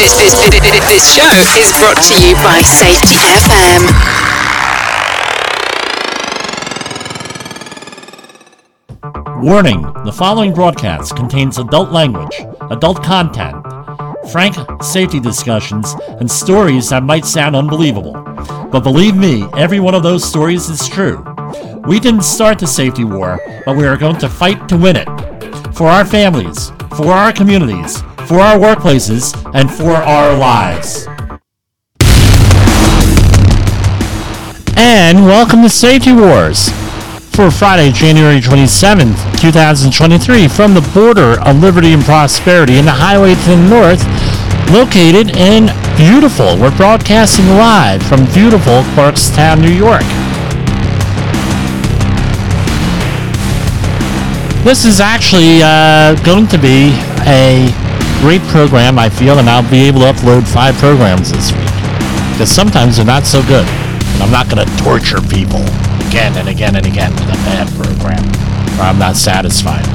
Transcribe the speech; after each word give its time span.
This, 0.00 0.16
this, 0.16 0.32
this, 0.88 1.14
show 1.14 1.28
is 1.60 1.70
brought 1.78 2.00
to 2.04 2.14
you 2.26 2.34
by 2.36 2.62
Safety 2.62 3.16
FM. 3.36 3.82
Warning 9.42 9.82
the 10.06 10.12
following 10.12 10.54
broadcast 10.54 11.14
contains 11.16 11.58
adult 11.58 11.90
language, 11.90 12.34
adult 12.70 13.04
content, 13.04 13.62
frank 14.32 14.56
safety 14.82 15.20
discussions, 15.20 15.94
and 16.18 16.30
stories 16.30 16.88
that 16.88 17.02
might 17.02 17.26
sound 17.26 17.54
unbelievable. 17.54 18.14
But 18.72 18.80
believe 18.80 19.16
me, 19.16 19.44
every 19.54 19.80
one 19.80 19.94
of 19.94 20.02
those 20.02 20.24
stories 20.26 20.70
is 20.70 20.88
true. 20.88 21.22
We 21.86 22.00
didn't 22.00 22.22
start 22.22 22.58
the 22.58 22.66
safety 22.66 23.04
war, 23.04 23.38
but 23.66 23.76
we 23.76 23.84
are 23.86 23.98
going 23.98 24.16
to 24.20 24.30
fight 24.30 24.66
to 24.70 24.78
win 24.78 24.96
it. 24.96 25.08
For 25.74 25.88
our 25.88 26.06
families, 26.06 26.70
for 26.96 27.08
our 27.08 27.34
communities, 27.34 28.02
for 28.30 28.38
our 28.38 28.56
workplaces, 28.56 29.34
and 29.56 29.68
for 29.68 29.90
our 29.90 30.36
lives. 30.36 31.08
And 34.76 35.26
welcome 35.26 35.62
to 35.62 35.68
Safety 35.68 36.12
Wars 36.12 36.68
for 37.34 37.50
Friday, 37.50 37.90
January 37.90 38.38
27th, 38.38 39.40
2023, 39.40 40.46
from 40.46 40.74
the 40.74 40.90
border 40.94 41.40
of 41.40 41.56
liberty 41.56 41.92
and 41.92 42.04
prosperity 42.04 42.78
in 42.78 42.84
the 42.84 42.92
highway 42.92 43.34
to 43.34 43.48
the 43.48 43.68
north, 43.68 44.06
located 44.70 45.34
in 45.36 45.66
beautiful, 45.96 46.56
we're 46.56 46.76
broadcasting 46.76 47.48
live 47.48 48.00
from 48.00 48.26
beautiful 48.26 48.82
Clarkstown, 48.94 49.60
New 49.60 49.74
York. 49.74 50.06
This 54.62 54.84
is 54.84 55.00
actually 55.00 55.64
uh, 55.64 56.14
going 56.22 56.46
to 56.46 56.58
be 56.58 56.94
a 57.26 57.89
great 58.20 58.42
program, 58.52 58.98
I 58.98 59.08
feel, 59.08 59.38
and 59.38 59.48
I'll 59.48 59.68
be 59.70 59.88
able 59.88 60.00
to 60.00 60.12
upload 60.12 60.46
five 60.46 60.76
programs 60.76 61.32
this 61.32 61.52
week. 61.52 61.72
Because 62.32 62.52
sometimes 62.52 62.96
they're 62.96 63.06
not 63.06 63.24
so 63.24 63.42
good. 63.42 63.66
And 63.66 64.22
I'm 64.22 64.30
not 64.30 64.48
going 64.48 64.64
to 64.64 64.70
torture 64.84 65.20
people 65.20 65.64
again 66.08 66.36
and 66.36 66.48
again 66.48 66.76
and 66.76 66.86
again 66.86 67.12
with 67.12 67.30
a 67.30 67.40
bad 67.48 67.68
program 67.80 68.20
or 68.78 68.82
I'm 68.82 68.98
not 68.98 69.16
satisfied. 69.16 69.86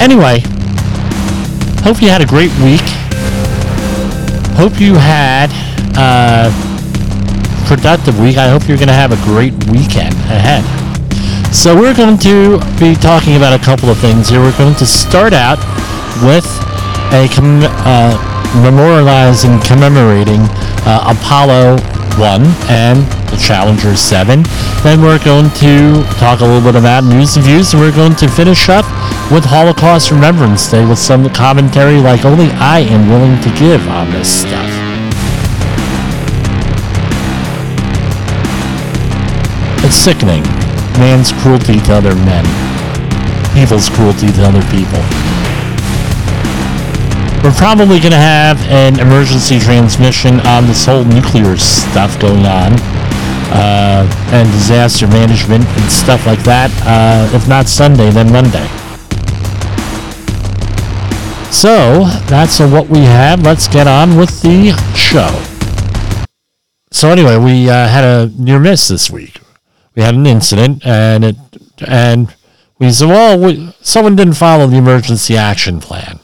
Anyway, 0.00 0.40
hope 1.82 2.00
you 2.00 2.08
had 2.08 2.20
a 2.20 2.26
great 2.26 2.52
week. 2.60 2.84
Hope 4.56 4.80
you 4.80 4.94
had 4.94 5.50
a 5.96 6.52
productive 7.66 8.20
week. 8.20 8.36
I 8.36 8.48
hope 8.48 8.68
you're 8.68 8.76
going 8.76 8.88
to 8.88 8.94
have 8.94 9.12
a 9.12 9.20
great 9.24 9.52
weekend 9.68 10.14
ahead. 10.28 10.64
So 11.54 11.74
we're 11.74 11.94
going 11.94 12.18
to 12.18 12.58
be 12.78 12.94
talking 12.94 13.36
about 13.36 13.58
a 13.58 13.62
couple 13.64 13.88
of 13.88 13.98
things 13.98 14.28
here. 14.28 14.40
We're 14.40 14.56
going 14.58 14.74
to 14.76 14.86
start 14.86 15.32
out 15.32 15.58
with 16.22 16.46
a 17.12 17.28
com- 17.34 17.64
uh, 17.86 18.14
memorializing, 18.62 19.62
commemorating 19.64 20.40
uh, 20.86 21.14
Apollo 21.16 21.78
1 22.18 22.42
and 22.70 23.02
the 23.30 23.36
Challenger 23.36 23.96
7. 23.96 24.44
Then 24.82 25.02
we're 25.02 25.22
going 25.24 25.50
to 25.58 26.04
talk 26.18 26.40
a 26.40 26.44
little 26.44 26.60
bit 26.60 26.78
about 26.78 27.04
news 27.04 27.36
and 27.36 27.44
views, 27.44 27.72
and 27.72 27.82
we're 27.82 27.94
going 27.94 28.14
to 28.16 28.28
finish 28.28 28.68
up 28.68 28.84
with 29.32 29.44
Holocaust 29.44 30.10
Remembrance 30.10 30.70
Day 30.70 30.86
with 30.86 30.98
some 30.98 31.28
commentary 31.30 31.98
like 31.98 32.24
only 32.24 32.50
I 32.52 32.80
am 32.80 33.08
willing 33.08 33.40
to 33.42 33.50
give 33.58 33.86
on 33.88 34.10
this 34.12 34.42
stuff. 34.42 34.70
It's 39.84 39.96
sickening. 39.96 40.42
Man's 40.98 41.32
cruelty 41.32 41.80
to 41.80 41.94
other 41.94 42.14
men. 42.14 42.44
Evil's 43.56 43.88
cruelty 43.88 44.28
to 44.32 44.44
other 44.44 44.62
people. 44.70 45.43
We're 47.44 47.52
probably 47.52 48.00
going 48.00 48.12
to 48.12 48.16
have 48.16 48.58
an 48.68 48.98
emergency 48.98 49.58
transmission 49.58 50.40
on 50.46 50.66
this 50.66 50.86
whole 50.86 51.04
nuclear 51.04 51.58
stuff 51.58 52.18
going 52.18 52.46
on. 52.46 52.72
Uh, 53.52 54.08
and 54.32 54.50
disaster 54.52 55.06
management 55.06 55.62
and 55.66 55.92
stuff 55.92 56.24
like 56.24 56.42
that. 56.44 56.70
Uh, 56.86 57.36
if 57.36 57.46
not 57.46 57.68
Sunday, 57.68 58.10
then 58.10 58.32
Monday. 58.32 58.66
So, 61.52 62.04
that's 62.30 62.60
what 62.60 62.88
we 62.88 63.00
have. 63.00 63.42
Let's 63.42 63.68
get 63.68 63.86
on 63.86 64.16
with 64.16 64.40
the 64.40 64.72
show. 64.96 65.28
So, 66.90 67.10
anyway, 67.10 67.36
we 67.36 67.68
uh, 67.68 67.88
had 67.88 68.04
a 68.04 68.32
near 68.40 68.58
miss 68.58 68.88
this 68.88 69.10
week. 69.10 69.38
We 69.94 70.02
had 70.02 70.14
an 70.14 70.26
incident, 70.26 70.84
and 70.86 71.22
it, 71.22 71.36
and 71.86 72.34
we 72.78 72.90
said, 72.90 73.08
well, 73.08 73.38
we, 73.38 73.74
someone 73.82 74.16
didn't 74.16 74.34
follow 74.34 74.66
the 74.66 74.78
emergency 74.78 75.36
action 75.36 75.78
plan. 75.78 76.20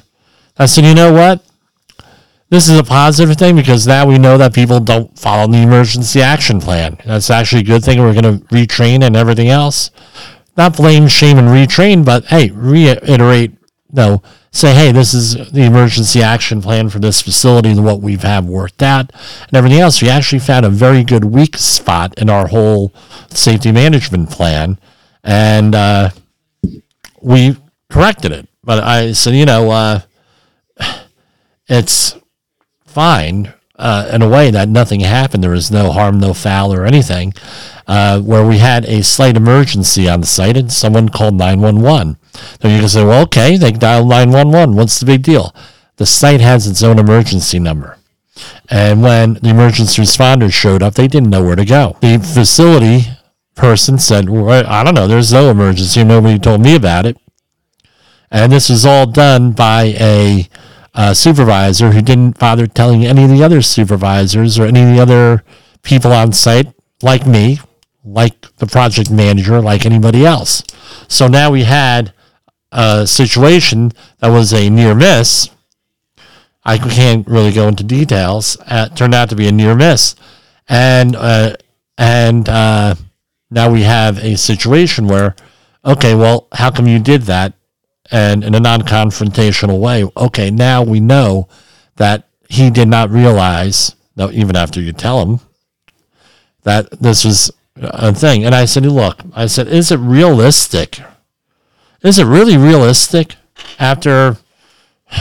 I 0.60 0.66
said, 0.66 0.84
you 0.84 0.94
know 0.94 1.10
what? 1.10 1.42
This 2.50 2.68
is 2.68 2.78
a 2.78 2.84
positive 2.84 3.34
thing 3.38 3.56
because 3.56 3.86
now 3.86 4.06
we 4.06 4.18
know 4.18 4.36
that 4.36 4.52
people 4.52 4.78
don't 4.78 5.18
follow 5.18 5.50
the 5.50 5.62
emergency 5.62 6.20
action 6.20 6.60
plan. 6.60 6.98
That's 7.06 7.30
actually 7.30 7.62
a 7.62 7.64
good 7.64 7.82
thing. 7.82 7.98
We're 7.98 8.12
going 8.12 8.40
to 8.40 8.44
retrain 8.48 9.02
and 9.02 9.16
everything 9.16 9.48
else. 9.48 9.90
Not 10.58 10.76
blame, 10.76 11.08
shame, 11.08 11.38
and 11.38 11.48
retrain, 11.48 12.04
but 12.04 12.26
hey, 12.26 12.50
reiterate, 12.50 13.52
no, 13.90 14.22
say, 14.50 14.74
hey, 14.74 14.92
this 14.92 15.14
is 15.14 15.50
the 15.50 15.62
emergency 15.62 16.22
action 16.22 16.60
plan 16.60 16.90
for 16.90 16.98
this 16.98 17.22
facility 17.22 17.70
and 17.70 17.82
what 17.82 18.02
we've 18.02 18.22
have 18.22 18.44
worked 18.44 18.82
out 18.82 19.10
and 19.48 19.56
everything 19.56 19.80
else. 19.80 20.02
We 20.02 20.10
actually 20.10 20.40
found 20.40 20.66
a 20.66 20.70
very 20.70 21.04
good 21.04 21.24
weak 21.24 21.56
spot 21.56 22.18
in 22.18 22.28
our 22.28 22.48
whole 22.48 22.92
safety 23.30 23.72
management 23.72 24.28
plan, 24.28 24.78
and 25.24 25.74
uh, 25.74 26.10
we 27.22 27.56
corrected 27.88 28.32
it. 28.32 28.46
But 28.62 28.84
I 28.84 29.12
said, 29.12 29.34
you 29.34 29.46
know, 29.46 29.70
uh, 29.70 30.00
it's 31.70 32.16
fine 32.84 33.54
uh, 33.76 34.10
in 34.12 34.20
a 34.20 34.28
way 34.28 34.50
that 34.50 34.68
nothing 34.68 35.00
happened. 35.00 35.42
There 35.42 35.52
was 35.52 35.70
no 35.70 35.92
harm, 35.92 36.18
no 36.18 36.34
foul, 36.34 36.74
or 36.74 36.84
anything. 36.84 37.32
Uh, 37.86 38.20
where 38.20 38.46
we 38.46 38.58
had 38.58 38.84
a 38.84 39.02
slight 39.02 39.36
emergency 39.36 40.08
on 40.08 40.20
the 40.20 40.26
site 40.26 40.56
and 40.56 40.70
someone 40.70 41.08
called 41.08 41.34
911. 41.34 42.18
Then 42.60 42.72
you 42.72 42.80
can 42.80 42.88
say, 42.88 43.04
well, 43.04 43.22
okay, 43.22 43.56
they 43.56 43.72
dialed 43.72 44.08
911. 44.08 44.76
What's 44.76 45.00
the 45.00 45.06
big 45.06 45.22
deal? 45.22 45.54
The 45.96 46.06
site 46.06 46.40
has 46.40 46.66
its 46.66 46.82
own 46.82 46.98
emergency 46.98 47.58
number. 47.58 47.96
And 48.68 49.02
when 49.02 49.34
the 49.34 49.48
emergency 49.48 50.02
responders 50.02 50.52
showed 50.52 50.82
up, 50.82 50.94
they 50.94 51.08
didn't 51.08 51.30
know 51.30 51.44
where 51.44 51.56
to 51.56 51.64
go. 51.64 51.96
The 52.00 52.18
facility 52.18 53.02
person 53.54 53.98
said, 53.98 54.28
well, 54.28 54.64
I 54.66 54.84
don't 54.84 54.94
know, 54.94 55.08
there's 55.08 55.32
no 55.32 55.50
emergency. 55.50 56.04
Nobody 56.04 56.38
told 56.38 56.60
me 56.60 56.76
about 56.76 57.06
it. 57.06 57.16
And 58.30 58.52
this 58.52 58.68
was 58.70 58.86
all 58.86 59.06
done 59.06 59.52
by 59.52 59.94
a 59.98 60.48
uh, 60.94 61.14
supervisor 61.14 61.92
who 61.92 62.02
didn't 62.02 62.38
bother 62.38 62.66
telling 62.66 63.04
any 63.04 63.24
of 63.24 63.30
the 63.30 63.42
other 63.42 63.62
supervisors 63.62 64.58
or 64.58 64.66
any 64.66 64.82
of 64.82 64.88
the 64.88 65.00
other 65.00 65.44
people 65.82 66.12
on 66.12 66.32
site, 66.32 66.72
like 67.02 67.26
me, 67.26 67.58
like 68.04 68.40
the 68.56 68.66
project 68.66 69.10
manager, 69.10 69.60
like 69.60 69.86
anybody 69.86 70.24
else. 70.26 70.62
So 71.08 71.28
now 71.28 71.50
we 71.50 71.64
had 71.64 72.12
a 72.72 73.06
situation 73.06 73.92
that 74.18 74.28
was 74.28 74.52
a 74.52 74.70
near 74.70 74.94
miss. 74.94 75.50
I 76.64 76.78
can't 76.78 77.26
really 77.26 77.52
go 77.52 77.68
into 77.68 77.84
details. 77.84 78.56
Uh, 78.66 78.88
turned 78.88 79.14
out 79.14 79.30
to 79.30 79.36
be 79.36 79.48
a 79.48 79.52
near 79.52 79.74
miss, 79.74 80.14
and 80.68 81.16
uh, 81.16 81.56
and 81.96 82.48
uh, 82.48 82.94
now 83.50 83.70
we 83.70 83.82
have 83.82 84.18
a 84.18 84.36
situation 84.36 85.08
where, 85.08 85.34
okay, 85.84 86.14
well, 86.14 86.48
how 86.52 86.70
come 86.70 86.86
you 86.86 86.98
did 86.98 87.22
that? 87.22 87.54
And 88.10 88.42
in 88.44 88.54
a 88.54 88.60
non-confrontational 88.60 89.78
way. 89.78 90.04
Okay, 90.16 90.50
now 90.50 90.82
we 90.82 91.00
know 91.00 91.48
that 91.96 92.28
he 92.48 92.70
did 92.70 92.88
not 92.88 93.10
realize, 93.10 93.94
even 94.16 94.56
after 94.56 94.80
you 94.80 94.92
tell 94.92 95.22
him, 95.22 95.40
that 96.62 96.90
this 97.00 97.24
was 97.24 97.50
a 97.76 98.12
thing. 98.12 98.44
And 98.44 98.54
I 98.54 98.64
said, 98.64 98.84
look, 98.84 99.20
I 99.34 99.46
said, 99.46 99.68
is 99.68 99.90
it 99.92 99.98
realistic? 99.98 101.00
Is 102.02 102.18
it 102.18 102.24
really 102.24 102.56
realistic 102.56 103.36
after, 103.78 104.36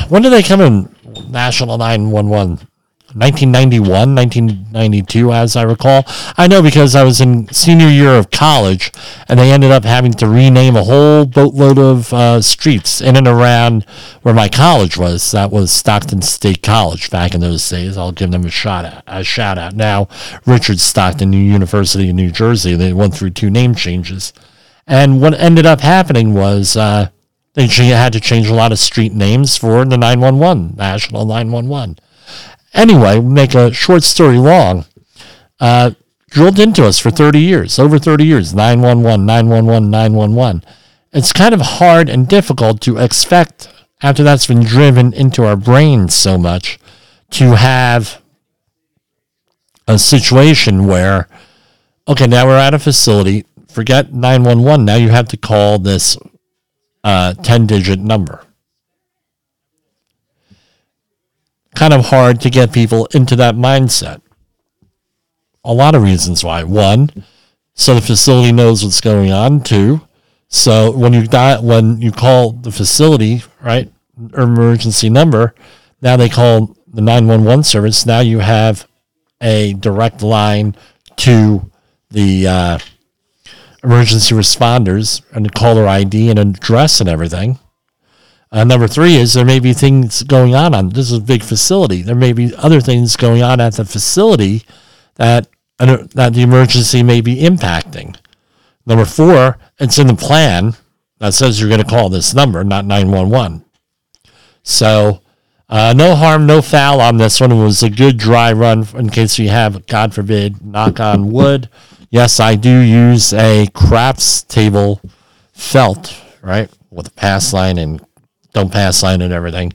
when 0.07 0.21
did 0.21 0.31
they 0.31 0.43
come 0.43 0.61
in 0.61 0.95
National 1.29 1.77
911? 1.77 2.67
1991, 3.15 4.13
1992, 4.13 5.33
as 5.33 5.55
I 5.55 5.63
recall. 5.63 6.03
I 6.37 6.47
know 6.47 6.61
because 6.61 6.93
I 6.95 7.03
was 7.03 7.19
in 7.19 7.51
senior 7.51 7.87
year 7.87 8.13
of 8.15 8.29
college, 8.29 8.91
and 9.27 9.39
they 9.39 9.51
ended 9.51 9.71
up 9.71 9.83
having 9.83 10.11
to 10.13 10.27
rename 10.27 10.75
a 10.75 10.83
whole 10.83 11.25
boatload 11.25 11.79
of 11.79 12.13
uh, 12.13 12.39
streets 12.43 13.01
in 13.01 13.15
and 13.15 13.27
around 13.27 13.83
where 14.21 14.35
my 14.35 14.47
college 14.47 14.95
was. 14.95 15.31
That 15.31 15.49
was 15.49 15.71
Stockton 15.71 16.21
State 16.21 16.61
College 16.61 17.09
back 17.09 17.33
in 17.33 17.41
those 17.41 17.67
days. 17.67 17.97
I'll 17.97 18.11
give 18.11 18.29
them 18.29 18.45
a 18.45 18.51
shot 18.51 19.03
a 19.07 19.23
shout 19.23 19.57
out. 19.57 19.73
Now, 19.73 20.07
Richard 20.45 20.79
Stockton 20.79 21.33
University 21.33 22.09
in 22.09 22.15
New 22.15 22.29
Jersey. 22.29 22.75
They 22.75 22.93
went 22.93 23.15
through 23.15 23.31
two 23.31 23.49
name 23.49 23.73
changes, 23.73 24.33
and 24.85 25.19
what 25.19 25.33
ended 25.33 25.65
up 25.65 25.81
happening 25.81 26.35
was. 26.35 26.77
Uh, 26.77 27.09
they 27.55 27.65
had 27.65 28.13
to 28.13 28.21
change 28.21 28.47
a 28.47 28.53
lot 28.53 28.71
of 28.71 28.79
street 28.79 29.11
names 29.11 29.57
for 29.57 29.83
the 29.83 29.97
911, 29.97 30.75
National 30.77 31.25
911 31.25 31.97
Anyway, 32.73 33.19
make 33.19 33.55
a 33.55 33.73
short 33.73 34.03
story 34.03 34.37
long. 34.37 34.85
Uh, 35.59 35.91
drilled 36.29 36.59
into 36.59 36.85
us 36.85 36.99
for 36.99 37.11
30 37.11 37.39
years, 37.39 37.79
over 37.79 37.97
30 37.97 38.23
years, 38.23 38.53
911, 38.53 39.25
911, 39.25 39.89
911. 39.89 40.63
It's 41.11 41.33
kind 41.33 41.53
of 41.53 41.61
hard 41.61 42.07
and 42.07 42.27
difficult 42.27 42.81
to 42.81 42.97
expect 42.97 43.67
after 44.01 44.23
that's 44.23 44.47
been 44.47 44.63
driven 44.63 45.13
into 45.13 45.43
our 45.43 45.55
brains 45.55 46.13
so 46.13 46.37
much 46.37 46.79
to 47.31 47.55
have 47.55 48.21
a 49.87 49.97
situation 49.97 50.85
where, 50.87 51.27
okay, 52.07 52.27
now 52.27 52.45
we're 52.45 52.57
at 52.57 52.73
a 52.73 52.79
facility, 52.79 53.45
forget 53.67 54.13
911, 54.13 54.85
now 54.85 54.95
you 54.95 55.09
have 55.09 55.27
to 55.29 55.37
call 55.37 55.79
this 55.79 56.17
uh, 57.03 57.33
10 57.33 57.65
digit 57.65 57.99
number. 57.99 58.43
Kind 61.79 61.93
of 61.93 62.07
hard 62.07 62.41
to 62.41 62.49
get 62.49 62.73
people 62.73 63.05
into 63.13 63.37
that 63.37 63.55
mindset. 63.55 64.21
A 65.63 65.73
lot 65.73 65.95
of 65.95 66.03
reasons 66.03 66.43
why. 66.43 66.61
One, 66.63 67.09
so 67.73 67.95
the 67.95 68.01
facility 68.01 68.51
knows 68.51 68.83
what's 68.83 68.99
going 68.99 69.31
on. 69.31 69.61
Two, 69.63 70.01
so 70.49 70.91
when 70.91 71.13
you 71.13 71.25
die, 71.25 71.57
when 71.57 72.01
you 72.01 72.11
call 72.11 72.51
the 72.51 72.69
facility, 72.69 73.43
right, 73.61 73.89
emergency 74.35 75.09
number, 75.09 75.55
now 76.01 76.17
they 76.17 76.27
call 76.27 76.75
the 76.85 76.99
911 76.99 77.63
service. 77.63 78.05
Now 78.05 78.19
you 78.19 78.39
have 78.39 78.85
a 79.39 79.71
direct 79.75 80.21
line 80.21 80.75
to 81.15 81.71
the 82.09 82.45
uh, 82.45 82.79
emergency 83.85 84.35
responders 84.35 85.21
and 85.31 85.55
caller 85.55 85.87
ID 85.87 86.29
and 86.29 86.39
address 86.39 86.99
and 86.99 87.07
everything. 87.07 87.57
Uh, 88.51 88.63
number 88.63 88.87
three 88.87 89.15
is 89.15 89.33
there 89.33 89.45
may 89.45 89.59
be 89.59 89.73
things 89.73 90.23
going 90.23 90.55
on 90.55 90.73
on 90.73 90.89
this 90.89 91.11
is 91.11 91.17
a 91.17 91.21
big 91.21 91.43
facility. 91.43 92.01
There 92.01 92.15
may 92.15 92.33
be 92.33 92.53
other 92.55 92.81
things 92.81 93.15
going 93.15 93.43
on 93.43 93.59
at 93.59 93.73
the 93.73 93.85
facility 93.85 94.63
that 95.15 95.47
that 95.77 96.33
the 96.33 96.41
emergency 96.41 97.03
may 97.03 97.21
be 97.21 97.37
impacting. 97.37 98.17
Number 98.85 99.05
four, 99.05 99.57
it's 99.79 99.99
in 99.99 100.07
the 100.07 100.15
plan 100.15 100.73
that 101.19 101.33
says 101.33 101.59
you're 101.59 101.69
going 101.69 101.81
to 101.81 101.87
call 101.87 102.09
this 102.09 102.33
number, 102.33 102.63
not 102.63 102.85
911. 102.85 103.63
So, 104.63 105.21
uh, 105.69 105.93
no 105.95 106.15
harm, 106.15 106.45
no 106.47 106.61
foul 106.61 106.99
on 106.99 107.17
this 107.17 107.39
one. 107.39 107.51
It 107.51 107.63
was 107.63 107.83
a 107.83 107.89
good 107.89 108.17
dry 108.17 108.51
run 108.51 108.87
in 108.95 109.09
case 109.09 109.37
you 109.37 109.49
have, 109.49 109.85
God 109.85 110.13
forbid, 110.13 110.65
knock 110.65 110.99
on 110.99 111.31
wood. 111.31 111.69
Yes, 112.09 112.39
I 112.39 112.55
do 112.55 112.79
use 112.79 113.31
a 113.33 113.67
craps 113.73 114.41
table 114.41 114.99
felt, 115.53 116.19
right, 116.41 116.69
with 116.89 117.07
a 117.07 117.11
pass 117.11 117.53
line 117.53 117.77
and 117.77 118.03
don't 118.53 118.71
pass 118.71 119.03
line 119.03 119.21
and 119.21 119.33
everything. 119.33 119.73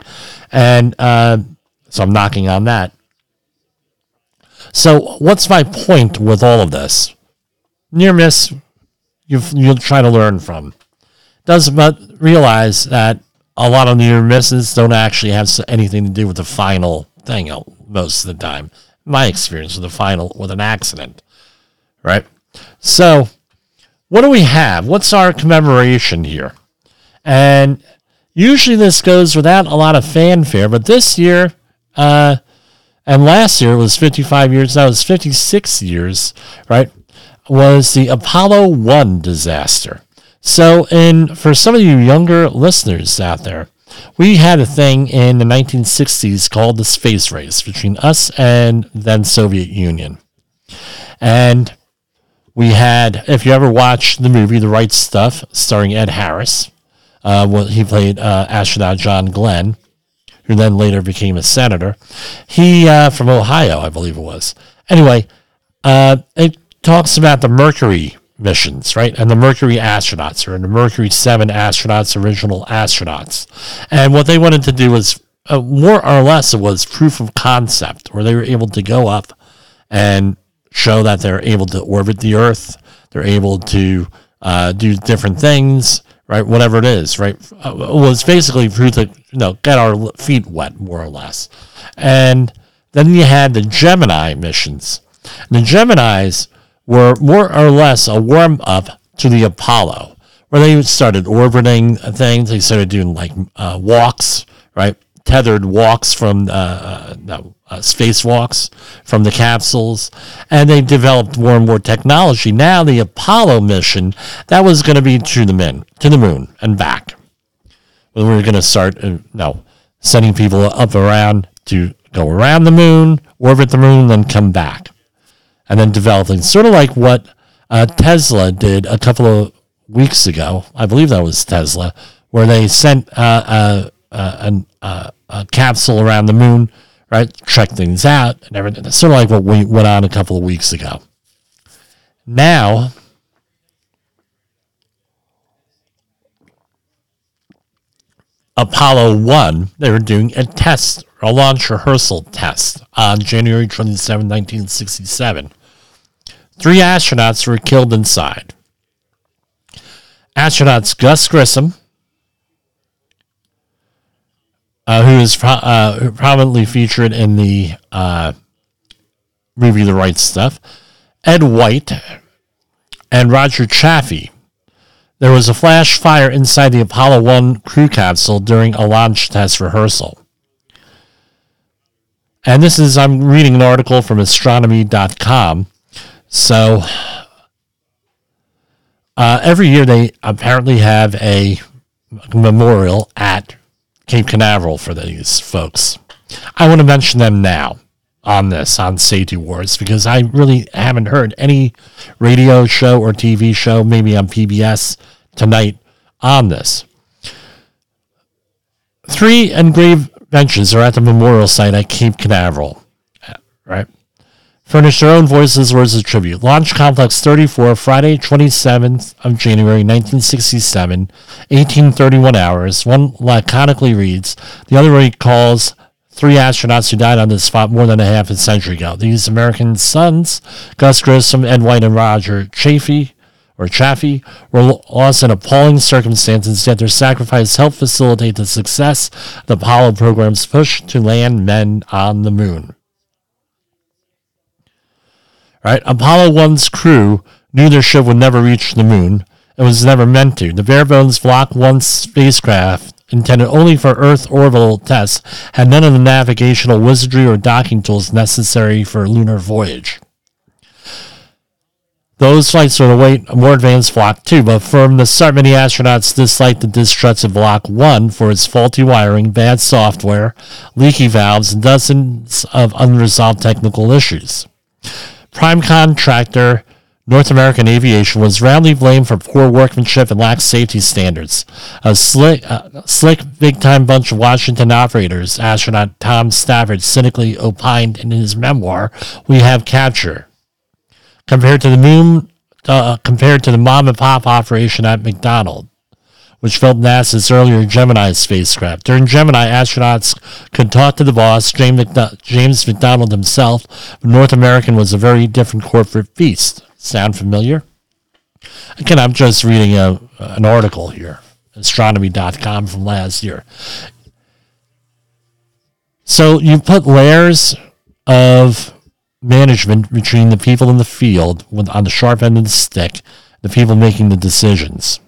And 0.52 0.94
uh, 0.98 1.38
so 1.88 2.02
I'm 2.02 2.12
knocking 2.12 2.48
on 2.48 2.64
that. 2.64 2.92
So, 4.72 5.16
what's 5.18 5.48
my 5.48 5.62
point 5.62 6.18
with 6.18 6.42
all 6.42 6.60
of 6.60 6.70
this? 6.70 7.14
Near 7.92 8.12
miss, 8.12 8.52
you 9.26 9.40
you'll 9.52 9.76
try 9.76 10.02
to 10.02 10.08
learn 10.08 10.40
from. 10.40 10.74
Does 11.44 11.70
but 11.70 11.98
realize 12.18 12.84
that 12.84 13.20
a 13.56 13.70
lot 13.70 13.88
of 13.88 13.96
near 13.96 14.22
misses 14.22 14.74
don't 14.74 14.92
actually 14.92 15.32
have 15.32 15.48
anything 15.68 16.04
to 16.04 16.10
do 16.10 16.26
with 16.26 16.36
the 16.36 16.44
final 16.44 17.08
thing 17.24 17.50
most 17.86 18.24
of 18.24 18.28
the 18.28 18.42
time. 18.42 18.70
My 19.04 19.26
experience 19.26 19.76
with 19.76 19.82
the 19.82 19.96
final 19.96 20.34
with 20.38 20.50
an 20.50 20.60
accident, 20.60 21.22
right? 22.02 22.26
So, 22.80 23.28
what 24.08 24.22
do 24.22 24.30
we 24.30 24.42
have? 24.42 24.86
What's 24.86 25.12
our 25.12 25.32
commemoration 25.32 26.24
here? 26.24 26.54
And 27.24 27.82
usually 28.34 28.76
this 28.76 29.00
goes 29.00 29.34
without 29.34 29.66
a 29.66 29.74
lot 29.74 29.96
of 29.96 30.04
fanfare, 30.04 30.68
but 30.68 30.84
this 30.84 31.18
year, 31.18 31.54
uh, 31.96 32.36
and 33.06 33.24
last 33.24 33.60
year 33.60 33.76
was 33.76 33.96
55 33.96 34.52
years. 34.52 34.74
That 34.74 34.86
was 34.86 35.02
56 35.02 35.82
years, 35.82 36.34
right? 36.68 36.90
was 37.48 37.94
the 37.94 38.08
Apollo 38.08 38.68
1 38.68 39.20
disaster. 39.20 40.00
So, 40.40 40.86
in 40.90 41.34
for 41.34 41.54
some 41.54 41.74
of 41.74 41.80
you 41.80 41.96
younger 41.96 42.48
listeners 42.48 43.18
out 43.20 43.44
there, 43.44 43.68
we 44.18 44.36
had 44.36 44.60
a 44.60 44.66
thing 44.66 45.08
in 45.08 45.38
the 45.38 45.44
1960s 45.44 46.50
called 46.50 46.76
the 46.76 46.84
space 46.84 47.32
race 47.32 47.62
between 47.62 47.96
us 47.98 48.30
and 48.38 48.90
then 48.94 49.24
Soviet 49.24 49.68
Union. 49.68 50.18
And 51.20 51.72
we 52.54 52.68
had, 52.68 53.24
if 53.26 53.46
you 53.46 53.52
ever 53.52 53.70
watched 53.70 54.22
the 54.22 54.28
movie 54.28 54.58
The 54.58 54.68
Right 54.68 54.92
Stuff, 54.92 55.44
starring 55.52 55.94
Ed 55.94 56.10
Harris, 56.10 56.70
uh, 57.24 57.64
he 57.64 57.82
played 57.84 58.18
uh, 58.18 58.46
astronaut 58.48 58.98
John 58.98 59.26
Glenn, 59.26 59.76
who 60.44 60.54
then 60.54 60.76
later 60.76 61.00
became 61.00 61.36
a 61.36 61.42
senator. 61.42 61.96
He, 62.46 62.88
uh, 62.88 63.10
from 63.10 63.28
Ohio, 63.28 63.80
I 63.80 63.88
believe 63.88 64.16
it 64.16 64.20
was. 64.20 64.54
Anyway, 64.88 65.26
uh, 65.82 66.18
it 66.36 66.58
talks 66.82 67.16
about 67.16 67.40
the 67.40 67.48
Mercury 67.48 68.16
missions, 68.38 68.94
right? 68.94 69.18
And 69.18 69.30
the 69.30 69.36
Mercury 69.36 69.76
astronauts, 69.76 70.46
or 70.46 70.58
the 70.58 70.68
Mercury 70.68 71.08
7 71.08 71.48
astronauts, 71.48 72.20
original 72.22 72.66
astronauts. 72.66 73.46
And 73.90 74.12
what 74.12 74.26
they 74.26 74.38
wanted 74.38 74.62
to 74.64 74.72
do 74.72 74.90
was, 74.90 75.20
uh, 75.46 75.60
more 75.60 76.04
or 76.04 76.22
less, 76.22 76.52
it 76.52 76.60
was 76.60 76.84
proof 76.84 77.20
of 77.20 77.34
concept, 77.34 78.12
where 78.12 78.24
they 78.24 78.34
were 78.34 78.42
able 78.42 78.66
to 78.68 78.82
go 78.82 79.08
up 79.08 79.32
and 79.90 80.36
show 80.72 81.02
that 81.02 81.20
they're 81.20 81.42
able 81.42 81.66
to 81.66 81.80
orbit 81.80 82.18
the 82.18 82.34
Earth, 82.34 82.76
they're 83.10 83.24
able 83.26 83.58
to 83.60 84.08
uh, 84.42 84.72
do 84.72 84.96
different 84.96 85.38
things, 85.40 86.02
right? 86.26 86.46
Whatever 86.46 86.78
it 86.78 86.84
is, 86.84 87.18
right? 87.18 87.36
Uh, 87.64 87.74
it 87.74 87.94
was 87.94 88.24
basically 88.24 88.68
for 88.68 88.90
to, 88.90 89.06
you 89.06 89.38
know, 89.38 89.58
get 89.62 89.78
our 89.78 90.10
feet 90.16 90.46
wet, 90.46 90.78
more 90.80 91.02
or 91.02 91.08
less. 91.08 91.48
And 91.96 92.52
then 92.92 93.10
you 93.10 93.24
had 93.24 93.54
the 93.54 93.62
Gemini 93.62 94.34
missions. 94.34 95.00
And 95.48 95.58
the 95.58 95.66
Geminis 95.66 96.48
were 96.86 97.14
more 97.20 97.54
or 97.54 97.70
less 97.70 98.08
a 98.08 98.20
warm 98.20 98.60
up 98.64 99.00
to 99.18 99.28
the 99.28 99.42
Apollo, 99.44 100.16
where 100.48 100.60
they 100.60 100.80
started 100.82 101.26
orbiting 101.26 101.96
things. 101.96 102.50
They 102.50 102.60
started 102.60 102.88
doing 102.88 103.14
like 103.14 103.32
uh, 103.56 103.78
walks, 103.80 104.46
right? 104.74 104.96
Tethered 105.24 105.64
walks 105.64 106.12
from 106.12 106.48
uh, 106.48 107.16
uh, 107.28 107.42
uh, 107.70 107.78
spacewalks 107.78 108.72
from 109.04 109.24
the 109.24 109.30
capsules, 109.30 110.10
and 110.50 110.68
they 110.68 110.82
developed 110.82 111.38
more 111.38 111.56
and 111.56 111.66
more 111.66 111.78
technology. 111.78 112.52
Now 112.52 112.84
the 112.84 112.98
Apollo 112.98 113.62
mission 113.62 114.14
that 114.48 114.60
was 114.60 114.82
going 114.82 114.96
to 114.96 115.02
be 115.02 115.18
to 115.18 115.44
the 115.46 115.54
moon, 115.54 115.84
to 116.00 116.10
the 116.10 116.18
moon 116.18 116.54
and 116.60 116.76
back. 116.76 117.14
We 118.14 118.22
were 118.22 118.42
going 118.42 118.54
to 118.54 118.62
start, 118.62 119.02
uh, 119.02 119.18
no, 119.32 119.64
sending 119.98 120.34
people 120.34 120.60
up 120.60 120.94
around 120.94 121.48
to 121.66 121.94
go 122.12 122.28
around 122.28 122.64
the 122.64 122.70
moon, 122.70 123.20
orbit 123.38 123.70
the 123.70 123.78
moon, 123.78 124.08
then 124.08 124.24
come 124.24 124.52
back 124.52 124.90
and 125.68 125.80
then 125.80 125.90
developing. 125.90 126.42
Sort 126.42 126.66
of 126.66 126.72
like 126.72 126.96
what 126.96 127.26
uh, 127.70 127.86
Tesla 127.86 128.52
did 128.52 128.86
a 128.86 128.98
couple 128.98 129.26
of 129.26 129.52
weeks 129.88 130.26
ago. 130.26 130.64
I 130.74 130.86
believe 130.86 131.08
that 131.08 131.22
was 131.22 131.44
Tesla, 131.44 131.94
where 132.30 132.46
they 132.46 132.68
sent 132.68 133.08
uh, 133.16 133.90
uh, 134.14 134.50
uh 134.82 135.10
a 135.28 135.46
capsule 135.46 136.00
around 136.00 136.26
the 136.26 136.32
moon, 136.32 136.70
right? 137.10 137.30
Check 137.46 137.70
things 137.70 138.04
out 138.04 138.46
and 138.46 138.56
everything. 138.56 138.88
Sort 138.90 139.12
of 139.12 139.18
like 139.18 139.30
what 139.30 139.44
we 139.44 139.64
went 139.64 139.86
on 139.86 140.04
a 140.04 140.08
couple 140.08 140.36
of 140.36 140.42
weeks 140.42 140.72
ago. 140.72 141.02
Now, 142.26 142.92
Apollo 148.56 149.18
1, 149.18 149.70
they 149.78 149.90
were 149.90 149.98
doing 149.98 150.32
a 150.36 150.44
test, 150.44 151.04
a 151.20 151.32
launch 151.32 151.68
rehearsal 151.68 152.22
test 152.22 152.82
on 152.94 153.18
January 153.18 153.66
27, 153.66 154.28
1967. 154.28 155.50
Three 156.60 156.78
astronauts 156.78 157.46
were 157.48 157.58
killed 157.58 157.92
inside. 157.92 158.54
Astronauts 160.36 160.96
Gus 160.96 161.26
Grissom, 161.26 161.74
uh, 164.86 165.02
who 165.04 165.20
is 165.20 165.42
uh, 165.42 166.10
prominently 166.14 166.64
featured 166.64 167.12
in 167.12 167.36
the 167.36 167.72
uh, 167.92 168.32
movie 169.56 169.84
The 169.84 169.94
Right 169.94 170.16
Stuff, 170.16 170.60
Ed 171.24 171.42
White, 171.42 171.92
and 173.10 173.30
Roger 173.30 173.66
Chaffee 173.66 174.30
there 175.24 175.32
was 175.32 175.48
a 175.48 175.54
flash 175.54 175.98
fire 175.98 176.30
inside 176.30 176.70
the 176.70 176.80
Apollo 176.80 177.22
1 177.22 177.60
crew 177.60 177.88
capsule 177.88 178.40
during 178.40 178.74
a 178.74 178.86
launch 178.86 179.30
test 179.30 179.60
rehearsal. 179.60 180.18
And 182.44 182.62
this 182.62 182.78
is, 182.78 182.98
I'm 182.98 183.24
reading 183.24 183.54
an 183.54 183.62
article 183.62 184.02
from 184.02 184.18
astronomy.com. 184.18 185.66
So, 186.28 186.82
uh, 189.16 189.40
every 189.42 189.68
year 189.68 189.86
they 189.86 190.10
apparently 190.22 190.78
have 190.78 191.14
a 191.14 191.58
memorial 192.34 193.10
at 193.16 193.56
Cape 194.06 194.28
Canaveral 194.28 194.78
for 194.78 194.94
these 194.94 195.40
folks. 195.40 195.98
I 196.56 196.68
want 196.68 196.80
to 196.80 196.86
mention 196.86 197.20
them 197.20 197.42
now 197.42 197.78
on 198.22 198.48
this, 198.48 198.78
on 198.78 198.98
Safety 198.98 199.36
Wars, 199.36 199.76
because 199.76 200.06
I 200.06 200.20
really 200.20 200.66
haven't 200.72 201.06
heard 201.06 201.34
any 201.36 201.74
radio 202.18 202.64
show 202.66 203.00
or 203.00 203.12
TV 203.12 203.54
show, 203.54 203.84
maybe 203.84 204.16
on 204.16 204.28
PBS 204.28 204.96
tonight, 205.36 205.78
on 206.20 206.48
this. 206.48 206.84
Three 209.10 209.52
engraved 209.52 210.10
benches 210.30 210.74
are 210.74 210.80
at 210.80 210.94
the 210.94 211.00
memorial 211.00 211.46
site 211.46 211.74
at 211.74 211.88
Cape 211.90 212.16
Canaveral, 212.16 212.82
right? 213.66 213.86
Furnish 214.64 215.00
their 215.00 215.10
own 215.10 215.26
voices, 215.26 215.74
words 215.74 215.94
of 215.94 216.04
tribute. 216.04 216.42
Launch 216.42 216.74
Complex 216.74 217.20
34, 217.20 217.76
Friday, 217.76 218.16
27th 218.16 219.14
of 219.22 219.38
January, 219.38 219.84
1967, 219.84 221.00
1831 221.48 222.34
hours. 222.34 222.84
One 222.84 223.12
laconically 223.20 223.96
reads, 223.96 224.34
the 224.68 224.76
other 224.76 224.90
recalls 224.90 225.74
three 226.10 226.34
astronauts 226.34 226.90
who 226.90 226.96
died 226.96 227.18
on 227.18 227.28
this 227.28 227.44
spot 227.44 227.70
more 227.70 227.86
than 227.86 228.00
a 228.00 228.06
half 228.06 228.30
a 228.30 228.36
century 228.36 228.74
ago. 228.74 228.96
These 228.96 229.28
American 229.28 229.76
sons, 229.76 230.40
Gus 230.76 231.02
Grissom, 231.02 231.44
Ed 231.44 231.62
White, 231.62 231.84
and 231.84 231.94
Roger 231.94 232.46
Chaffee, 232.46 233.14
or 233.58 233.68
Chaffee, 233.68 234.24
were 234.50 234.80
lost 234.88 235.22
in 235.22 235.30
appalling 235.30 235.78
circumstances, 235.78 236.66
yet 236.66 236.78
their 236.78 236.88
sacrifice 236.88 237.56
helped 237.56 237.76
facilitate 237.76 238.36
the 238.36 238.46
success 238.46 239.10
of 239.38 239.46
the 239.46 239.54
Apollo 239.54 239.92
program's 239.92 240.46
push 240.46 240.80
to 240.82 241.00
land 241.00 241.44
men 241.44 241.82
on 241.92 242.22
the 242.22 242.30
moon. 242.30 242.74
Right? 245.64 245.82
Apollo 245.86 246.30
1's 246.32 246.68
crew 246.68 247.24
knew 247.52 247.68
their 247.68 247.82
ship 247.82 248.04
would 248.04 248.18
never 248.18 248.42
reach 248.42 248.74
the 248.74 248.84
moon. 248.84 249.24
It 249.56 249.62
was 249.62 249.84
never 249.84 250.04
meant 250.04 250.38
to. 250.38 250.52
The 250.52 250.62
bare 250.62 250.84
bones 250.84 251.18
Block 251.18 251.54
1 251.54 251.80
spacecraft 251.80 252.94
intended 253.10 253.48
only 253.48 253.76
for 253.76 253.92
Earth 253.92 254.30
orbital 254.30 254.78
tests, 254.78 255.22
had 255.54 255.68
none 255.68 255.84
of 255.84 255.92
the 255.92 255.98
navigational 255.98 256.80
wizardry 256.80 257.26
or 257.26 257.36
docking 257.36 257.82
tools 257.82 258.12
necessary 258.12 258.82
for 258.84 259.04
a 259.04 259.08
lunar 259.08 259.38
voyage. 259.38 260.00
Those 262.18 262.50
flights 262.50 262.78
were 262.78 262.92
await 262.92 263.28
a 263.28 263.36
more 263.36 263.54
advanced 263.54 263.92
Block 263.94 264.22
2, 264.24 264.44
but 264.44 264.60
from 264.60 264.96
the 264.96 265.04
start, 265.06 265.34
many 265.34 265.50
astronauts 265.50 266.14
disliked 266.14 266.60
the 266.60 266.66
distrusted 266.66 267.34
Block 267.34 267.68
1 267.68 268.10
for 268.10 268.30
its 268.30 268.46
faulty 268.46 268.82
wiring, 268.82 269.30
bad 269.30 269.60
software, 269.60 270.34
leaky 270.76 271.08
valves, 271.08 271.52
and 271.52 271.62
dozens 271.62 272.46
of 272.52 272.72
unresolved 272.76 273.42
technical 273.42 273.90
issues. 273.90 274.46
Prime 275.34 275.60
contractor 275.60 276.64
North 277.06 277.30
American 277.30 277.68
aviation 277.68 278.22
was 278.22 278.40
roundly 278.40 278.72
blamed 278.72 279.08
for 279.08 279.18
poor 279.18 279.50
workmanship 279.50 280.10
and 280.10 280.18
lax 280.18 280.42
safety 280.44 280.80
standards. 280.80 281.44
A 281.82 281.94
slick, 281.94 282.50
uh, 282.50 282.82
slick 282.86 283.20
big 283.38 283.60
time 283.60 283.84
bunch 283.84 284.10
of 284.10 284.16
Washington 284.16 284.72
operators, 284.72 285.38
astronaut 285.38 286.00
Tom 286.00 286.30
Stafford 286.30 286.82
cynically 286.82 287.36
opined 287.36 287.98
in 287.98 288.10
his 288.10 288.36
memoir, 288.36 288.90
We 289.28 289.40
Have 289.40 289.66
Capture. 289.66 290.28
Compared 291.26 291.60
to 291.60 291.68
the 291.68 291.76
moon, 291.76 292.30
uh, 292.66 292.96
compared 292.98 293.42
to 293.44 293.50
the 293.50 293.58
mom 293.58 293.86
and 293.86 293.98
pop 293.98 294.26
operation 294.26 294.86
at 294.86 295.02
McDonnell, 295.02 295.68
which 296.44 296.60
built 296.60 296.76
NASA's 296.76 297.30
earlier 297.30 297.64
Gemini 297.64 298.12
spacecraft. 298.12 298.84
During 298.84 299.06
Gemini, 299.06 299.46
astronauts 299.46 300.14
could 300.52 300.70
talk 300.70 300.94
to 300.96 301.02
the 301.02 301.10
boss, 301.10 301.50
James 301.50 301.86
McDonnell 301.86 303.10
himself, 303.10 304.04
North 304.04 304.30
American 304.30 304.76
was 304.76 304.92
a 304.92 304.98
very 304.98 305.26
different 305.26 305.64
corporate 305.64 306.14
beast. 306.14 306.62
Sound 306.76 307.16
familiar? 307.16 307.62
Again, 308.76 308.98
I'm 308.98 309.14
just 309.14 309.42
reading 309.42 309.74
a, 309.78 309.98
an 310.18 310.44
article 310.44 310.88
here, 310.88 311.20
astronomy.com 311.54 312.66
from 312.66 312.84
last 312.84 313.22
year. 313.22 313.44
So 316.04 316.40
you 316.40 316.58
put 316.58 316.86
layers 316.86 317.56
of 318.06 318.74
management 319.22 319.90
between 319.90 320.28
the 320.28 320.36
people 320.36 320.68
in 320.68 320.76
the 320.76 320.84
field 320.84 321.46
on 321.70 321.84
the 321.84 321.88
sharp 321.90 322.22
end 322.22 322.36
of 322.36 322.44
the 322.44 322.50
stick, 322.50 323.00
the 323.40 323.48
people 323.48 323.76
making 323.76 324.10
the 324.10 324.16
decisions. 324.18 325.00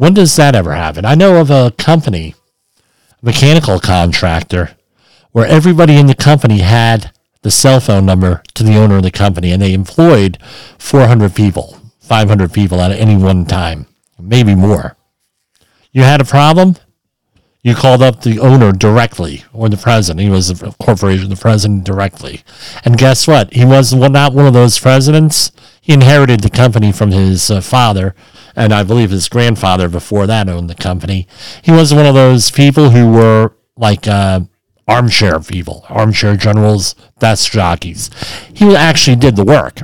When 0.00 0.14
does 0.14 0.34
that 0.36 0.54
ever 0.54 0.72
happen? 0.72 1.04
I 1.04 1.14
know 1.14 1.42
of 1.42 1.50
a 1.50 1.72
company, 1.72 2.34
mechanical 3.20 3.78
contractor, 3.78 4.70
where 5.32 5.44
everybody 5.44 5.98
in 5.98 6.06
the 6.06 6.14
company 6.14 6.60
had 6.60 7.12
the 7.42 7.50
cell 7.50 7.80
phone 7.80 8.06
number 8.06 8.42
to 8.54 8.62
the 8.62 8.78
owner 8.78 8.96
of 8.96 9.02
the 9.02 9.10
company, 9.10 9.52
and 9.52 9.60
they 9.60 9.74
employed 9.74 10.38
400 10.78 11.34
people, 11.34 11.76
500 11.98 12.50
people 12.50 12.80
at 12.80 12.92
any 12.92 13.14
one 13.14 13.44
time, 13.44 13.84
maybe 14.18 14.54
more. 14.54 14.96
You 15.92 16.04
had 16.04 16.22
a 16.22 16.24
problem, 16.24 16.76
you 17.62 17.74
called 17.74 18.00
up 18.00 18.22
the 18.22 18.38
owner 18.38 18.72
directly 18.72 19.44
or 19.52 19.68
the 19.68 19.76
president. 19.76 20.20
He 20.20 20.30
was 20.30 20.48
a 20.48 20.72
corporation, 20.82 21.28
the 21.28 21.36
president 21.36 21.84
directly. 21.84 22.40
And 22.86 22.96
guess 22.96 23.26
what? 23.26 23.52
He 23.52 23.66
was 23.66 23.92
not 23.92 24.32
one 24.32 24.46
of 24.46 24.54
those 24.54 24.78
presidents. 24.78 25.52
He 25.82 25.92
inherited 25.92 26.40
the 26.40 26.48
company 26.48 26.90
from 26.90 27.10
his 27.10 27.50
uh, 27.50 27.60
father, 27.60 28.14
and 28.56 28.72
I 28.72 28.82
believe 28.82 29.10
his 29.10 29.28
grandfather 29.28 29.88
before 29.88 30.26
that 30.26 30.48
owned 30.48 30.70
the 30.70 30.74
company. 30.74 31.26
He 31.62 31.70
was 31.70 31.94
one 31.94 32.06
of 32.06 32.14
those 32.14 32.50
people 32.50 32.90
who 32.90 33.10
were 33.12 33.52
like 33.76 34.06
uh, 34.06 34.40
armchair 34.86 35.40
people, 35.40 35.84
armchair 35.88 36.36
generals, 36.36 36.94
desk 37.18 37.52
jockeys. 37.52 38.10
He 38.52 38.74
actually 38.74 39.16
did 39.16 39.36
the 39.36 39.44
work 39.44 39.80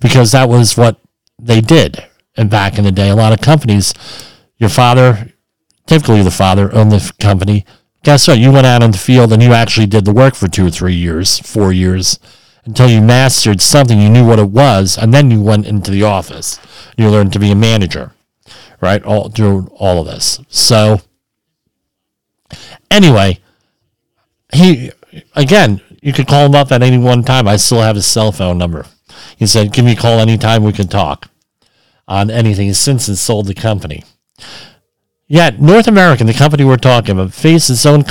because 0.00 0.32
that 0.32 0.48
was 0.48 0.76
what 0.76 0.98
they 1.40 1.60
did. 1.60 2.04
And 2.36 2.50
back 2.50 2.78
in 2.78 2.84
the 2.84 2.92
day, 2.92 3.10
a 3.10 3.16
lot 3.16 3.32
of 3.32 3.40
companies, 3.40 3.94
your 4.56 4.70
father, 4.70 5.32
typically 5.86 6.22
the 6.22 6.30
father, 6.30 6.74
owned 6.74 6.92
the 6.92 7.12
company. 7.20 7.64
Guess 8.02 8.26
what? 8.26 8.38
You 8.38 8.50
went 8.50 8.66
out 8.66 8.82
in 8.82 8.90
the 8.90 8.98
field 8.98 9.32
and 9.32 9.42
you 9.42 9.52
actually 9.52 9.86
did 9.86 10.04
the 10.04 10.12
work 10.12 10.34
for 10.34 10.48
two 10.48 10.66
or 10.66 10.70
three 10.70 10.94
years, 10.94 11.38
four 11.38 11.72
years, 11.72 12.18
until 12.64 12.88
you 12.88 13.00
mastered 13.00 13.60
something, 13.60 14.00
you 14.00 14.08
knew 14.08 14.26
what 14.26 14.38
it 14.38 14.50
was, 14.50 14.96
and 14.96 15.12
then 15.12 15.30
you 15.30 15.42
went 15.42 15.66
into 15.66 15.90
the 15.90 16.02
office. 16.02 16.60
You 16.96 17.10
learned 17.10 17.32
to 17.32 17.38
be 17.38 17.50
a 17.50 17.56
manager, 17.56 18.12
right? 18.80 19.02
All 19.04 19.28
through 19.28 19.70
all 19.74 20.00
of 20.00 20.06
this. 20.06 20.40
So, 20.48 21.00
anyway, 22.90 23.40
he 24.52 24.92
again, 25.34 25.80
you 26.00 26.12
could 26.12 26.26
call 26.26 26.46
him 26.46 26.54
up 26.54 26.72
at 26.72 26.82
any 26.82 26.98
one 26.98 27.22
time. 27.22 27.48
I 27.48 27.56
still 27.56 27.80
have 27.80 27.96
his 27.96 28.06
cell 28.06 28.32
phone 28.32 28.58
number. 28.58 28.86
He 29.36 29.46
said, 29.46 29.72
"Give 29.72 29.84
me 29.84 29.92
a 29.92 29.96
call 29.96 30.20
anytime 30.20 30.62
we 30.62 30.72
can 30.72 30.88
talk 30.88 31.28
on 32.06 32.30
anything." 32.30 32.66
He's 32.66 32.78
since 32.78 33.06
sold 33.20 33.46
the 33.46 33.54
company. 33.54 34.04
Yet 35.26 35.60
North 35.60 35.88
American, 35.88 36.26
the 36.26 36.34
company 36.34 36.64
we're 36.64 36.76
talking 36.76 37.12
about, 37.12 37.32
faced 37.32 37.70
its 37.70 37.86
own 37.86 38.04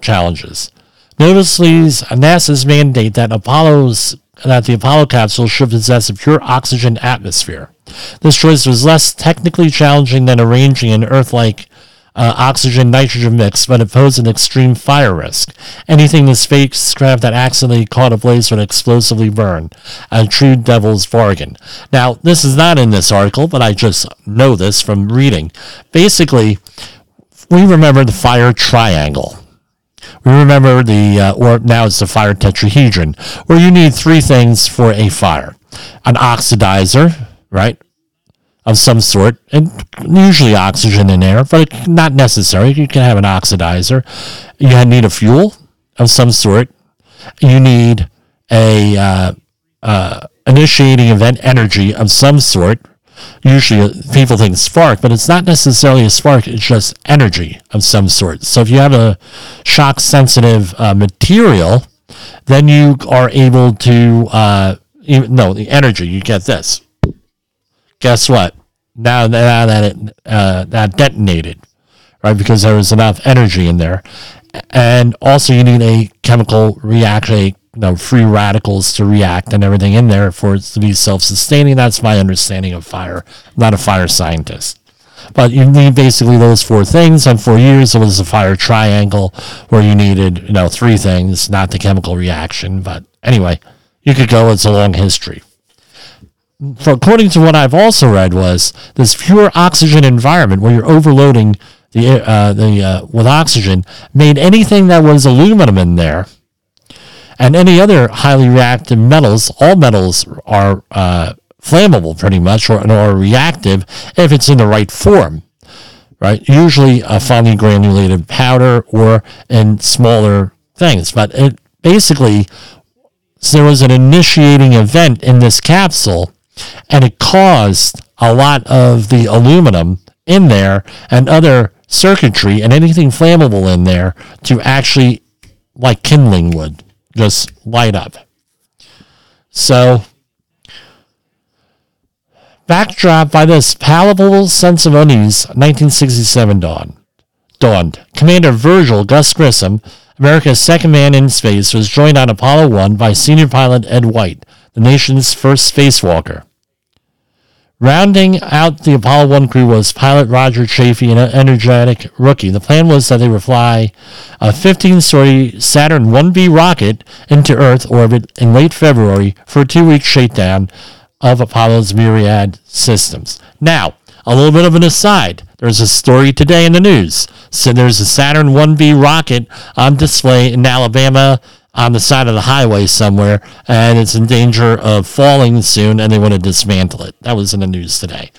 challenges. 0.00 0.70
Noticeably, 1.20 1.70
NASA's 2.16 2.64
mandate 2.64 3.12
that 3.14 3.30
Apollo's 3.30 4.16
that 4.42 4.64
the 4.64 4.72
Apollo 4.72 5.04
capsule 5.06 5.46
should 5.46 5.68
possess 5.68 6.08
a 6.08 6.14
pure 6.14 6.42
oxygen 6.42 6.96
atmosphere. 6.98 7.70
This 8.22 8.38
choice 8.38 8.64
was 8.64 8.86
less 8.86 9.12
technically 9.12 9.68
challenging 9.68 10.24
than 10.24 10.40
arranging 10.40 10.92
an 10.92 11.04
Earth-like 11.04 11.66
uh, 12.16 12.34
oxygen 12.38 12.90
nitrogen 12.90 13.36
mix, 13.36 13.66
but 13.66 13.82
it 13.82 13.92
posed 13.92 14.18
an 14.18 14.26
extreme 14.26 14.74
fire 14.74 15.14
risk. 15.14 15.54
Anything 15.86 16.24
the 16.24 16.34
spacecraft 16.34 17.20
that 17.20 17.34
accidentally 17.34 17.84
caught 17.84 18.14
ablaze 18.14 18.50
would 18.50 18.60
explosively 18.60 19.28
burn. 19.28 19.68
A 20.10 20.26
true 20.26 20.56
devil's 20.56 21.06
bargain. 21.06 21.58
Now, 21.92 22.14
this 22.14 22.44
is 22.44 22.56
not 22.56 22.78
in 22.78 22.90
this 22.90 23.12
article, 23.12 23.46
but 23.46 23.60
I 23.60 23.72
just 23.72 24.06
know 24.26 24.56
this 24.56 24.80
from 24.80 25.12
reading. 25.12 25.52
Basically, 25.92 26.58
we 27.50 27.66
remember 27.66 28.04
the 28.04 28.12
fire 28.12 28.54
triangle. 28.54 29.39
We 30.24 30.32
remember 30.32 30.82
the, 30.82 31.20
uh, 31.20 31.32
or 31.34 31.58
now 31.58 31.86
it's 31.86 31.98
the 31.98 32.06
fire 32.06 32.34
tetrahedron, 32.34 33.18
where 33.46 33.58
you 33.58 33.70
need 33.70 33.94
three 33.94 34.20
things 34.20 34.66
for 34.66 34.92
a 34.92 35.08
fire 35.08 35.56
an 36.04 36.16
oxidizer, 36.16 37.28
right? 37.50 37.80
of 38.66 38.78
some 38.78 39.00
sort, 39.00 39.38
and 39.52 39.70
usually 40.06 40.54
oxygen 40.54 41.10
in 41.10 41.22
air, 41.22 41.44
but 41.44 41.88
not 41.88 42.12
necessary. 42.12 42.70
You 42.70 42.86
can 42.86 43.02
have 43.02 43.16
an 43.16 43.24
oxidizer. 43.24 44.04
You 44.58 44.84
need 44.84 45.04
a 45.04 45.10
fuel 45.10 45.54
of 45.96 46.10
some 46.10 46.30
sort. 46.30 46.68
You 47.40 47.58
need 47.58 48.08
a 48.50 48.96
uh, 48.96 49.32
uh, 49.82 50.26
initiating 50.46 51.08
event 51.08 51.38
energy 51.42 51.94
of 51.94 52.10
some 52.10 52.38
sort. 52.40 52.80
Usually, 53.42 53.92
people 54.12 54.36
think 54.36 54.56
spark, 54.56 55.00
but 55.00 55.12
it's 55.12 55.28
not 55.28 55.44
necessarily 55.44 56.04
a 56.04 56.10
spark. 56.10 56.46
It's 56.46 56.66
just 56.66 56.98
energy 57.06 57.60
of 57.70 57.82
some 57.82 58.08
sort. 58.08 58.42
So, 58.42 58.60
if 58.60 58.68
you 58.68 58.78
have 58.78 58.92
a 58.92 59.18
shock 59.64 60.00
sensitive 60.00 60.74
uh, 60.78 60.94
material, 60.94 61.84
then 62.46 62.68
you 62.68 62.96
are 63.08 63.30
able 63.30 63.72
to 63.74 64.28
uh, 64.30 64.76
no 65.06 65.54
the 65.54 65.68
energy. 65.68 66.06
You 66.06 66.20
get 66.20 66.44
this 66.44 66.82
guess 68.00 68.28
what? 68.28 68.54
Now, 68.96 69.26
now 69.26 69.66
that 69.66 69.84
it 69.84 70.18
uh, 70.26 70.64
that 70.64 70.96
detonated, 70.96 71.60
right? 72.24 72.36
Because 72.36 72.62
there 72.62 72.74
was 72.74 72.90
enough 72.90 73.24
energy 73.24 73.68
in 73.68 73.76
there, 73.76 74.02
and 74.70 75.14
also 75.22 75.52
you 75.52 75.62
need 75.62 75.82
a 75.82 76.10
chemical 76.22 76.80
reaction, 76.82 77.54
you 77.74 77.80
know, 77.80 77.96
free 77.96 78.24
radicals 78.24 78.92
to 78.94 79.04
react 79.04 79.52
and 79.52 79.62
everything 79.62 79.92
in 79.92 80.08
there 80.08 80.32
for 80.32 80.56
it 80.56 80.62
to 80.62 80.80
be 80.80 80.92
self-sustaining. 80.92 81.76
That's 81.76 82.02
my 82.02 82.18
understanding 82.18 82.72
of 82.72 82.86
fire. 82.86 83.24
I'm 83.46 83.52
not 83.56 83.74
a 83.74 83.78
fire 83.78 84.08
scientist. 84.08 84.78
But 85.34 85.50
you 85.52 85.70
need 85.70 85.94
basically 85.94 86.38
those 86.38 86.62
four 86.62 86.84
things. 86.84 87.26
And 87.26 87.40
for 87.40 87.58
years, 87.58 87.94
it 87.94 87.98
was 87.98 88.18
a 88.18 88.24
fire 88.24 88.56
triangle 88.56 89.34
where 89.68 89.82
you 89.82 89.94
needed, 89.94 90.38
you 90.48 90.52
know, 90.52 90.68
three 90.68 90.96
things, 90.96 91.50
not 91.50 91.70
the 91.70 91.78
chemical 91.78 92.16
reaction. 92.16 92.82
But 92.82 93.04
anyway, 93.22 93.60
you 94.02 94.14
could 94.14 94.28
go. 94.28 94.50
It's 94.50 94.64
a 94.64 94.72
long 94.72 94.94
history 94.94 95.42
for, 96.78 96.90
according 96.90 97.30
to 97.30 97.40
what 97.40 97.54
I've 97.54 97.74
also 97.74 98.12
read, 98.12 98.34
was 98.34 98.72
this 98.94 99.14
pure 99.14 99.50
oxygen 99.54 100.04
environment 100.04 100.62
where 100.62 100.74
you're 100.74 100.86
overloading 100.86 101.56
the 101.92 102.22
uh, 102.26 102.52
the 102.52 102.82
uh, 102.82 103.06
with 103.06 103.26
oxygen 103.26 103.84
made 104.14 104.38
anything 104.38 104.86
that 104.88 105.02
was 105.02 105.26
aluminum 105.26 105.76
in 105.78 105.96
there 105.96 106.26
and 107.40 107.56
any 107.56 107.80
other 107.80 108.06
highly 108.08 108.48
reactive 108.48 108.98
metals. 108.98 109.50
All 109.60 109.74
metals 109.74 110.28
are 110.46 110.84
uh, 110.92 111.34
flammable, 111.60 112.16
pretty 112.16 112.38
much, 112.38 112.70
or, 112.70 112.88
or 112.88 113.16
reactive 113.16 113.84
if 114.16 114.30
it's 114.30 114.48
in 114.48 114.58
the 114.58 114.66
right 114.66 114.90
form. 114.90 115.42
right? 116.20 116.46
Usually 116.48 117.00
a 117.00 117.18
finely 117.18 117.56
granulated 117.56 118.28
powder 118.28 118.84
or 118.88 119.24
in 119.48 119.78
smaller 119.80 120.52
things. 120.74 121.12
But 121.12 121.34
it 121.34 121.58
basically, 121.82 122.46
there 123.52 123.64
was 123.64 123.82
an 123.82 123.90
initiating 123.90 124.74
event 124.74 125.22
in 125.22 125.38
this 125.38 125.60
capsule 125.60 126.32
and 126.90 127.04
it 127.04 127.18
caused 127.18 128.02
a 128.18 128.34
lot 128.34 128.66
of 128.66 129.08
the 129.08 129.24
aluminum 129.24 129.98
in 130.26 130.48
there 130.48 130.84
and 131.10 131.26
other 131.28 131.72
circuitry 131.86 132.62
and 132.62 132.72
anything 132.72 133.08
flammable 133.08 133.72
in 133.72 133.84
there 133.84 134.14
to 134.44 134.60
actually, 134.60 135.22
like 135.74 136.02
kindling 136.02 136.50
would, 136.50 136.84
just 137.16 137.66
light 137.66 137.94
up. 137.94 138.16
So, 139.50 140.04
backdrop 142.66 143.32
by 143.32 143.46
this 143.46 143.74
palpable 143.74 144.48
sense 144.48 144.86
of 144.86 144.94
unease, 144.94 145.46
1967 145.48 146.60
dawned. 146.60 146.96
Dawned. 147.58 148.06
Commander 148.16 148.52
Virgil 148.52 149.04
Gus 149.04 149.32
Grissom, 149.32 149.82
America's 150.18 150.60
second 150.60 150.92
man 150.92 151.14
in 151.14 151.28
space, 151.28 151.74
was 151.74 151.88
joined 151.88 152.16
on 152.16 152.30
Apollo 152.30 152.68
1 152.68 152.96
by 152.96 153.12
senior 153.12 153.48
pilot 153.48 153.84
Ed 153.86 154.04
White, 154.04 154.46
the 154.74 154.80
nation's 154.80 155.34
first 155.34 155.74
spacewalker. 155.74 156.44
Rounding 157.82 158.42
out 158.42 158.84
the 158.84 158.92
Apollo 158.92 159.28
1 159.28 159.48
crew 159.48 159.66
was 159.66 159.90
pilot 159.92 160.28
Roger 160.28 160.66
Chaffee, 160.66 161.10
an 161.10 161.16
energetic 161.16 162.10
rookie. 162.18 162.50
The 162.50 162.60
plan 162.60 162.88
was 162.88 163.08
that 163.08 163.16
they 163.16 163.28
would 163.28 163.42
fly 163.42 163.90
a 164.38 164.52
15 164.52 165.00
story 165.00 165.58
Saturn 165.58 166.08
1B 166.08 166.54
rocket 166.54 167.04
into 167.30 167.56
Earth 167.56 167.90
orbit 167.90 168.38
in 168.38 168.52
late 168.52 168.74
February 168.74 169.34
for 169.46 169.60
a 169.60 169.66
two 169.66 169.88
week 169.88 170.02
shakedown 170.02 170.68
of 171.22 171.40
Apollo's 171.40 171.94
myriad 171.94 172.58
systems. 172.64 173.40
Now, 173.62 173.94
a 174.26 174.36
little 174.36 174.52
bit 174.52 174.66
of 174.66 174.74
an 174.74 174.84
aside. 174.84 175.44
There's 175.56 175.80
a 175.80 175.86
story 175.86 176.34
today 176.34 176.66
in 176.66 176.72
the 176.72 176.80
news. 176.80 177.26
So 177.50 177.72
there's 177.72 177.98
a 177.98 178.06
Saturn 178.06 178.48
1B 178.48 179.02
rocket 179.02 179.46
on 179.74 179.96
display 179.96 180.52
in 180.52 180.66
Alabama 180.66 181.40
on 181.74 181.92
the 181.92 182.00
side 182.00 182.26
of 182.28 182.34
the 182.34 182.42
highway 182.42 182.86
somewhere, 182.86 183.40
and 183.68 183.98
it's 183.98 184.14
in 184.14 184.26
danger 184.26 184.78
of 184.78 185.06
falling 185.06 185.62
soon, 185.62 186.00
and 186.00 186.12
they 186.12 186.18
want 186.18 186.32
to 186.32 186.38
dismantle 186.38 187.04
it. 187.04 187.14
That 187.20 187.36
was 187.36 187.54
in 187.54 187.60
the 187.60 187.66
news 187.66 187.98
today. 187.98 188.32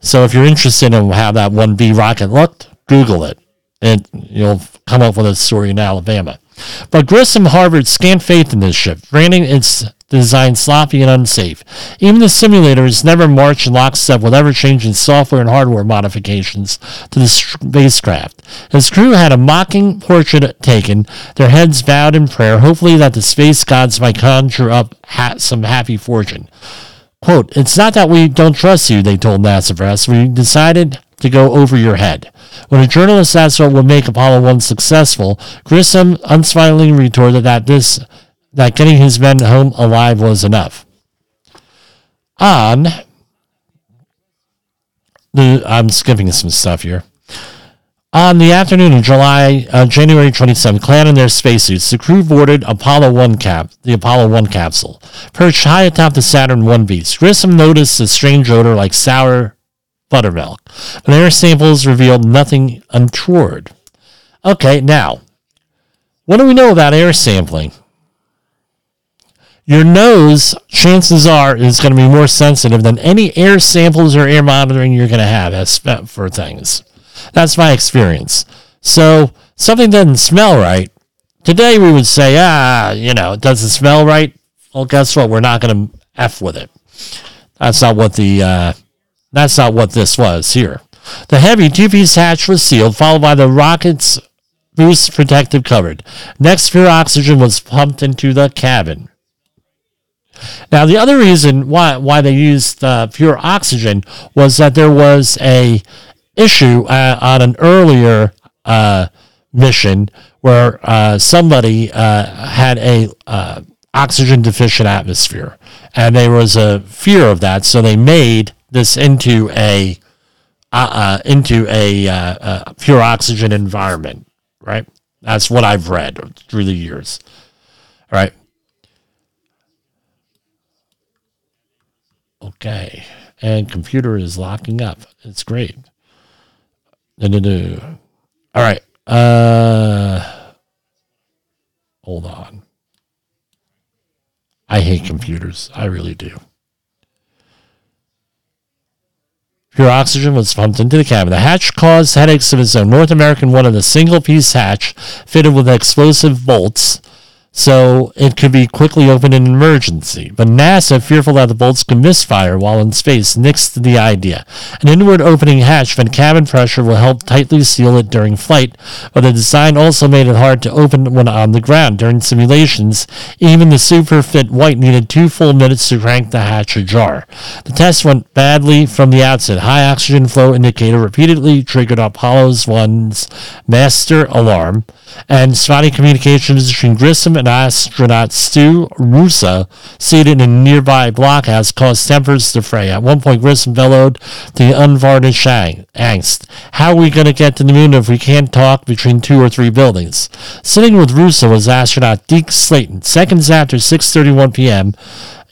So 0.00 0.24
if 0.24 0.32
you're 0.32 0.46
interested 0.46 0.94
in 0.94 1.10
how 1.10 1.32
that 1.32 1.52
1B 1.52 1.96
rocket 1.96 2.28
looked, 2.28 2.68
Google 2.86 3.24
it, 3.24 3.38
and 3.82 4.08
you'll 4.12 4.60
come 4.86 5.02
up 5.02 5.16
with 5.16 5.26
a 5.26 5.34
story 5.34 5.70
in 5.70 5.78
Alabama. 5.78 6.38
But 6.90 7.06
Grissom 7.06 7.46
Harvard 7.46 7.86
scant 7.86 8.22
faith 8.22 8.52
in 8.52 8.60
this 8.60 8.76
ship, 8.76 8.98
branding 9.10 9.44
its 9.44 9.84
design 10.10 10.54
sloppy 10.54 11.00
and 11.00 11.10
unsafe. 11.10 11.64
Even 12.00 12.20
the 12.20 12.28
simulator 12.28 12.60
simulators 12.60 13.04
never 13.04 13.28
marched 13.28 13.66
in 13.66 13.72
lockstep 13.72 14.20
with 14.20 14.34
ever-changing 14.34 14.92
software 14.92 15.40
and 15.40 15.50
hardware 15.50 15.84
modifications 15.84 16.78
to 17.10 17.18
the 17.18 17.28
spacecraft. 17.28 18.42
His 18.70 18.90
crew 18.90 19.12
had 19.12 19.32
a 19.32 19.36
mocking 19.36 20.00
portrait 20.00 20.60
taken, 20.62 21.06
their 21.36 21.48
heads 21.48 21.82
bowed 21.82 22.14
in 22.14 22.28
prayer, 22.28 22.58
hopefully 22.58 22.96
that 22.96 23.14
the 23.14 23.22
space 23.22 23.64
gods 23.64 24.00
might 24.00 24.18
conjure 24.18 24.70
up 24.70 24.94
ha- 25.06 25.36
some 25.38 25.62
happy 25.62 25.96
fortune. 25.96 26.48
Quote, 27.22 27.56
It's 27.56 27.76
not 27.76 27.94
that 27.94 28.08
we 28.08 28.28
don't 28.28 28.54
trust 28.54 28.90
you, 28.90 29.02
they 29.02 29.16
told 29.16 29.42
NASA 29.42 29.76
Press. 29.76 30.08
We 30.08 30.28
decided 30.28 30.98
to 31.20 31.30
go 31.30 31.54
over 31.54 31.76
your 31.76 31.96
head. 31.96 32.32
When 32.68 32.82
a 32.82 32.86
journalist 32.86 33.36
asked 33.36 33.60
what 33.60 33.72
would 33.72 33.86
make 33.86 34.08
Apollo 34.08 34.42
1 34.42 34.60
successful, 34.60 35.38
Grissom 35.64 36.16
unsmilingly 36.16 36.96
retorted 36.96 37.44
that 37.44 37.66
this 37.66 38.00
that 38.52 38.76
getting 38.76 38.96
his 38.96 39.20
men 39.20 39.40
home 39.40 39.72
alive 39.76 40.20
was 40.20 40.44
enough. 40.44 40.86
On 42.38 42.86
the, 45.32 45.62
I'm 45.66 45.88
skipping 45.88 46.32
some 46.32 46.50
stuff 46.50 46.82
here. 46.82 47.04
On 48.12 48.38
the 48.38 48.50
afternoon 48.50 48.92
of 48.92 49.04
July, 49.04 49.68
uh, 49.72 49.86
January 49.86 50.32
27, 50.32 50.80
clad 50.80 51.06
in 51.06 51.14
their 51.14 51.28
spacesuits, 51.28 51.88
the 51.88 51.98
crew 51.98 52.24
boarded 52.24 52.64
Apollo 52.66 53.12
1 53.12 53.36
cap, 53.36 53.70
the 53.82 53.92
Apollo 53.92 54.28
1 54.30 54.48
capsule. 54.48 55.00
Perched 55.32 55.62
high 55.62 55.84
atop 55.84 56.14
the 56.14 56.22
Saturn 56.22 56.62
1B. 56.62 57.16
Grissom 57.20 57.56
noticed 57.56 58.00
a 58.00 58.08
strange 58.08 58.50
odor 58.50 58.74
like 58.74 58.94
sour 58.94 59.56
buttermilk, 60.08 60.60
but 61.04 61.14
air 61.14 61.30
samples 61.30 61.86
revealed 61.86 62.24
nothing 62.24 62.82
untoward. 62.90 63.70
Okay, 64.44 64.80
now, 64.80 65.20
what 66.24 66.38
do 66.38 66.46
we 66.46 66.54
know 66.54 66.72
about 66.72 66.92
air 66.92 67.12
sampling? 67.12 67.70
Your 69.70 69.84
nose, 69.84 70.52
chances 70.66 71.28
are, 71.28 71.56
is 71.56 71.78
going 71.78 71.92
to 71.92 71.96
be 71.96 72.08
more 72.08 72.26
sensitive 72.26 72.82
than 72.82 72.98
any 72.98 73.36
air 73.36 73.60
samples 73.60 74.16
or 74.16 74.26
air 74.26 74.42
monitoring 74.42 74.92
you're 74.92 75.06
going 75.06 75.20
to 75.20 75.24
have 75.24 75.54
as 75.54 75.78
for 75.78 76.28
things. 76.28 76.82
That's 77.34 77.56
my 77.56 77.70
experience. 77.70 78.44
So 78.80 79.30
something 79.54 79.88
doesn't 79.88 80.16
smell 80.16 80.58
right. 80.58 80.90
Today 81.44 81.78
we 81.78 81.92
would 81.92 82.08
say, 82.08 82.36
ah, 82.36 82.90
you 82.90 83.14
know, 83.14 83.34
it 83.34 83.40
doesn't 83.40 83.68
smell 83.68 84.04
right. 84.04 84.36
Well, 84.74 84.86
guess 84.86 85.14
what? 85.14 85.30
We're 85.30 85.38
not 85.38 85.60
going 85.60 85.88
to 85.88 85.98
f 86.16 86.42
with 86.42 86.56
it. 86.56 86.68
That's 87.60 87.80
not 87.80 87.94
what 87.94 88.14
the 88.14 88.42
uh, 88.42 88.72
that's 89.30 89.56
not 89.56 89.72
what 89.72 89.92
this 89.92 90.18
was 90.18 90.52
here. 90.52 90.80
The 91.28 91.38
heavy 91.38 91.68
two-piece 91.68 92.16
hatch 92.16 92.48
was 92.48 92.60
sealed, 92.60 92.96
followed 92.96 93.22
by 93.22 93.36
the 93.36 93.48
rocket's 93.48 94.18
boost 94.74 95.14
protective 95.14 95.62
covered. 95.62 96.02
Next, 96.40 96.70
pure 96.70 96.88
oxygen 96.88 97.38
was 97.38 97.60
pumped 97.60 98.02
into 98.02 98.32
the 98.32 98.48
cabin. 98.48 99.09
Now, 100.70 100.86
the 100.86 100.96
other 100.96 101.18
reason 101.18 101.68
why 101.68 101.96
why 101.96 102.20
they 102.20 102.34
used 102.34 102.82
uh, 102.84 103.06
pure 103.08 103.38
oxygen 103.38 104.04
was 104.34 104.56
that 104.58 104.74
there 104.74 104.90
was 104.90 105.38
a 105.40 105.82
issue 106.36 106.84
uh, 106.84 107.18
on 107.20 107.42
an 107.42 107.56
earlier 107.58 108.32
uh, 108.64 109.08
mission 109.52 110.08
where 110.40 110.80
uh, 110.82 111.18
somebody 111.18 111.92
uh, 111.92 112.24
had 112.46 112.78
a 112.78 113.08
uh, 113.26 113.62
oxygen 113.92 114.42
deficient 114.42 114.88
atmosphere, 114.88 115.58
and 115.94 116.16
there 116.16 116.30
was 116.30 116.56
a 116.56 116.80
fear 116.80 117.26
of 117.26 117.40
that, 117.40 117.64
so 117.64 117.82
they 117.82 117.96
made 117.96 118.52
this 118.70 118.96
into 118.96 119.50
a 119.50 119.98
into 121.24 121.66
a 121.68 122.74
pure 122.78 123.02
oxygen 123.02 123.52
environment. 123.52 124.26
Right, 124.62 124.86
that's 125.20 125.50
what 125.50 125.64
I've 125.64 125.88
read 125.88 126.36
through 126.48 126.64
the 126.64 126.72
years. 126.72 127.18
All 128.12 128.18
right. 128.18 128.32
Okay. 132.50 133.04
And 133.40 133.70
computer 133.70 134.16
is 134.16 134.36
locking 134.36 134.82
up. 134.82 135.00
It's 135.22 135.42
great. 135.42 135.76
All 138.54 138.62
right. 138.62 138.80
Uh, 139.06 140.52
hold 142.04 142.26
on. 142.26 142.62
I 144.68 144.80
hate 144.80 145.04
computers. 145.04 145.70
I 145.74 145.86
really 145.86 146.14
do. 146.14 146.38
Pure 149.70 149.90
oxygen 149.90 150.34
was 150.34 150.52
pumped 150.52 150.80
into 150.80 150.96
the 150.96 151.04
cabin. 151.04 151.30
The 151.30 151.40
hatch 151.40 151.74
caused 151.74 152.14
headaches 152.14 152.52
of 152.52 152.60
its 152.60 152.74
own. 152.74 152.90
North 152.90 153.10
American 153.10 153.52
wanted 153.52 153.74
a 153.74 153.82
single 153.82 154.20
piece 154.20 154.52
hatch 154.52 154.92
fitted 155.26 155.54
with 155.54 155.68
explosive 155.68 156.44
bolts 156.44 157.00
so 157.52 158.12
it 158.14 158.36
could 158.36 158.52
be 158.52 158.66
quickly 158.66 159.10
opened 159.10 159.34
in 159.34 159.46
an 159.46 159.54
emergency. 159.54 160.30
But 160.30 160.48
NASA, 160.48 161.02
fearful 161.02 161.34
that 161.34 161.46
the 161.46 161.54
bolts 161.54 161.82
could 161.82 161.98
misfire 161.98 162.56
while 162.56 162.80
in 162.80 162.92
space, 162.92 163.36
nixed 163.36 163.82
the 163.82 163.98
idea. 163.98 164.46
An 164.80 164.88
inward 164.88 165.20
opening 165.20 165.58
hatch 165.58 165.98
when 165.98 166.08
cabin 166.08 166.46
pressure 166.46 166.84
will 166.84 166.96
help 166.96 167.24
tightly 167.24 167.64
seal 167.64 167.96
it 167.96 168.08
during 168.08 168.36
flight, 168.36 168.76
but 169.12 169.22
the 169.22 169.32
design 169.32 169.76
also 169.76 170.06
made 170.06 170.28
it 170.28 170.36
hard 170.36 170.62
to 170.62 170.70
open 170.70 171.12
when 171.12 171.28
on 171.28 171.52
the 171.52 171.60
ground. 171.60 171.98
During 171.98 172.20
simulations, 172.20 173.06
even 173.38 173.68
the 173.68 173.78
super 173.78 174.22
fit 174.22 174.50
White 174.50 174.78
needed 174.78 175.08
two 175.08 175.28
full 175.28 175.52
minutes 175.52 175.88
to 175.88 175.98
crank 175.98 176.30
the 176.30 176.40
hatch 176.40 176.76
ajar. 176.76 177.26
The 177.64 177.72
test 177.72 178.04
went 178.04 178.32
badly 178.34 178.86
from 178.86 179.10
the 179.10 179.22
outset. 179.22 179.58
High 179.58 179.84
oxygen 179.84 180.28
flow 180.28 180.54
indicator 180.54 180.98
repeatedly 180.98 181.62
triggered 181.62 181.98
Apollo's 181.98 182.66
1's 182.66 183.28
master 183.66 184.26
alarm 184.26 184.84
and 185.28 185.56
spotty 185.56 185.90
communications 185.90 186.70
between 186.70 186.94
Grissom 186.94 187.36
and 187.40 187.48
astronaut 187.48 188.32
Stu 188.32 188.86
Roosa, 188.98 189.66
seated 189.98 190.32
in 190.32 190.40
a 190.40 190.46
nearby 190.46 191.10
blockhouse, 191.10 191.74
caused 191.74 192.06
tempers 192.06 192.52
to 192.52 192.62
fray. 192.62 192.90
At 192.90 193.02
one 193.02 193.20
point, 193.20 193.40
Grissom 193.40 193.72
bellowed 193.72 194.18
the 194.54 194.72
unvarnished 194.72 195.46
angst. 195.46 196.46
How 196.72 196.90
are 196.90 196.96
we 196.96 197.10
going 197.10 197.26
to 197.26 197.32
get 197.32 197.56
to 197.56 197.64
the 197.64 197.72
moon 197.72 197.94
if 197.94 198.08
we 198.08 198.18
can't 198.18 198.52
talk 198.52 198.84
between 198.84 199.20
two 199.20 199.40
or 199.40 199.48
three 199.48 199.70
buildings? 199.70 200.28
Sitting 200.62 200.96
with 200.96 201.12
Roosa 201.12 201.48
was 201.48 201.66
astronaut 201.66 202.26
Deke 202.26 202.52
Slayton. 202.52 203.02
Seconds 203.02 203.50
after 203.50 203.78
6.31 203.78 204.54
p.m., 204.54 204.94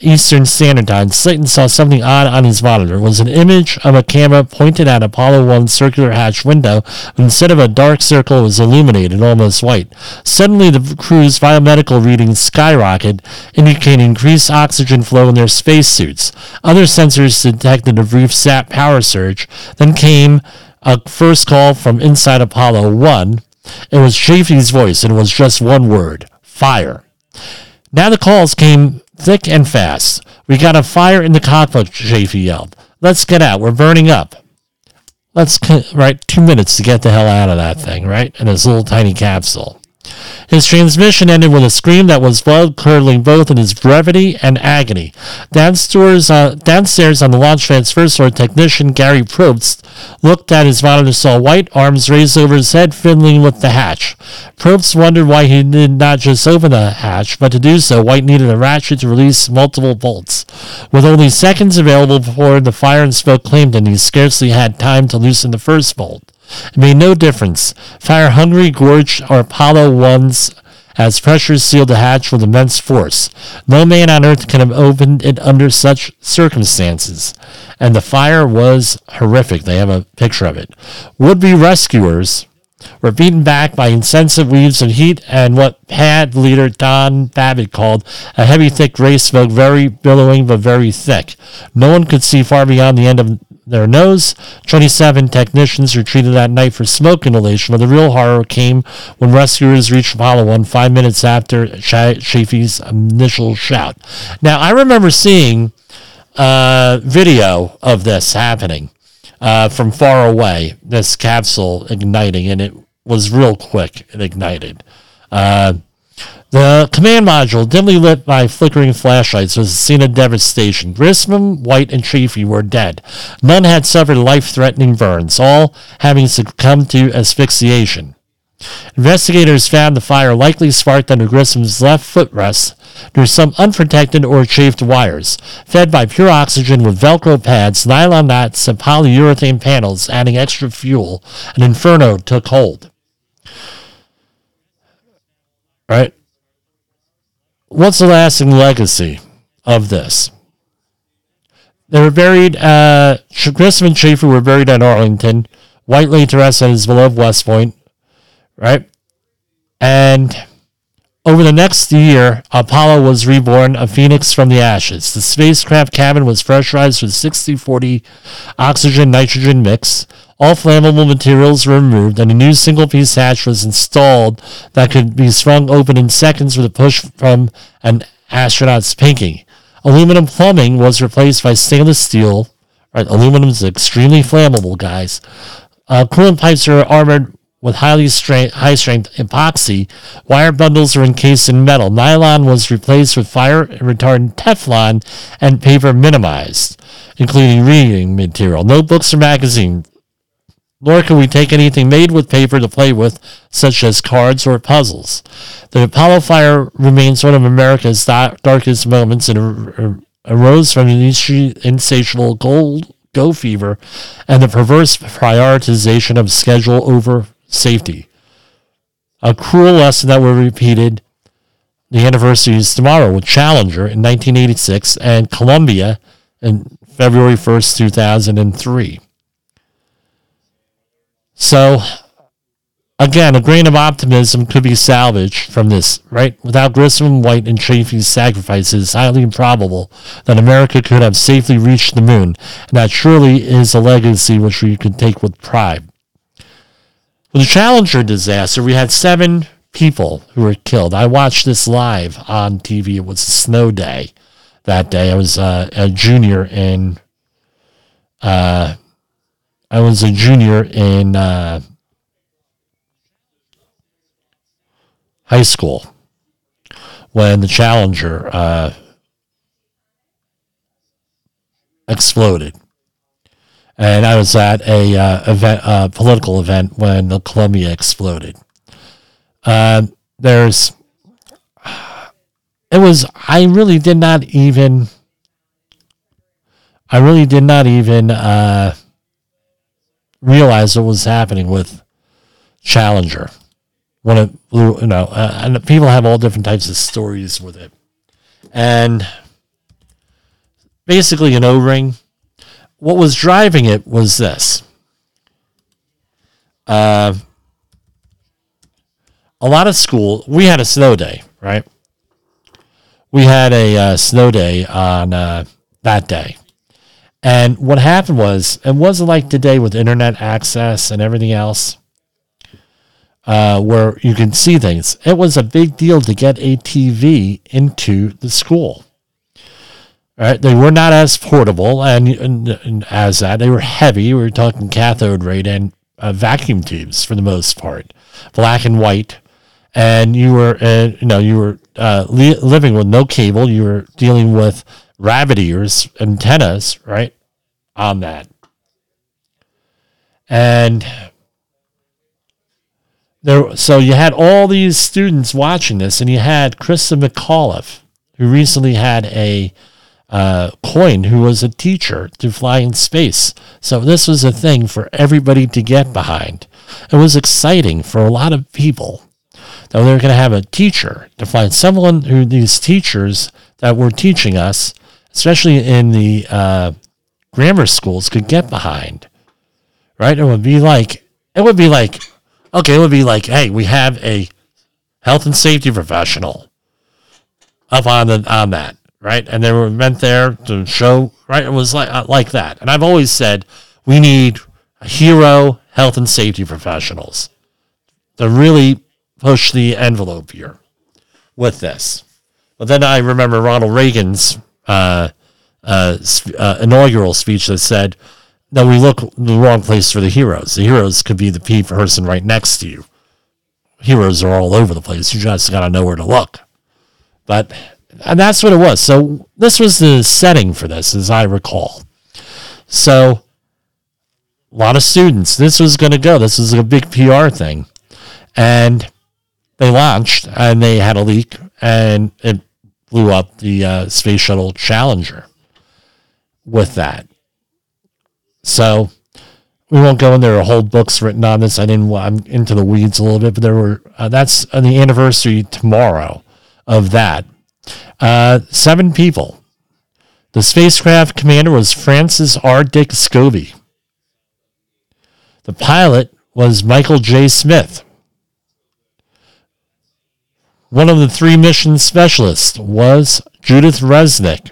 Eastern 0.01 0.45
Standard 0.45 0.87
Time, 0.87 1.09
Slayton 1.09 1.47
saw 1.47 1.67
something 1.67 2.01
odd 2.01 2.27
on 2.27 2.45
his 2.45 2.63
monitor. 2.63 2.95
It 2.95 3.01
was 3.01 3.19
an 3.19 3.27
image 3.27 3.77
of 3.83 3.95
a 3.95 4.03
camera 4.03 4.43
pointed 4.43 4.87
at 4.87 5.03
Apollo 5.03 5.45
1's 5.45 5.73
circular 5.73 6.11
hatch 6.11 6.45
window, 6.45 6.83
instead 7.17 7.51
of 7.51 7.59
a 7.59 7.67
dark 7.67 8.01
circle, 8.01 8.39
it 8.39 8.43
was 8.43 8.59
illuminated, 8.59 9.21
almost 9.21 9.61
white. 9.61 9.91
Suddenly, 10.23 10.69
the 10.69 10.95
crew's 10.95 11.39
biomedical 11.39 12.03
readings 12.03 12.39
skyrocketed, 12.49 13.19
indicating 13.53 14.05
increased 14.05 14.49
oxygen 14.49 15.03
flow 15.03 15.27
in 15.27 15.35
their 15.35 15.47
spacesuits. 15.47 16.31
Other 16.63 16.83
sensors 16.83 17.43
detected 17.43 17.99
a 17.99 18.03
brief 18.03 18.33
sap 18.33 18.69
power 18.69 19.01
surge, 19.01 19.47
then 19.77 19.93
came 19.93 20.41
a 20.81 21.01
first 21.09 21.45
call 21.45 21.73
from 21.73 21.99
inside 21.99 22.41
Apollo 22.41 22.95
1. 22.95 23.39
It 23.91 23.97
was 23.97 24.15
Chaffee's 24.15 24.69
voice, 24.69 25.03
and 25.03 25.13
it 25.13 25.17
was 25.17 25.31
just 25.31 25.61
one 25.61 25.89
word 25.89 26.29
fire. 26.41 27.03
Now 27.91 28.09
the 28.09 28.17
calls 28.17 28.53
came 28.53 29.01
thick 29.19 29.47
and 29.47 29.67
fast. 29.67 30.25
We 30.47 30.57
got 30.57 30.75
a 30.75 30.83
fire 30.83 31.21
in 31.21 31.33
the 31.33 31.39
cockpit, 31.39 31.91
Chaffee 31.91 32.39
yelled. 32.39 32.75
Let's 33.01 33.25
get 33.25 33.41
out. 33.41 33.59
We're 33.59 33.71
burning 33.71 34.09
up. 34.09 34.35
Let's, 35.35 35.59
right, 35.93 36.19
two 36.27 36.41
minutes 36.41 36.75
to 36.77 36.83
get 36.83 37.01
the 37.01 37.11
hell 37.11 37.27
out 37.27 37.49
of 37.49 37.57
that 37.57 37.79
thing, 37.79 38.07
right? 38.07 38.35
In 38.39 38.47
this 38.47 38.65
little 38.65 38.83
tiny 38.83 39.13
capsule. 39.13 39.78
His 40.49 40.65
transmission 40.65 41.29
ended 41.29 41.53
with 41.53 41.63
a 41.63 41.69
scream 41.69 42.07
that 42.07 42.23
was 42.23 42.41
blood 42.41 42.75
curdling 42.75 43.21
both 43.21 43.51
in 43.51 43.57
his 43.57 43.75
brevity 43.75 44.35
and 44.41 44.57
agony. 44.57 45.13
Downstairs, 45.51 46.31
uh, 46.31 46.55
downstairs 46.55 47.21
on 47.21 47.29
the 47.29 47.37
launch 47.37 47.67
pad's 47.67 47.91
first 47.91 48.17
floor, 48.17 48.31
technician 48.31 48.93
Gary 48.93 49.21
Propst 49.21 49.83
looked 50.23 50.51
at 50.51 50.65
his 50.65 50.81
monitor, 50.81 51.07
and 51.07 51.15
saw 51.15 51.37
white 51.37 51.69
arms 51.75 52.09
raised 52.09 52.35
over 52.35 52.55
his 52.55 52.71
head, 52.71 52.95
fiddling 52.95 53.43
with 53.43 53.61
the 53.61 53.69
hatch. 53.69 54.17
Probst 54.57 54.95
wondered 54.95 55.27
why 55.27 55.45
he 55.45 55.61
did 55.61 55.91
not 55.91 56.17
just 56.17 56.47
open 56.47 56.71
the 56.71 56.91
hatch, 56.91 57.37
but 57.37 57.51
to 57.51 57.59
do 57.59 57.77
so, 57.77 58.01
White 58.01 58.23
needed 58.23 58.49
a 58.49 58.57
ratchet 58.57 59.01
to 59.01 59.07
release 59.07 59.49
multiple 59.49 59.93
bolts. 59.93 60.45
With 60.91 61.05
only 61.05 61.29
seconds 61.29 61.77
available 61.77 62.19
before 62.19 62.59
the 62.59 62.71
fire 62.71 63.03
and 63.03 63.13
smoke 63.13 63.43
claimed 63.43 63.75
him, 63.75 63.85
he 63.85 63.97
scarcely 63.97 64.49
had 64.49 64.79
time 64.79 65.07
to 65.09 65.17
loosen 65.17 65.51
the 65.51 65.59
first 65.59 65.95
bolt. 65.95 66.23
It 66.67 66.77
made 66.77 66.97
no 66.97 67.15
difference. 67.15 67.73
Fire 67.99 68.31
Hungry 68.31 68.71
gorged 68.71 69.23
or 69.29 69.39
Apollo 69.39 69.91
1's 69.91 70.53
as 70.97 71.19
pressure 71.21 71.57
sealed 71.57 71.87
the 71.87 71.95
hatch 71.95 72.31
with 72.31 72.43
immense 72.43 72.77
force. 72.77 73.29
No 73.67 73.85
man 73.85 74.09
on 74.09 74.25
earth 74.25 74.49
could 74.49 74.59
have 74.59 74.71
opened 74.71 75.23
it 75.23 75.39
under 75.39 75.69
such 75.69 76.11
circumstances. 76.19 77.33
And 77.79 77.95
the 77.95 78.01
fire 78.01 78.45
was 78.45 79.01
horrific. 79.07 79.63
They 79.63 79.77
have 79.77 79.89
a 79.89 80.05
picture 80.17 80.45
of 80.45 80.57
it. 80.57 80.73
Would 81.17 81.39
be 81.39 81.53
rescuers 81.53 82.47
were 83.01 83.11
beaten 83.11 83.43
back 83.43 83.75
by 83.75 83.87
incessant 83.87 84.49
weaves 84.49 84.81
of 84.81 84.91
heat 84.91 85.21
and 85.27 85.55
what 85.55 85.85
pad 85.87 86.35
leader 86.35 86.69
Don 86.69 87.25
Babbitt 87.27 87.71
called 87.71 88.05
a 88.37 88.45
heavy, 88.45 88.69
thick 88.69 88.93
gray 88.93 89.17
smoke, 89.17 89.51
very 89.51 89.87
billowing 89.87 90.47
but 90.47 90.59
very 90.59 90.91
thick. 90.91 91.35
No 91.75 91.91
one 91.91 92.05
could 92.05 92.23
see 92.23 92.43
far 92.43 92.65
beyond 92.65 92.97
the 92.97 93.07
end 93.07 93.19
of 93.19 93.39
their 93.69 93.87
nose. 93.87 94.35
27 94.67 95.29
technicians 95.29 95.95
were 95.95 96.03
treated 96.03 96.33
that 96.33 96.51
night 96.51 96.73
for 96.73 96.85
smoke 96.85 97.25
inhalation, 97.25 97.73
but 97.73 97.79
the 97.79 97.87
real 97.87 98.11
horror 98.11 98.43
came 98.43 98.83
when 99.17 99.31
rescuers 99.31 99.91
reached 99.91 100.15
Apollo 100.15 100.45
1 100.45 100.63
five 100.65 100.91
minutes 100.91 101.23
after 101.23 101.67
Chaffee's 101.67 102.79
initial 102.81 103.55
shout. 103.55 103.97
Now, 104.41 104.59
I 104.59 104.71
remember 104.71 105.09
seeing 105.09 105.71
a 106.35 106.99
video 107.03 107.77
of 107.81 108.03
this 108.03 108.33
happening 108.33 108.91
uh, 109.41 109.69
from 109.69 109.91
far 109.91 110.27
away, 110.27 110.75
this 110.83 111.15
capsule 111.15 111.85
igniting, 111.87 112.47
and 112.47 112.61
it 112.61 112.73
was 113.05 113.31
real 113.31 113.55
quick. 113.55 114.07
It 114.13 114.21
ignited. 114.21 114.83
Uh, 115.31 115.73
the 116.51 116.89
command 116.91 117.27
module, 117.27 117.69
dimly 117.69 117.97
lit 117.97 118.25
by 118.25 118.47
flickering 118.47 118.93
flashlights, 118.93 119.57
was 119.57 119.69
a 119.69 119.75
scene 119.75 120.01
of 120.01 120.13
devastation. 120.13 120.93
Grissom, 120.93 121.63
White, 121.63 121.91
and 121.91 122.03
Chaffee 122.03 122.45
were 122.45 122.63
dead. 122.63 123.01
None 123.43 123.63
had 123.63 123.85
suffered 123.85 124.17
life-threatening 124.17 124.95
burns, 124.95 125.39
all 125.39 125.75
having 125.99 126.27
succumbed 126.27 126.89
to 126.91 127.11
asphyxiation. 127.13 128.15
Investigators 128.97 129.69
found 129.69 129.95
the 129.95 130.01
fire 130.01 130.35
likely 130.35 130.69
sparked 130.69 131.09
under 131.09 131.27
Grissom's 131.27 131.81
left 131.81 132.03
footrest 132.05 132.75
through 133.13 133.27
some 133.27 133.53
unprotected 133.57 134.25
or 134.25 134.43
chafed 134.43 134.81
wires, 134.81 135.37
fed 135.65 135.89
by 135.89 136.05
pure 136.05 136.29
oxygen 136.29 136.83
with 136.83 136.99
Velcro 136.99 137.41
pads, 137.41 137.87
nylon 137.87 138.27
knots, 138.27 138.67
and 138.67 138.77
polyurethane 138.77 139.61
panels, 139.61 140.09
adding 140.09 140.35
extra 140.35 140.69
fuel. 140.69 141.23
An 141.55 141.63
inferno 141.63 142.17
took 142.17 142.47
hold. 142.47 142.91
Right? 145.87 146.13
What's 147.69 147.99
the 147.99 148.07
lasting 148.07 148.51
legacy 148.51 149.19
of 149.65 149.89
this? 149.89 150.31
They 151.87 152.01
were 152.01 152.11
buried, 152.11 152.55
uh, 152.55 153.17
Grissom 153.53 153.87
and 153.87 153.95
Chaffee 153.95 154.27
were 154.27 154.41
buried 154.41 154.69
at 154.69 154.83
Arlington. 154.83 155.47
White 155.85 156.09
laid 156.09 156.29
to 156.29 156.37
rest 156.37 156.61
at 156.61 156.69
his 156.69 156.85
beloved 156.85 157.17
West 157.17 157.45
Point, 157.45 157.75
right? 158.55 158.87
And 159.81 160.35
over 161.25 161.43
the 161.43 161.51
next 161.51 161.91
year, 161.91 162.43
Apollo 162.51 163.03
was 163.03 163.25
reborn, 163.25 163.75
a 163.75 163.87
phoenix 163.87 164.33
from 164.33 164.49
the 164.49 164.59
ashes. 164.59 165.13
The 165.13 165.21
spacecraft 165.21 165.91
cabin 165.91 166.25
was 166.25 166.43
pressurized 166.43 167.01
with 167.01 167.13
60 167.13 167.55
40 167.55 168.03
oxygen 168.57 169.09
nitrogen 169.09 169.63
mix. 169.63 170.05
All 170.41 170.55
flammable 170.55 171.05
materials 171.05 171.67
were 171.67 171.75
removed, 171.75 172.17
and 172.17 172.31
a 172.31 172.33
new 172.33 172.53
single 172.53 172.87
piece 172.87 173.15
hatch 173.15 173.45
was 173.45 173.65
installed 173.65 174.41
that 174.71 174.89
could 174.89 175.13
be 175.13 175.31
sprung 175.31 175.69
open 175.69 175.97
in 175.97 176.07
seconds 176.07 176.55
with 176.55 176.65
a 176.65 176.69
push 176.69 177.01
from 177.17 177.49
an 177.83 178.03
astronaut's 178.31 178.95
pinky. 178.95 179.45
Aluminum 179.83 180.27
plumbing 180.27 180.77
was 180.77 181.01
replaced 181.01 181.43
by 181.43 181.55
stainless 181.55 181.99
steel. 181.99 182.47
Right, 182.93 183.07
aluminum 183.07 183.49
is 183.49 183.63
extremely 183.63 184.21
flammable, 184.21 184.77
guys. 184.77 185.19
Uh, 185.89 186.05
coolant 186.05 186.39
pipes 186.39 186.69
are 186.69 186.85
armored 186.85 187.33
with 187.61 187.75
highly 187.75 188.07
high 188.07 188.75
strength 188.75 189.13
epoxy. 189.15 189.89
Wire 190.25 190.53
bundles 190.53 190.95
were 190.95 191.03
encased 191.03 191.49
in 191.49 191.65
metal. 191.65 191.89
Nylon 191.89 192.45
was 192.45 192.71
replaced 192.71 193.17
with 193.17 193.27
fire 193.27 193.65
retardant 193.65 194.35
Teflon 194.35 195.03
and 195.41 195.61
paper 195.61 195.91
minimized, 195.91 196.81
including 197.17 197.65
reading 197.65 198.15
material. 198.15 198.63
Notebooks 198.63 199.13
or 199.13 199.17
magazines 199.17 199.88
nor 200.81 201.03
can 201.03 201.17
we 201.17 201.27
take 201.27 201.51
anything 201.51 201.89
made 201.89 202.11
with 202.11 202.29
paper 202.29 202.59
to 202.59 202.67
play 202.67 202.93
with, 202.93 203.19
such 203.49 203.83
as 203.83 204.01
cards 204.01 204.47
or 204.47 204.59
puzzles. 204.59 205.23
The 205.71 205.83
Apollo 205.83 206.21
fire 206.21 206.69
remains 206.73 207.23
one 207.23 207.35
of 207.35 207.43
America's 207.43 208.05
darkest 208.05 208.87
moments 208.87 209.27
and 209.27 209.37
er-, 209.37 209.75
er-, 209.77 209.99
arose 210.25 210.71
from 210.71 210.87
an 210.87 211.01
insatiable 211.01 212.35
gold 212.35 212.93
go 213.13 213.33
fever 213.33 213.77
and 214.27 214.41
the 214.41 214.47
perverse 214.47 214.95
prioritization 214.97 216.17
of 216.17 216.31
schedule 216.31 216.89
over 216.89 217.25
safety. 217.47 218.07
A 219.21 219.33
cruel 219.33 219.73
lesson 219.73 220.07
that 220.09 220.21
will 220.21 220.35
be 220.35 220.45
repeated 220.45 221.01
the 221.91 222.05
anniversaries 222.05 222.73
tomorrow 222.75 223.11
with 223.11 223.25
Challenger 223.25 223.81
in 223.81 224.01
1986 224.01 224.95
and 224.97 225.31
Columbia 225.31 225.99
in 226.41 226.77
February 226.87 227.33
1st, 227.33 227.77
2003. 227.77 228.99
So, 231.39 231.79
again, 232.99 233.33
a 233.33 233.41
grain 233.41 233.65
of 233.65 233.73
optimism 233.73 234.45
could 234.45 234.61
be 234.61 234.75
salvaged 234.75 235.51
from 235.51 235.69
this, 235.69 236.01
right? 236.11 236.37
Without 236.43 236.73
Grissom, 236.73 237.21
White, 237.21 237.47
and 237.47 237.57
Chaffee's 237.57 238.07
sacrifices, 238.07 238.83
it's 238.83 238.93
highly 238.93 239.21
improbable 239.21 239.89
that 240.25 240.37
America 240.37 240.81
could 240.81 241.01
have 241.01 241.15
safely 241.15 241.57
reached 241.57 241.95
the 241.95 242.01
moon, 242.01 242.35
and 242.67 242.73
that 242.73 242.91
surely 242.91 243.47
is 243.47 243.73
a 243.73 243.79
legacy 243.79 244.37
which 244.37 244.61
we 244.61 244.75
can 244.75 244.93
take 244.93 245.23
with 245.23 245.41
pride. 245.41 245.89
With 247.31 247.43
the 247.43 247.47
Challenger 247.47 248.03
disaster, 248.03 248.61
we 248.61 248.73
had 248.73 248.91
seven 248.91 249.47
people 249.71 250.23
who 250.33 250.43
were 250.43 250.55
killed. 250.55 250.93
I 250.93 251.05
watched 251.05 251.45
this 251.45 251.69
live 251.69 252.17
on 252.27 252.59
TV. 252.59 252.95
It 252.95 253.05
was 253.05 253.25
a 253.25 253.31
snow 253.31 253.71
day 253.71 254.11
that 254.65 254.91
day. 254.91 255.09
I 255.09 255.15
was 255.15 255.37
uh, 255.37 255.69
a 255.71 255.89
junior 255.89 256.45
in 256.45 256.97
uh, 258.21 258.75
I 259.71 259.81
was 259.81 260.01
a 260.01 260.11
junior 260.11 260.63
in 260.63 261.15
uh, 261.15 261.61
high 265.25 265.43
school 265.43 265.93
when 267.11 267.41
the 267.41 267.47
Challenger 267.47 268.29
uh, 268.33 268.73
exploded, 271.87 272.55
and 273.77 274.07
I 274.07 274.15
was 274.15 274.35
at 274.35 274.67
a 274.67 274.97
uh, 274.97 275.31
event, 275.31 275.61
uh, 275.63 275.87
political 275.89 276.39
event 276.39 276.77
when 276.77 277.09
the 277.09 277.19
Columbia 277.19 277.71
exploded. 277.71 278.37
Uh, 279.43 279.83
there's, 280.17 280.71
it 282.71 282.79
was. 282.79 283.05
I 283.13 283.45
really 283.45 283.77
did 283.77 283.97
not 283.97 284.23
even. 284.23 284.87
I 286.89 286.97
really 286.97 287.27
did 287.27 287.43
not 287.43 287.67
even 287.67 288.09
uh, 288.09 288.73
realize 290.21 290.75
what 290.75 290.85
was 290.85 291.03
happening 291.05 291.47
with 291.47 291.81
Challenger. 292.61 293.29
When 294.01 294.17
it 294.17 294.29
you 294.51 294.87
know, 294.87 295.05
uh, 295.11 295.41
and 295.43 295.65
people 295.67 295.87
have 295.87 296.05
all 296.05 296.17
different 296.17 296.45
types 296.45 296.69
of 296.69 296.77
stories 296.77 297.41
with 297.41 297.57
it. 297.57 297.71
And 298.53 299.05
basically, 300.85 301.35
an 301.35 301.43
O 301.43 301.59
ring. 301.59 301.95
What 302.77 302.95
was 302.95 303.15
driving 303.15 303.65
it 303.65 303.85
was 303.85 304.17
this. 304.17 304.63
Uh, 306.65 307.13
a 309.41 309.49
lot 309.49 309.67
of 309.67 309.75
school, 309.75 310.23
we 310.27 310.45
had 310.45 310.59
a 310.59 310.65
snow 310.65 310.95
day, 310.95 311.23
right? 311.41 311.65
We 313.11 313.23
had 313.23 313.51
a 313.53 313.77
uh, 313.77 313.97
snow 313.97 314.31
day 314.31 314.65
on 314.65 315.13
uh, 315.13 315.45
that 315.81 316.07
day. 316.07 316.37
And 317.21 317.57
what 317.57 317.79
happened 317.79 318.17
was, 318.17 318.59
it 318.63 318.75
wasn't 318.75 319.09
like 319.09 319.29
today 319.29 319.59
with 319.59 319.75
internet 319.75 320.21
access 320.21 320.89
and 320.89 321.01
everything 321.01 321.31
else, 321.31 321.77
uh, 323.25 323.61
where 323.61 323.97
you 324.01 324.15
can 324.15 324.31
see 324.31 324.57
things. 324.57 324.97
It 325.05 325.17
was 325.17 325.35
a 325.35 325.43
big 325.43 325.75
deal 325.75 325.99
to 326.01 326.13
get 326.13 326.39
a 326.39 326.57
TV 326.57 327.41
into 327.49 328.09
the 328.13 328.29
school. 328.29 328.85
Right? 330.17 330.41
They 330.41 330.53
were 330.53 330.71
not 330.71 330.91
as 330.91 331.17
portable 331.17 331.83
and, 331.83 332.07
and, 332.07 332.47
and 332.49 332.85
as 332.89 333.19
that. 333.19 333.39
They 333.39 333.49
were 333.49 333.61
heavy. 333.61 334.13
We 334.13 334.21
were 334.21 334.29
talking 334.29 334.67
cathode 334.67 335.23
ray 335.23 335.41
and 335.45 335.73
uh, 335.97 336.13
vacuum 336.13 336.61
tubes 336.61 337.05
for 337.05 337.15
the 337.15 337.21
most 337.21 337.57
part, 337.57 337.93
black 338.33 338.65
and 338.65 338.79
white. 338.79 339.19
And 339.75 340.15
you 340.15 340.33
were, 340.33 340.57
uh, 340.59 340.91
you 340.99 341.07
know, 341.07 341.19
you 341.19 341.37
were 341.37 341.59
uh, 341.75 342.05
li- 342.09 342.39
living 342.41 342.73
with 342.73 342.87
no 342.87 343.05
cable. 343.05 343.49
You 343.49 343.63
were 343.63 343.85
dealing 343.95 344.33
with 344.33 344.63
rabbit 344.99 345.39
ears, 345.39 345.89
antennas, 345.99 346.85
right, 346.85 347.15
on 347.75 348.01
that. 348.01 348.27
And 350.29 350.85
there, 353.23 353.55
so 353.55 353.79
you 353.79 353.93
had 353.93 354.13
all 354.13 354.47
these 354.47 354.77
students 354.77 355.33
watching 355.33 355.79
this, 355.79 355.99
and 355.99 356.09
you 356.09 356.19
had 356.19 356.57
Christa 356.57 356.99
McAuliffe, 357.01 357.81
who 358.17 358.29
recently 358.29 358.75
had 358.75 359.05
a 359.05 359.53
uh, 360.09 360.51
coin, 360.63 361.05
who 361.05 361.21
was 361.21 361.41
a 361.41 361.49
teacher 361.49 362.09
to 362.17 362.31
fly 362.31 362.59
in 362.59 362.73
space. 362.73 363.33
So 363.61 363.79
this 363.79 364.07
was 364.07 364.23
a 364.23 364.31
thing 364.31 364.67
for 364.67 364.89
everybody 364.91 365.47
to 365.47 365.61
get 365.61 365.93
behind. 365.93 366.47
It 366.91 366.97
was 366.97 367.15
exciting 367.15 367.83
for 367.83 368.05
a 368.05 368.11
lot 368.11 368.33
of 368.33 368.51
people 368.51 369.03
that 369.69 369.83
they 369.83 369.91
were 369.91 369.99
going 369.99 370.09
to 370.09 370.13
have 370.13 370.33
a 370.33 370.41
teacher 370.41 371.09
to 371.17 371.25
find 371.25 371.53
someone 371.53 372.03
who 372.03 372.25
these 372.25 372.59
teachers 372.59 373.31
that 373.59 373.77
were 373.77 373.91
teaching 373.91 374.35
us 374.35 374.73
especially 375.13 375.57
in 375.57 375.91
the 375.91 376.25
uh, 376.29 376.71
grammar 377.31 377.65
schools, 377.65 378.09
could 378.09 378.27
get 378.27 378.49
behind. 378.49 379.07
Right? 379.97 380.17
It 380.17 380.23
would 380.23 380.43
be 380.43 380.59
like 380.59 381.07
it 381.35 381.41
would 381.41 381.57
be 381.57 381.67
like 381.67 381.99
okay, 382.53 382.75
it 382.75 382.79
would 382.79 382.91
be 382.91 383.03
like, 383.03 383.25
hey, 383.25 383.49
we 383.49 383.65
have 383.65 384.03
a 384.03 384.27
health 385.01 385.25
and 385.25 385.35
safety 385.35 385.71
professional 385.71 386.49
up 387.69 387.85
on 387.85 388.07
the 388.07 388.25
on 388.31 388.49
that, 388.51 388.77
right? 388.99 389.27
And 389.27 389.43
they 389.43 389.51
were 389.51 389.69
meant 389.69 389.99
there 389.99 390.33
to 390.47 390.65
show, 390.65 391.13
right? 391.27 391.43
It 391.43 391.53
was 391.53 391.73
like 391.73 391.89
uh, 391.89 392.05
like 392.07 392.31
that. 392.31 392.59
And 392.61 392.69
I've 392.69 392.83
always 392.83 393.11
said 393.11 393.45
we 393.85 393.99
need 393.99 394.39
hero 394.83 395.59
health 395.71 395.97
and 395.97 396.09
safety 396.09 396.45
professionals 396.45 397.29
to 398.17 398.29
really 398.29 398.83
push 399.19 399.51
the 399.51 399.75
envelope 399.75 400.31
here 400.31 400.59
with 401.35 401.59
this. 401.59 402.03
But 402.57 402.67
then 402.67 402.83
I 402.83 402.97
remember 402.97 403.41
Ronald 403.41 403.73
Reagan's 403.73 404.37
uh, 404.67 405.09
uh, 405.63 405.97
uh, 406.37 406.57
inaugural 406.61 407.13
speech 407.13 407.47
that 407.47 407.59
said, 407.59 407.95
"No, 408.51 408.67
we 408.67 408.77
look 408.77 408.99
the 409.17 409.37
wrong 409.37 409.61
place 409.61 409.91
for 409.91 409.99
the 409.99 410.09
heroes. 410.09 410.55
The 410.55 410.63
heroes 410.63 411.01
could 411.01 411.17
be 411.17 411.29
the 411.29 411.63
person 411.63 412.05
right 412.05 412.23
next 412.23 412.59
to 412.59 412.69
you. 412.69 412.85
Heroes 413.81 414.23
are 414.23 414.39
all 414.39 414.53
over 414.53 414.73
the 414.73 414.81
place. 414.81 415.13
You 415.13 415.19
just 415.19 415.51
got 415.51 415.61
to 415.61 415.69
know 415.69 415.85
where 415.85 415.95
to 415.95 416.05
look." 416.05 416.39
But 417.25 417.51
and 418.05 418.19
that's 418.19 418.43
what 418.43 418.53
it 418.53 418.57
was. 418.57 418.79
So 418.79 419.27
this 419.37 419.59
was 419.59 419.79
the 419.79 420.03
setting 420.03 420.53
for 420.53 420.67
this, 420.67 420.95
as 420.95 421.09
I 421.09 421.23
recall. 421.23 421.83
So 422.67 423.23
a 424.51 424.55
lot 424.55 424.75
of 424.75 424.83
students. 424.83 425.37
This 425.37 425.59
was 425.59 425.77
going 425.77 425.91
to 425.91 425.97
go. 425.97 426.17
This 426.17 426.39
was 426.39 426.53
a 426.53 426.63
big 426.63 426.91
PR 426.91 427.29
thing, 427.29 427.65
and 428.35 428.91
they 429.59 429.69
launched 429.69 430.27
and 430.35 430.63
they 430.63 430.77
had 430.77 430.97
a 430.97 431.03
leak 431.03 431.35
and 431.61 432.11
it 432.23 432.41
blew 432.89 433.11
up 433.11 433.37
the 433.37 433.65
uh, 433.65 433.89
Space 433.89 434.21
Shuttle 434.21 434.51
Challenger 434.51 435.25
with 436.45 436.75
that. 436.75 437.07
So 438.43 438.89
we 439.69 439.79
won't 439.79 439.99
go 439.99 440.13
in 440.13 440.21
there. 440.21 440.39
A 440.39 440.43
whole 440.43 440.63
book's 440.63 441.01
written 441.01 441.23
on 441.23 441.39
this. 441.39 441.59
I 441.59 441.65
didn't. 441.65 441.93
I'm 441.93 442.19
into 442.25 442.55
the 442.55 442.65
weeds 442.65 442.99
a 442.99 443.03
little 443.03 443.19
bit, 443.19 443.35
but 443.35 443.43
there 443.43 443.55
were. 443.55 443.81
Uh, 443.97 444.09
that's 444.09 444.45
the 444.45 444.77
anniversary 444.77 445.43
tomorrow 445.43 446.23
of 446.65 446.91
that. 446.91 447.25
Uh, 447.99 448.39
seven 448.49 448.93
people. 448.93 449.43
The 450.31 450.43
spacecraft 450.43 451.15
commander 451.15 451.51
was 451.51 451.73
Francis 451.73 452.37
R. 452.37 452.63
Dick 452.63 452.89
Scobie. 452.89 453.55
The 455.43 455.53
pilot 455.53 456.13
was 456.35 456.63
Michael 456.63 456.99
J. 456.99 457.27
Smith. 457.27 457.83
One 460.69 460.89
of 460.89 460.99
the 460.99 461.09
three 461.09 461.35
mission 461.35 461.77
specialists 461.77 462.59
was 462.59 463.21
Judith 463.41 463.79
Resnik. 463.79 464.51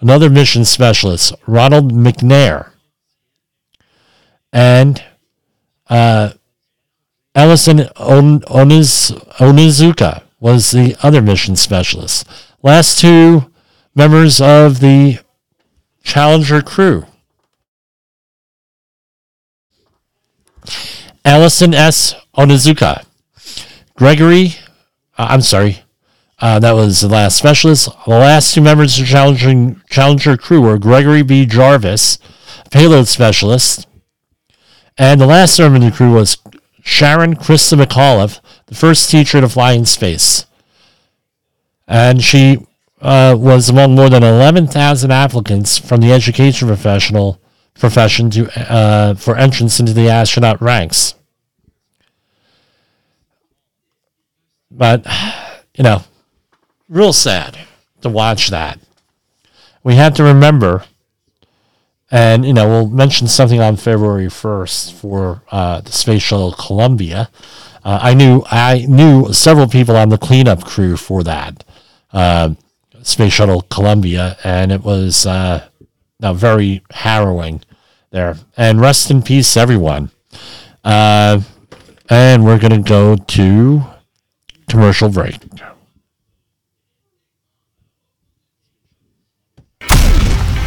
Another 0.00 0.28
mission 0.28 0.64
specialist, 0.64 1.32
Ronald 1.46 1.92
McNair. 1.92 2.70
And 4.52 5.02
uh, 5.88 6.30
Ellison 7.34 7.80
On- 7.96 8.40
Oniz- 8.40 9.12
Onizuka 9.36 10.22
was 10.40 10.72
the 10.72 10.96
other 11.04 11.22
mission 11.22 11.54
specialist. 11.54 12.26
Last 12.62 12.98
two 12.98 13.50
members 13.94 14.40
of 14.40 14.80
the 14.80 15.20
Challenger 16.02 16.62
crew. 16.62 17.06
Ellison 21.24 21.74
S. 21.74 22.14
Onizuka, 22.36 23.04
Gregory 23.94 24.54
uh, 25.18 25.26
I'm 25.30 25.42
sorry. 25.42 25.82
Uh, 26.38 26.58
that 26.58 26.72
was 26.72 27.00
the 27.00 27.08
last 27.08 27.36
specialist. 27.36 27.88
The 28.04 28.10
last 28.10 28.54
two 28.54 28.60
members 28.60 28.98
of 28.98 29.06
the 29.06 29.76
Challenger 29.88 30.36
crew 30.36 30.60
were 30.60 30.78
Gregory 30.78 31.22
B. 31.22 31.46
Jarvis, 31.46 32.18
payload 32.70 33.06
specialist, 33.06 33.86
and 34.98 35.20
the 35.20 35.26
last 35.26 35.58
member 35.58 35.76
of 35.76 35.82
the 35.82 35.96
crew 35.96 36.12
was 36.12 36.38
Sharon 36.82 37.36
Christa 37.36 37.82
McAuliffe, 37.82 38.40
the 38.66 38.74
first 38.74 39.08
teacher 39.08 39.40
to 39.40 39.48
fly 39.48 39.72
in 39.72 39.86
space. 39.86 40.46
And 41.86 42.22
she 42.22 42.66
uh, 43.00 43.36
was 43.38 43.68
among 43.68 43.94
more 43.94 44.08
than 44.08 44.22
11,000 44.22 45.10
applicants 45.10 45.78
from 45.78 46.00
the 46.00 46.12
education 46.12 46.68
professional 46.68 47.40
profession 47.74 48.30
to 48.30 48.72
uh, 48.72 49.14
for 49.14 49.36
entrance 49.36 49.80
into 49.80 49.92
the 49.92 50.08
astronaut 50.08 50.60
ranks. 50.60 51.14
But, 54.74 55.06
you 55.74 55.84
know, 55.84 56.02
real 56.88 57.12
sad 57.12 57.58
to 58.00 58.08
watch 58.08 58.48
that. 58.48 58.78
We 59.84 59.96
have 59.96 60.14
to 60.14 60.22
remember, 60.22 60.84
and, 62.10 62.44
you 62.44 62.54
know, 62.54 62.68
we'll 62.68 62.88
mention 62.88 63.26
something 63.26 63.60
on 63.60 63.76
February 63.76 64.26
1st 64.26 64.92
for 64.92 65.42
uh, 65.50 65.80
the 65.80 65.92
Space 65.92 66.22
Shuttle 66.22 66.52
Columbia. 66.52 67.30
Uh, 67.84 67.98
I 68.00 68.14
knew 68.14 68.44
I 68.46 68.86
knew 68.88 69.32
several 69.32 69.66
people 69.66 69.96
on 69.96 70.08
the 70.08 70.18
cleanup 70.18 70.64
crew 70.64 70.96
for 70.96 71.24
that 71.24 71.64
uh, 72.12 72.54
Space 73.02 73.32
Shuttle 73.32 73.62
Columbia, 73.62 74.36
and 74.44 74.70
it 74.70 74.82
was 74.82 75.26
uh, 75.26 75.66
very 76.20 76.82
harrowing 76.90 77.62
there. 78.10 78.36
And 78.56 78.80
rest 78.80 79.10
in 79.10 79.22
peace, 79.22 79.56
everyone. 79.56 80.10
Uh, 80.84 81.40
and 82.08 82.44
we're 82.44 82.58
going 82.58 82.82
to 82.82 82.88
go 82.88 83.16
to 83.16 83.82
commercial 84.72 85.10
break. 85.10 85.38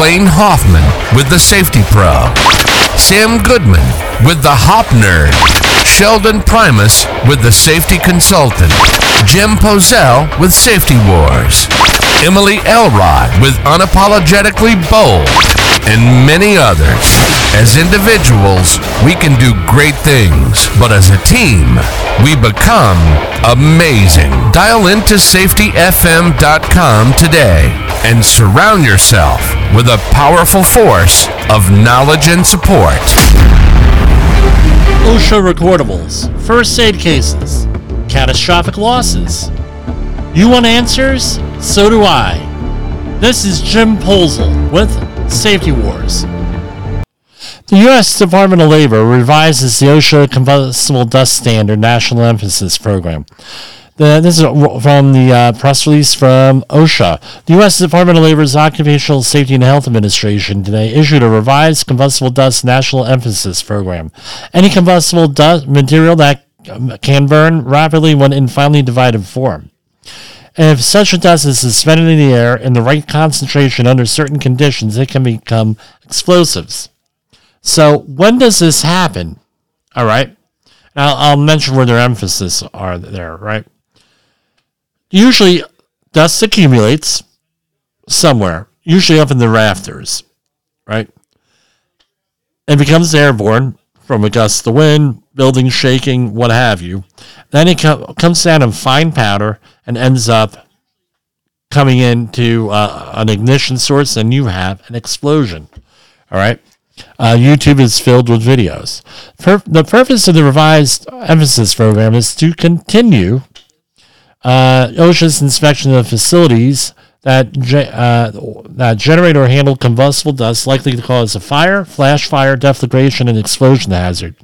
Blaine 0.00 0.24
Hoffman 0.24 0.80
with 1.14 1.28
the 1.28 1.38
Safety 1.38 1.82
Pro, 1.92 2.24
Sam 3.00 3.42
Goodman 3.42 3.80
with 4.28 4.42
the 4.44 4.52
Hop 4.52 4.84
Nerd, 4.92 5.32
Sheldon 5.88 6.44
Primus 6.44 7.08
with 7.26 7.42
the 7.42 7.50
Safety 7.50 7.98
Consultant, 7.98 8.70
Jim 9.24 9.56
Pozell 9.56 10.28
with 10.38 10.52
Safety 10.52 11.00
Wars, 11.08 11.64
Emily 12.20 12.60
Elrod 12.68 13.32
with 13.40 13.56
Unapologetically 13.64 14.76
Bold, 14.92 15.26
and 15.88 16.28
many 16.28 16.60
others. 16.60 17.02
As 17.56 17.74
individuals, 17.74 18.78
we 19.02 19.16
can 19.18 19.34
do 19.40 19.58
great 19.66 19.96
things, 20.06 20.68
but 20.78 20.92
as 20.92 21.10
a 21.10 21.18
team, 21.26 21.80
we 22.22 22.36
become 22.36 23.00
amazing. 23.42 24.30
Dial 24.52 24.86
into 24.86 25.16
safetyfm.com 25.16 27.02
today 27.18 27.74
and 28.04 28.24
surround 28.24 28.84
yourself 28.84 29.40
with 29.74 29.88
a 29.88 29.98
powerful 30.12 30.62
force 30.62 31.28
of 31.50 31.70
knowledge 31.70 32.28
and 32.28 32.46
support. 32.46 32.89
OSHA 35.06 35.52
recordables, 35.52 36.28
first 36.42 36.78
aid 36.78 36.98
cases, 36.98 37.66
catastrophic 38.08 38.76
losses. 38.76 39.50
You 40.34 40.48
want 40.48 40.66
answers? 40.66 41.38
So 41.60 41.90
do 41.90 42.02
I. 42.02 42.46
This 43.20 43.44
is 43.44 43.60
Jim 43.60 43.96
Posel 43.96 44.70
with 44.72 44.90
Safety 45.30 45.72
Wars. 45.72 46.22
The 47.66 47.76
U.S. 47.76 48.18
Department 48.18 48.62
of 48.62 48.70
Labor 48.70 49.04
revises 49.04 49.78
the 49.78 49.86
OSHA 49.86 50.30
Combustible 50.32 51.04
Dust 51.04 51.36
Standard 51.36 51.78
National 51.78 52.24
Emphasis 52.24 52.78
Program. 52.78 53.26
The, 54.00 54.18
this 54.18 54.38
is 54.38 54.44
from 54.82 55.12
the 55.12 55.30
uh, 55.30 55.52
press 55.52 55.86
release 55.86 56.14
from 56.14 56.62
OSHA. 56.70 57.44
The 57.44 57.52
U.S. 57.52 57.78
Department 57.78 58.16
of 58.16 58.24
Labor's 58.24 58.56
Occupational 58.56 59.22
Safety 59.22 59.52
and 59.52 59.62
Health 59.62 59.86
Administration 59.86 60.64
today 60.64 60.94
issued 60.94 61.22
a 61.22 61.28
revised 61.28 61.86
combustible 61.86 62.30
dust 62.30 62.64
national 62.64 63.04
emphasis 63.04 63.62
program. 63.62 64.10
Any 64.54 64.70
combustible 64.70 65.28
dust 65.28 65.68
material 65.68 66.16
that 66.16 66.46
um, 66.70 66.96
can 67.02 67.26
burn 67.26 67.62
rapidly 67.62 68.14
when 68.14 68.32
in 68.32 68.48
finely 68.48 68.80
divided 68.80 69.26
form. 69.26 69.70
If 70.56 70.80
such 70.80 71.12
a 71.12 71.18
dust 71.18 71.44
is 71.44 71.60
suspended 71.60 72.08
in 72.08 72.16
the 72.16 72.32
air 72.34 72.56
in 72.56 72.72
the 72.72 72.80
right 72.80 73.06
concentration 73.06 73.86
under 73.86 74.06
certain 74.06 74.38
conditions, 74.38 74.96
it 74.96 75.10
can 75.10 75.24
become 75.24 75.76
explosives. 76.02 76.88
So, 77.60 77.98
when 77.98 78.38
does 78.38 78.60
this 78.60 78.80
happen? 78.80 79.38
All 79.94 80.06
right. 80.06 80.34
I'll 80.96 81.36
mention 81.36 81.76
where 81.76 81.84
their 81.84 82.00
emphasis 82.00 82.62
are 82.72 82.96
there, 82.96 83.36
right? 83.36 83.66
Usually, 85.10 85.62
dust 86.12 86.42
accumulates 86.42 87.22
somewhere, 88.08 88.68
usually 88.82 89.20
up 89.20 89.30
in 89.30 89.38
the 89.38 89.48
rafters, 89.48 90.22
right? 90.86 91.08
And 92.68 92.78
becomes 92.78 93.14
airborne 93.14 93.78
from 94.02 94.24
a 94.24 94.30
gust 94.30 94.66
of 94.66 94.74
wind, 94.74 95.22
building 95.34 95.68
shaking, 95.68 96.34
what 96.34 96.50
have 96.50 96.82
you. 96.82 97.04
Then 97.50 97.68
it 97.68 97.80
co- 97.80 98.14
comes 98.14 98.42
down 98.42 98.62
in 98.62 98.72
fine 98.72 99.12
powder 99.12 99.58
and 99.86 99.96
ends 99.96 100.28
up 100.28 100.66
coming 101.70 101.98
into 101.98 102.68
uh, 102.70 103.12
an 103.14 103.28
ignition 103.28 103.78
source, 103.78 104.16
and 104.16 104.34
you 104.34 104.46
have 104.46 104.82
an 104.88 104.96
explosion. 104.96 105.68
All 106.30 106.38
right. 106.38 106.60
Uh, 107.18 107.34
YouTube 107.36 107.80
is 107.80 107.98
filled 107.98 108.28
with 108.28 108.44
videos. 108.44 109.02
Pur- 109.38 109.62
the 109.66 109.84
purpose 109.84 110.28
of 110.28 110.34
the 110.34 110.44
revised 110.44 111.08
emphasis 111.12 111.74
program 111.74 112.14
is 112.14 112.34
to 112.36 112.52
continue 112.52 113.42
uh, 114.42 114.88
OSHA's 114.96 115.42
inspection 115.42 115.92
of 115.92 116.08
facilities 116.08 116.94
that 117.22 117.52
ge- 117.52 117.74
uh, 117.74 118.32
that 118.68 118.96
generate 118.96 119.36
or 119.36 119.46
handle 119.46 119.76
combustible 119.76 120.32
dust 120.32 120.66
likely 120.66 120.92
to 120.92 121.02
cause 121.02 121.34
a 121.34 121.40
fire, 121.40 121.84
flash 121.84 122.26
fire, 122.26 122.56
deflagration, 122.56 123.28
and 123.28 123.36
explosion 123.36 123.92
hazard. 123.92 124.34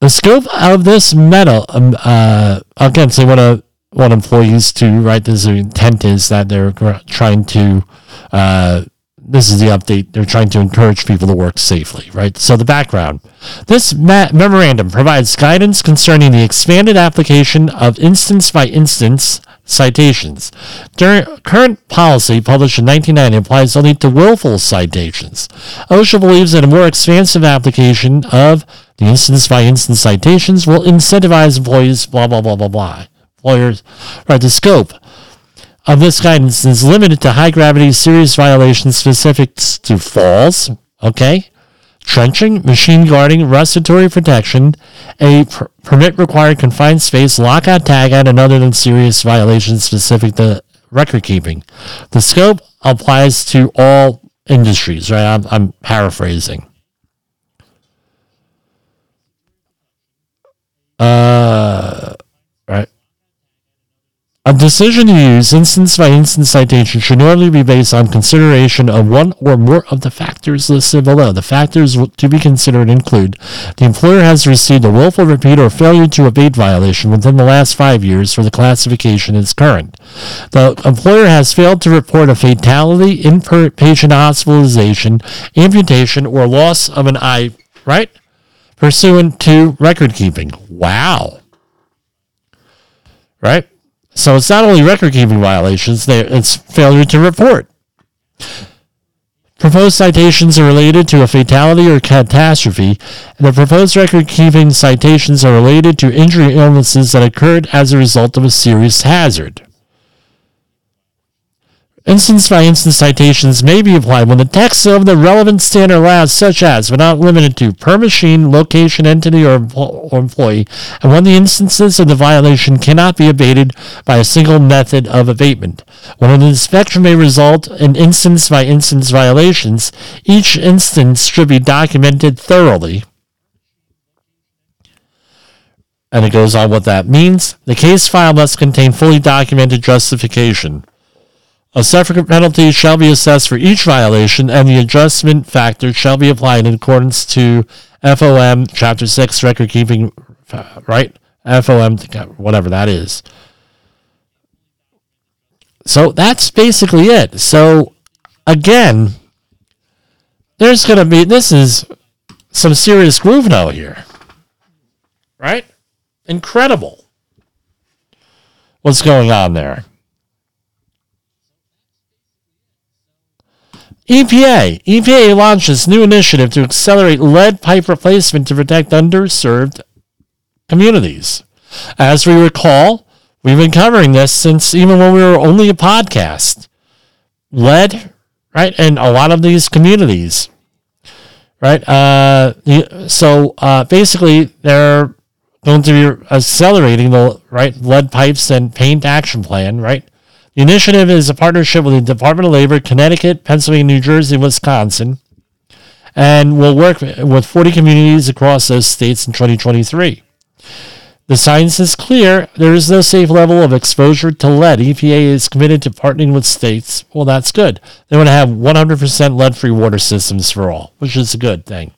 The 0.00 0.08
scope 0.08 0.46
of 0.54 0.84
this 0.84 1.12
memo, 1.14 1.66
um, 1.68 1.94
uh, 2.02 2.60
again, 2.78 3.10
so 3.10 3.26
want 3.26 3.38
to 3.38 3.62
want 3.92 4.14
employees 4.14 4.72
to 4.74 5.00
write 5.00 5.24
this. 5.24 5.44
Intent 5.44 6.04
is 6.06 6.30
that 6.30 6.48
they're 6.48 6.72
trying 7.06 7.44
to 7.46 7.84
uh, 8.32 8.84
this 9.22 9.50
is 9.50 9.60
the 9.60 9.66
update. 9.66 10.12
They're 10.12 10.24
trying 10.24 10.48
to 10.50 10.60
encourage 10.60 11.06
people 11.06 11.28
to 11.28 11.34
work 11.34 11.58
safely, 11.58 12.10
right? 12.12 12.36
So, 12.36 12.56
the 12.56 12.64
background 12.64 13.20
this 13.66 13.94
ma- 13.94 14.30
memorandum 14.32 14.90
provides 14.90 15.34
guidance 15.36 15.82
concerning 15.82 16.32
the 16.32 16.44
expanded 16.44 16.96
application 16.96 17.68
of 17.70 17.98
instance 17.98 18.50
by 18.50 18.66
instance 18.66 19.40
citations. 19.64 20.50
During 20.96 21.24
current 21.38 21.86
policy 21.88 22.40
published 22.40 22.78
in 22.78 22.86
1990 22.86 23.36
applies 23.36 23.76
only 23.76 23.94
to 23.94 24.10
willful 24.10 24.58
citations. 24.58 25.48
OSHA 25.90 26.20
believes 26.20 26.52
that 26.52 26.64
a 26.64 26.66
more 26.66 26.86
expansive 26.86 27.44
application 27.44 28.24
of 28.26 28.66
the 28.96 29.06
instance 29.06 29.48
by 29.48 29.62
instance 29.62 30.00
citations 30.00 30.66
will 30.66 30.82
incentivize 30.82 31.58
employees, 31.58 32.06
blah, 32.06 32.26
blah, 32.26 32.40
blah, 32.40 32.56
blah, 32.56 32.68
blah. 32.68 33.06
Employers, 33.38 33.82
right? 34.28 34.40
The 34.40 34.50
scope 34.50 34.92
of 35.86 36.00
this 36.00 36.20
guidance 36.20 36.64
is 36.64 36.84
limited 36.84 37.20
to 37.22 37.32
high 37.32 37.50
gravity 37.50 37.92
serious 37.92 38.34
violations 38.36 38.96
specific 38.96 39.54
to 39.54 39.98
falls, 39.98 40.70
okay, 41.02 41.50
trenching, 42.00 42.62
machine 42.62 43.06
guarding, 43.06 43.48
respiratory 43.48 44.08
protection, 44.08 44.74
a 45.20 45.44
per- 45.44 45.68
permit 45.82 46.18
required 46.18 46.58
confined 46.58 47.02
space, 47.02 47.38
lockout, 47.38 47.84
tagout, 47.84 48.28
and 48.28 48.38
other 48.38 48.58
than 48.58 48.72
serious 48.72 49.22
violations 49.22 49.84
specific 49.84 50.34
to 50.36 50.62
record 50.90 51.22
keeping. 51.22 51.62
The 52.10 52.20
scope 52.20 52.60
applies 52.82 53.44
to 53.46 53.70
all 53.76 54.30
industries, 54.48 55.10
right? 55.10 55.34
I'm, 55.34 55.46
I'm 55.50 55.72
paraphrasing. 55.82 56.66
Uh. 60.98 62.14
A 64.46 64.54
decision 64.54 65.08
to 65.08 65.12
use 65.12 65.52
instance 65.52 65.98
by 65.98 66.08
instance 66.08 66.48
citation 66.48 67.02
should 67.02 67.18
normally 67.18 67.50
be 67.50 67.62
based 67.62 67.92
on 67.92 68.08
consideration 68.08 68.88
of 68.88 69.06
one 69.06 69.34
or 69.38 69.58
more 69.58 69.84
of 69.90 70.00
the 70.00 70.10
factors 70.10 70.70
listed 70.70 71.04
below. 71.04 71.30
The 71.30 71.42
factors 71.42 71.98
to 72.16 72.26
be 72.26 72.38
considered 72.38 72.88
include 72.88 73.36
the 73.76 73.84
employer 73.84 74.22
has 74.22 74.46
received 74.46 74.86
a 74.86 74.90
willful 74.90 75.26
repeat 75.26 75.58
or 75.58 75.68
failure 75.68 76.06
to 76.06 76.26
abate 76.26 76.56
violation 76.56 77.10
within 77.10 77.36
the 77.36 77.44
last 77.44 77.74
five 77.74 78.02
years 78.02 78.32
for 78.32 78.42
the 78.42 78.50
classification 78.50 79.36
is 79.36 79.52
current. 79.52 80.00
The 80.52 80.80
employer 80.86 81.26
has 81.26 81.52
failed 81.52 81.82
to 81.82 81.90
report 81.90 82.30
a 82.30 82.34
fatality, 82.34 83.22
inpatient 83.22 84.10
hospitalization, 84.10 85.20
amputation, 85.54 86.24
or 86.24 86.46
loss 86.48 86.88
of 86.88 87.06
an 87.06 87.18
eye, 87.18 87.50
right? 87.84 88.10
Pursuant 88.76 89.38
to 89.40 89.76
record 89.78 90.14
keeping. 90.14 90.50
Wow. 90.70 91.40
Right? 93.42 93.68
So 94.14 94.36
it's 94.36 94.50
not 94.50 94.64
only 94.64 94.82
record 94.82 95.12
keeping 95.12 95.40
violations, 95.40 96.06
it's 96.08 96.56
failure 96.56 97.04
to 97.06 97.18
report. 97.20 97.68
Proposed 99.58 99.94
citations 99.94 100.58
are 100.58 100.64
related 100.64 101.06
to 101.08 101.22
a 101.22 101.26
fatality 101.26 101.86
or 101.90 102.00
catastrophe, 102.00 102.98
and 103.36 103.46
the 103.46 103.52
proposed 103.52 103.94
record 103.94 104.26
keeping 104.26 104.70
citations 104.70 105.44
are 105.44 105.52
related 105.52 105.98
to 105.98 106.12
injury 106.12 106.54
illnesses 106.54 107.12
that 107.12 107.22
occurred 107.22 107.68
as 107.72 107.92
a 107.92 107.98
result 107.98 108.38
of 108.38 108.44
a 108.44 108.50
serious 108.50 109.02
hazard. 109.02 109.66
Instance 112.10 112.48
by 112.48 112.64
instance 112.64 112.96
citations 112.96 113.62
may 113.62 113.82
be 113.82 113.94
applied 113.94 114.26
when 114.26 114.38
the 114.38 114.44
text 114.44 114.84
of 114.84 115.06
the 115.06 115.16
relevant 115.16 115.62
standard 115.62 115.94
allows, 115.94 116.32
such 116.32 116.60
as, 116.60 116.90
but 116.90 116.98
not 116.98 117.20
limited 117.20 117.56
to, 117.58 117.72
per 117.72 117.96
machine, 117.96 118.50
location, 118.50 119.06
entity, 119.06 119.46
or, 119.46 119.54
employee, 120.10 120.66
and 121.02 121.12
when 121.12 121.22
the 121.22 121.36
instances 121.36 122.00
of 122.00 122.08
the 122.08 122.16
violation 122.16 122.78
cannot 122.78 123.16
be 123.16 123.28
abated 123.28 123.70
by 124.04 124.16
a 124.16 124.24
single 124.24 124.58
method 124.58 125.06
of 125.06 125.28
abatement. 125.28 125.84
When 126.18 126.32
an 126.32 126.42
inspection 126.42 127.02
may 127.02 127.14
result 127.14 127.68
in 127.68 127.94
instance 127.94 128.48
by 128.48 128.64
instance 128.64 129.10
violations, 129.10 129.92
each 130.24 130.58
instance 130.58 131.26
should 131.26 131.46
be 131.46 131.60
documented 131.60 132.40
thoroughly. 132.40 133.04
And 136.10 136.24
it 136.24 136.32
goes 136.32 136.56
on 136.56 136.70
what 136.70 136.82
that 136.86 137.06
means. 137.06 137.56
The 137.66 137.76
case 137.76 138.08
file 138.08 138.34
must 138.34 138.58
contain 138.58 138.90
fully 138.90 139.20
documented 139.20 139.82
justification. 139.82 140.84
A 141.72 141.84
separate 141.84 142.26
penalty 142.26 142.72
shall 142.72 142.96
be 142.96 143.12
assessed 143.12 143.48
for 143.48 143.56
each 143.56 143.84
violation, 143.84 144.50
and 144.50 144.68
the 144.68 144.78
adjustment 144.78 145.46
factor 145.46 145.92
shall 145.92 146.16
be 146.16 146.28
applied 146.28 146.66
in 146.66 146.74
accordance 146.74 147.24
to 147.26 147.64
FOM 148.02 148.66
Chapter 148.66 149.06
6 149.06 149.44
record 149.44 149.70
keeping, 149.70 150.12
uh, 150.52 150.80
right? 150.88 151.16
FOM, 151.46 151.96
whatever 152.38 152.68
that 152.70 152.88
is. 152.88 153.22
So 155.86 156.10
that's 156.10 156.50
basically 156.50 157.06
it. 157.06 157.38
So, 157.38 157.94
again, 158.48 159.10
there's 160.58 160.84
going 160.84 160.98
to 160.98 161.04
be, 161.04 161.24
this 161.24 161.52
is 161.52 161.86
some 162.50 162.74
serious 162.74 163.20
groove 163.20 163.48
now 163.48 163.68
here. 163.68 164.04
Right? 165.38 165.64
Incredible. 166.26 167.04
What's 168.82 169.02
going 169.02 169.30
on 169.30 169.52
there? 169.52 169.84
EPA. 174.10 174.82
EPA 174.82 175.36
launches 175.36 175.86
new 175.86 176.02
initiative 176.02 176.50
to 176.50 176.62
accelerate 176.62 177.20
lead 177.20 177.62
pipe 177.62 177.86
replacement 177.86 178.48
to 178.48 178.56
protect 178.56 178.90
underserved 178.90 179.80
communities. 180.68 181.44
As 181.96 182.26
we 182.26 182.34
recall, 182.34 183.06
we've 183.44 183.56
been 183.56 183.70
covering 183.70 184.10
this 184.10 184.32
since 184.32 184.74
even 184.74 184.98
when 184.98 185.14
we 185.14 185.20
were 185.20 185.38
only 185.38 185.68
a 185.68 185.74
podcast. 185.74 186.66
Lead, 187.52 188.12
right, 188.52 188.76
in 188.80 188.98
a 188.98 189.12
lot 189.12 189.30
of 189.30 189.42
these 189.42 189.68
communities, 189.68 190.48
right? 191.60 191.88
Uh, 191.88 192.54
so 193.06 193.54
uh, 193.58 193.84
basically, 193.84 194.46
they're 194.62 195.14
going 195.64 195.82
to 195.82 195.92
be 195.92 196.26
accelerating 196.32 197.10
the 197.10 197.40
right 197.50 197.76
lead 197.76 198.10
pipes 198.10 198.50
and 198.50 198.74
paint 198.74 199.04
action 199.04 199.44
plan, 199.44 199.80
right? 199.80 200.04
The 200.54 200.62
initiative 200.62 201.08
is 201.08 201.30
a 201.30 201.34
partnership 201.34 201.84
with 201.84 201.94
the 201.94 202.14
Department 202.14 202.46
of 202.46 202.52
Labor, 202.52 202.80
Connecticut, 202.80 203.44
Pennsylvania, 203.44 203.94
New 203.94 204.00
Jersey, 204.00 204.36
Wisconsin, 204.36 205.18
and 206.16 206.58
will 206.58 206.76
work 206.76 207.00
with 207.00 207.46
40 207.46 207.70
communities 207.70 208.28
across 208.28 208.66
those 208.66 208.86
states 208.86 209.26
in 209.26 209.32
2023. 209.32 210.22
The 211.28 211.36
science 211.36 211.78
is 211.78 211.94
clear. 211.94 212.48
There 212.56 212.74
is 212.74 212.90
no 212.90 213.02
safe 213.02 213.30
level 213.30 213.62
of 213.62 213.72
exposure 213.72 214.32
to 214.32 214.48
lead. 214.48 214.80
EPA 214.80 215.20
is 215.20 215.48
committed 215.48 215.80
to 215.82 215.90
partnering 215.90 216.34
with 216.34 216.44
states. 216.44 217.04
Well, 217.14 217.24
that's 217.24 217.52
good. 217.52 217.80
They 218.08 218.16
want 218.16 218.26
to 218.26 218.32
have 218.32 218.48
100% 218.48 219.36
lead 219.36 219.56
free 219.56 219.70
water 219.70 220.00
systems 220.00 220.50
for 220.50 220.72
all, 220.72 220.94
which 220.98 221.16
is 221.16 221.32
a 221.32 221.38
good 221.38 221.64
thing. 221.64 221.92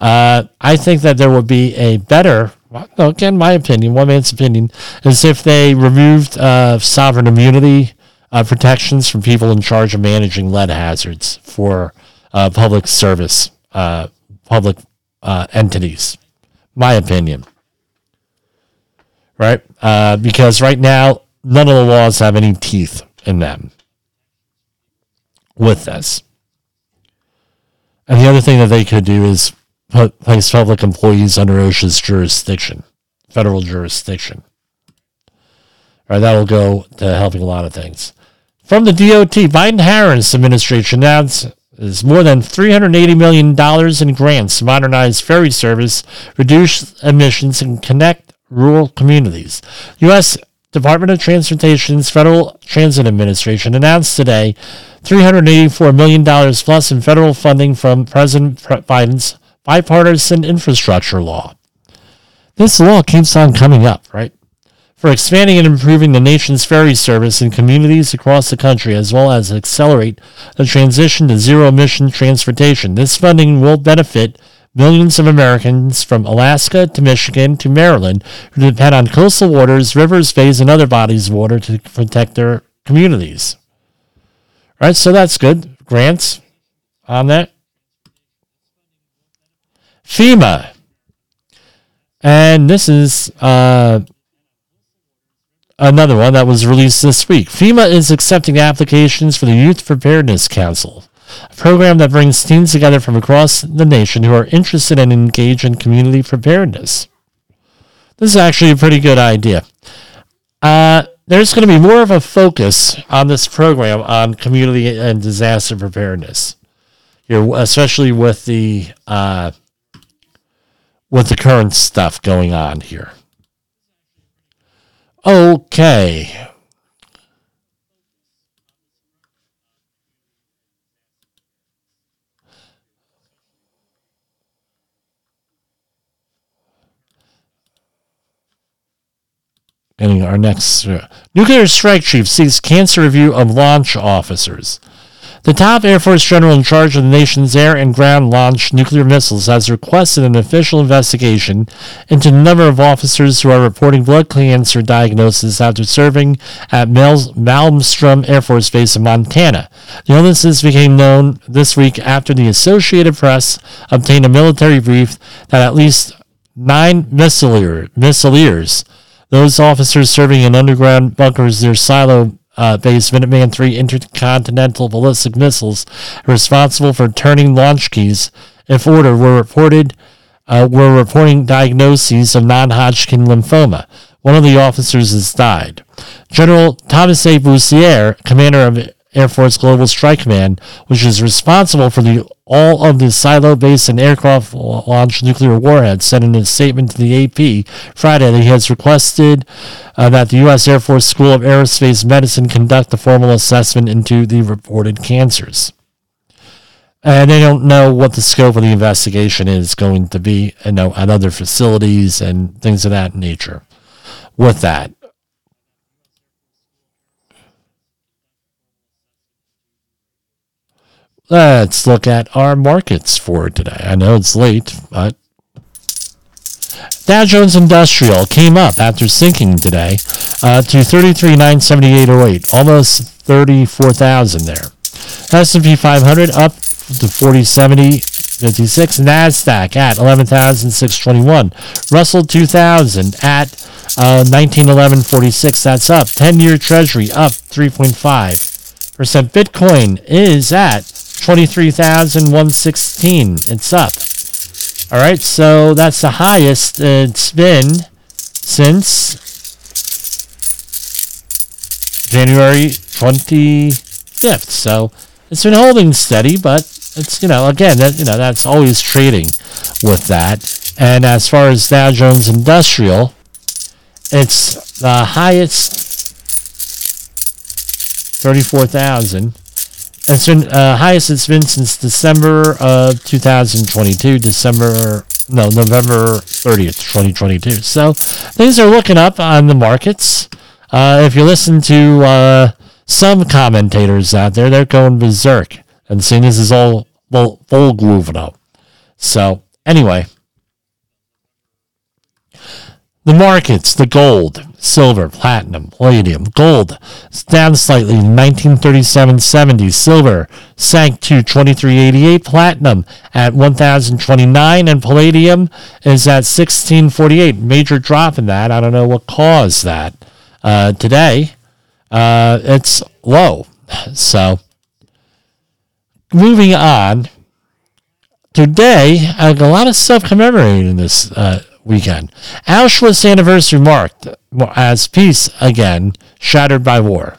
Uh, 0.00 0.44
I 0.60 0.76
think 0.76 1.02
that 1.02 1.18
there 1.18 1.30
would 1.30 1.48
be 1.48 1.74
a 1.74 1.96
better 1.96 2.52
again, 2.98 3.36
my 3.38 3.52
opinion, 3.52 3.94
one 3.94 4.08
man's 4.08 4.32
opinion, 4.32 4.70
is 5.04 5.24
if 5.24 5.42
they 5.42 5.74
removed 5.74 6.38
uh, 6.38 6.78
sovereign 6.78 7.26
immunity 7.26 7.92
uh, 8.30 8.44
protections 8.44 9.08
from 9.08 9.22
people 9.22 9.50
in 9.50 9.60
charge 9.60 9.94
of 9.94 10.00
managing 10.00 10.50
lead 10.50 10.70
hazards 10.70 11.36
for 11.42 11.92
uh, 12.32 12.50
public 12.50 12.86
service, 12.86 13.50
uh, 13.72 14.08
public 14.46 14.78
uh, 15.22 15.46
entities. 15.52 16.16
My 16.74 16.94
opinion. 16.94 17.44
Right? 19.38 19.62
Uh, 19.80 20.16
because 20.16 20.60
right 20.62 20.78
now, 20.78 21.22
none 21.44 21.68
of 21.68 21.74
the 21.74 21.84
laws 21.84 22.20
have 22.20 22.36
any 22.36 22.54
teeth 22.54 23.02
in 23.24 23.38
them. 23.38 23.70
with 25.56 25.84
this. 25.84 26.22
And 28.08 28.20
the 28.20 28.28
other 28.28 28.40
thing 28.40 28.58
that 28.58 28.66
they 28.68 28.84
could 28.84 29.04
do 29.04 29.24
is 29.24 29.52
place 29.92 30.50
public 30.50 30.82
employees 30.82 31.38
under 31.38 31.54
OSHA's 31.54 32.00
jurisdiction, 32.00 32.82
federal 33.28 33.60
jurisdiction. 33.60 34.42
All 35.28 35.34
right, 36.16 36.18
that'll 36.18 36.46
go 36.46 36.86
to 36.96 37.14
helping 37.14 37.42
a 37.42 37.46
lot 37.46 37.64
of 37.64 37.72
things. 37.72 38.12
From 38.64 38.84
the 38.84 38.92
DOT, 38.92 39.50
Biden 39.50 39.80
Harris 39.80 40.34
administration 40.34 41.00
announced 41.00 41.52
is 41.78 42.04
more 42.04 42.22
than 42.22 42.40
$380 42.40 43.16
million 43.16 43.48
in 44.08 44.14
grants 44.14 44.58
to 44.58 44.64
modernize 44.64 45.20
ferry 45.20 45.50
service, 45.50 46.02
reduce 46.36 47.02
emissions, 47.02 47.60
and 47.60 47.82
connect 47.82 48.32
rural 48.50 48.88
communities. 48.88 49.62
U.S. 49.98 50.36
Department 50.70 51.10
of 51.10 51.18
Transportation's 51.18 52.08
Federal 52.08 52.58
Transit 52.64 53.06
Administration 53.06 53.74
announced 53.74 54.16
today 54.16 54.54
$384 55.02 55.94
million 55.94 56.24
plus 56.24 56.92
in 56.92 57.00
federal 57.00 57.34
funding 57.34 57.74
from 57.74 58.06
President 58.06 58.58
Biden's 58.62 59.36
bipartisan 59.64 60.44
infrastructure 60.44 61.22
law. 61.22 61.54
This 62.56 62.80
law 62.80 63.02
keeps 63.02 63.34
on 63.36 63.52
coming 63.52 63.86
up, 63.86 64.12
right? 64.12 64.32
For 64.94 65.10
expanding 65.10 65.58
and 65.58 65.66
improving 65.66 66.12
the 66.12 66.20
nation's 66.20 66.64
ferry 66.64 66.94
service 66.94 67.42
in 67.42 67.50
communities 67.50 68.14
across 68.14 68.50
the 68.50 68.56
country, 68.56 68.94
as 68.94 69.12
well 69.12 69.32
as 69.32 69.50
accelerate 69.50 70.20
the 70.56 70.64
transition 70.64 71.28
to 71.28 71.38
zero 71.38 71.68
emission 71.68 72.10
transportation. 72.10 72.94
This 72.94 73.16
funding 73.16 73.60
will 73.60 73.78
benefit 73.78 74.38
millions 74.74 75.18
of 75.18 75.26
Americans 75.26 76.02
from 76.02 76.24
Alaska 76.24 76.86
to 76.86 77.02
Michigan 77.02 77.56
to 77.58 77.68
Maryland 77.68 78.24
who 78.52 78.70
depend 78.70 78.94
on 78.94 79.06
coastal 79.06 79.50
waters, 79.50 79.96
rivers, 79.96 80.32
bays, 80.32 80.60
and 80.60 80.70
other 80.70 80.86
bodies 80.86 81.28
of 81.28 81.34
water 81.34 81.58
to 81.60 81.78
protect 81.78 82.34
their 82.34 82.62
communities. 82.84 83.56
All 84.80 84.88
right, 84.88 84.96
so 84.96 85.12
that's 85.12 85.38
good. 85.38 85.76
Grants 85.84 86.40
on 87.06 87.26
that. 87.26 87.51
FEMA. 90.06 90.74
And 92.20 92.70
this 92.70 92.88
is 92.88 93.32
uh, 93.40 94.00
another 95.78 96.16
one 96.16 96.32
that 96.34 96.46
was 96.46 96.66
released 96.66 97.02
this 97.02 97.28
week. 97.28 97.48
FEMA 97.48 97.90
is 97.90 98.10
accepting 98.10 98.58
applications 98.58 99.36
for 99.36 99.46
the 99.46 99.56
Youth 99.56 99.84
Preparedness 99.84 100.48
Council 100.48 101.04
a 101.50 101.54
program 101.54 101.98
that 101.98 102.10
brings 102.10 102.42
teens 102.42 102.72
together 102.72 103.00
from 103.00 103.16
across 103.16 103.62
the 103.62 103.84
nation 103.84 104.22
who 104.22 104.34
are 104.34 104.46
interested 104.46 104.98
and 104.98 105.12
engaged 105.12 105.64
in 105.64 105.74
community 105.74 106.22
preparedness. 106.22 107.08
This 108.16 108.30
is 108.30 108.36
actually 108.36 108.70
a 108.70 108.76
pretty 108.76 109.00
good 109.00 109.18
idea. 109.18 109.64
Uh, 110.60 111.04
there's 111.26 111.54
going 111.54 111.66
to 111.66 111.72
be 111.72 111.80
more 111.80 112.02
of 112.02 112.10
a 112.10 112.20
focus 112.20 112.96
on 113.08 113.26
this 113.26 113.48
program 113.48 114.00
on 114.02 114.34
community 114.34 114.98
and 114.98 115.22
disaster 115.22 115.76
preparedness 115.76 116.56
here, 117.22 117.48
especially 117.54 118.12
with 118.12 118.44
the 118.44 118.88
uh, 119.06 119.52
with 121.12 121.28
the 121.28 121.36
current 121.36 121.74
stuff 121.74 122.20
going 122.22 122.52
on 122.54 122.80
here. 122.80 123.12
Okay, 125.24 126.48
Getting 139.98 140.22
our 140.22 140.36
next 140.36 140.84
uh, 140.84 141.06
nuclear 141.32 141.64
strike 141.68 142.02
chief 142.02 142.26
seeks 142.26 142.58
cancer 142.58 143.02
review 143.02 143.32
of 143.32 143.52
launch 143.52 143.94
officers. 143.94 144.80
The 145.44 145.52
top 145.52 145.82
Air 145.82 145.98
Force 145.98 146.22
general 146.24 146.52
in 146.52 146.62
charge 146.62 146.96
of 146.96 147.02
the 147.02 147.08
nation's 147.08 147.56
air 147.56 147.76
and 147.76 147.92
ground 147.92 148.30
launched 148.30 148.72
nuclear 148.72 149.04
missiles 149.04 149.46
has 149.46 149.68
requested 149.68 150.22
an 150.22 150.36
official 150.36 150.78
investigation 150.78 151.66
into 152.08 152.30
the 152.30 152.40
number 152.40 152.68
of 152.68 152.78
officers 152.78 153.42
who 153.42 153.50
are 153.50 153.60
reporting 153.60 154.04
blood 154.04 154.28
cancer 154.28 154.82
diagnosis 154.82 155.60
after 155.60 155.82
serving 155.82 156.36
at 156.70 156.86
Malmstrom 156.86 158.28
Air 158.28 158.40
Force 158.40 158.70
Base 158.70 158.94
in 158.94 159.02
Montana. 159.02 159.68
The 160.06 160.14
illnesses 160.14 160.62
became 160.62 160.96
known 160.96 161.40
this 161.48 161.76
week 161.76 161.98
after 161.98 162.32
the 162.32 162.46
Associated 162.46 163.16
Press 163.16 163.58
obtained 163.90 164.24
a 164.24 164.28
military 164.28 164.78
brief 164.78 165.18
that 165.48 165.66
at 165.66 165.74
least 165.74 166.12
nine 166.54 167.02
missileers 167.04 168.84
those 169.30 169.58
officers 169.58 170.10
serving 170.10 170.42
in 170.42 170.54
underground 170.54 171.16
bunkers 171.16 171.64
near 171.64 171.74
silo 171.74 172.38
uh, 172.56 172.76
based 172.76 173.12
Minuteman 173.12 173.58
III 173.58 173.78
intercontinental 173.78 174.88
ballistic 174.88 175.36
missiles 175.36 175.86
responsible 176.26 176.92
for 176.92 177.08
turning 177.08 177.54
launch 177.54 177.90
keys, 177.90 178.30
if 178.68 178.86
ordered, 178.86 179.16
were 179.16 179.36
reported 179.36 179.94
uh, 180.48 180.68
were 180.70 180.96
reporting 180.96 181.46
diagnoses 181.46 182.34
of 182.34 182.44
non-Hodgkin 182.44 183.24
lymphoma. 183.24 183.86
One 184.22 184.34
of 184.34 184.42
the 184.42 184.58
officers 184.58 185.12
has 185.12 185.32
died. 185.32 185.84
General 186.30 186.74
Thomas 186.74 187.24
A. 187.26 187.38
Bussiere, 187.38 188.22
commander 188.24 188.66
of 188.66 188.90
Air 189.14 189.28
Force 189.28 189.58
Global 189.58 189.86
Strike 189.86 190.20
Command, 190.20 190.60
which 190.86 191.04
is 191.04 191.22
responsible 191.22 191.90
for 191.90 192.02
the 192.02 192.26
all 192.44 192.84
of 192.84 192.98
the 192.98 193.10
silo-based 193.10 193.88
and 193.88 194.00
aircraft-launched 194.00 195.22
nuclear 195.22 195.58
warheads, 195.58 196.04
said 196.04 196.24
in 196.24 196.34
a 196.34 196.44
statement 196.44 196.90
to 196.90 196.98
the 196.98 197.24
AP 197.24 197.66
Friday 197.96 198.30
that 198.30 198.42
he 198.42 198.48
has 198.48 198.68
requested 198.68 199.46
uh, 199.96 200.10
that 200.10 200.30
the 200.30 200.38
U.S. 200.38 200.66
Air 200.66 200.80
Force 200.80 201.06
School 201.06 201.32
of 201.32 201.42
Aerospace 201.42 202.04
Medicine 202.04 202.48
conduct 202.48 202.92
a 202.92 202.96
formal 202.96 203.30
assessment 203.30 203.88
into 203.88 204.26
the 204.26 204.42
reported 204.42 205.02
cancers. 205.02 205.72
And 207.02 207.30
they 207.30 207.40
don't 207.40 207.64
know 207.64 207.92
what 207.92 208.12
the 208.12 208.22
scope 208.22 208.56
of 208.56 208.62
the 208.62 208.70
investigation 208.70 209.48
is 209.48 209.74
going 209.74 210.08
to 210.08 210.20
be, 210.20 210.54
you 210.64 210.72
know, 210.72 210.94
at 210.94 211.10
other 211.10 211.30
facilities 211.30 212.20
and 212.20 212.60
things 212.60 212.84
of 212.84 212.90
that 212.90 213.14
nature. 213.14 213.62
With 214.36 214.60
that, 214.60 214.92
Let's 221.32 221.86
look 221.86 222.06
at 222.06 222.28
our 222.36 222.54
markets 222.54 223.16
for 223.16 223.48
today. 223.48 223.80
I 223.80 223.94
know 223.94 224.16
it's 224.16 224.36
late, 224.36 224.78
but 224.90 225.16
Dow 227.06 227.24
Jones 227.24 227.56
Industrial 227.56 228.26
came 228.26 228.58
up 228.58 228.78
after 228.78 229.08
sinking 229.08 229.56
today 229.56 229.92
uh, 230.42 230.60
to 230.60 230.84
33,978.08, 230.84 232.52
almost 232.52 233.08
34,000 233.22 234.44
there. 234.44 234.72
S&P 235.32 235.74
500 235.74 236.32
up 236.32 236.52
to 236.52 237.06
4070.56. 237.06 239.00
Nasdaq 239.00 239.74
at 239.74 239.96
11,621. 239.96 241.50
Russell 241.90 242.24
2000 242.24 243.14
at 243.24 243.54
uh, 243.96 244.22
1911.46. 244.28 245.64
That's 245.64 245.88
up. 245.88 246.08
10-year 246.08 246.58
Treasury 246.58 247.10
up 247.10 247.32
3.5 247.32 248.52
percent. 248.96 249.32
Bitcoin 249.32 250.02
is 250.04 250.52
at 250.52 250.84
23,116. 251.22 253.34
It's 253.46 253.72
up. 253.72 253.92
All 254.90 254.98
right, 254.98 255.20
so 255.20 255.72
that's 255.72 256.00
the 256.00 256.10
highest 256.10 256.80
it's 256.80 257.30
been 257.30 257.86
since 258.08 259.14
January 262.10 262.66
25th. 262.66 264.50
So 264.50 264.90
it's 265.30 265.44
been 265.44 265.54
holding 265.54 265.92
steady, 265.92 266.36
but 266.36 266.62
it's, 266.96 267.22
you 267.22 267.28
know, 267.28 267.46
again, 267.48 267.78
that, 267.78 267.96
you 267.98 268.04
know, 268.04 268.18
that's 268.18 268.44
always 268.44 268.80
trading 268.80 269.26
with 269.82 270.08
that. 270.08 270.74
And 270.76 271.04
as 271.04 271.28
far 271.28 271.48
as 271.48 271.68
Dow 271.68 271.92
Jones 271.92 272.28
Industrial, 272.28 273.14
it's 274.10 274.80
the 274.80 275.04
highest 275.04 275.76
34,000 278.22 279.34
it's 280.08 280.26
been 280.26 280.48
uh, 280.48 280.76
highest 280.76 281.10
it's 281.10 281.28
been 281.28 281.42
since 281.42 281.76
December 281.76 282.56
of 282.60 283.02
2022. 283.04 284.18
December, 284.18 285.04
no, 285.28 285.48
November 285.48 286.18
30th, 286.18 286.80
2022. 286.92 287.50
So 287.62 287.92
things 287.92 288.58
are 288.58 288.68
looking 288.68 288.98
up 288.98 289.20
on 289.20 289.46
the 289.46 289.54
markets. 289.54 290.28
Uh, 290.70 291.02
if 291.04 291.14
you 291.14 291.22
listen 291.22 291.60
to 291.62 292.02
uh, 292.04 292.52
some 292.84 293.24
commentators 293.24 294.14
out 294.14 294.34
there, 294.34 294.50
they're 294.50 294.64
going 294.64 294.98
berserk 294.98 295.58
and 295.88 296.02
saying 296.02 296.22
this 296.22 296.38
is 296.38 296.50
all 296.50 296.88
full, 297.10 297.44
full 297.46 297.74
Gluvino. 297.74 298.34
So 298.96 299.42
anyway, 299.64 300.06
the 303.04 303.14
markets, 303.14 303.74
the 303.74 303.86
gold, 303.86 304.46
silver, 304.62 305.08
platinum, 305.08 305.66
palladium, 305.66 306.24
gold 306.24 306.78
down 307.28 307.56
slightly 307.56 307.94
1937.70. 307.94 309.72
Silver 309.72 310.28
sank 310.56 311.00
to 311.00 311.22
23.88. 311.22 312.24
Platinum 312.24 312.86
at 313.12 313.34
1,029 313.34 314.68
and 314.68 314.82
palladium 314.82 315.50
is 315.84 316.06
at 316.06 316.22
16.48. 316.22 317.38
Major 317.38 317.78
drop 317.78 318.18
in 318.18 318.26
that. 318.26 318.50
I 318.50 318.60
don't 318.60 318.72
know 318.72 318.86
what 318.86 319.06
caused 319.06 319.64
that. 319.64 319.94
Uh, 320.42 320.72
today, 320.72 321.32
uh, 321.90 322.38
it's 322.42 322.82
low. 323.02 323.46
So 323.94 324.38
moving 326.12 326.54
on. 326.54 327.08
Today, 328.34 329.12
a 329.18 329.32
lot 329.34 329.66
of 329.66 329.74
stuff 329.76 330.04
commemorating 330.04 330.76
this 330.76 331.10
uh, 331.12 331.42
weekend. 331.64 332.12
Auschwitz 332.46 333.04
anniversary 333.04 333.60
marked 333.60 334.08
as 334.56 334.86
peace 334.88 335.30
again 335.40 335.92
shattered 336.18 336.64
by 336.64 336.80
war. 336.80 337.16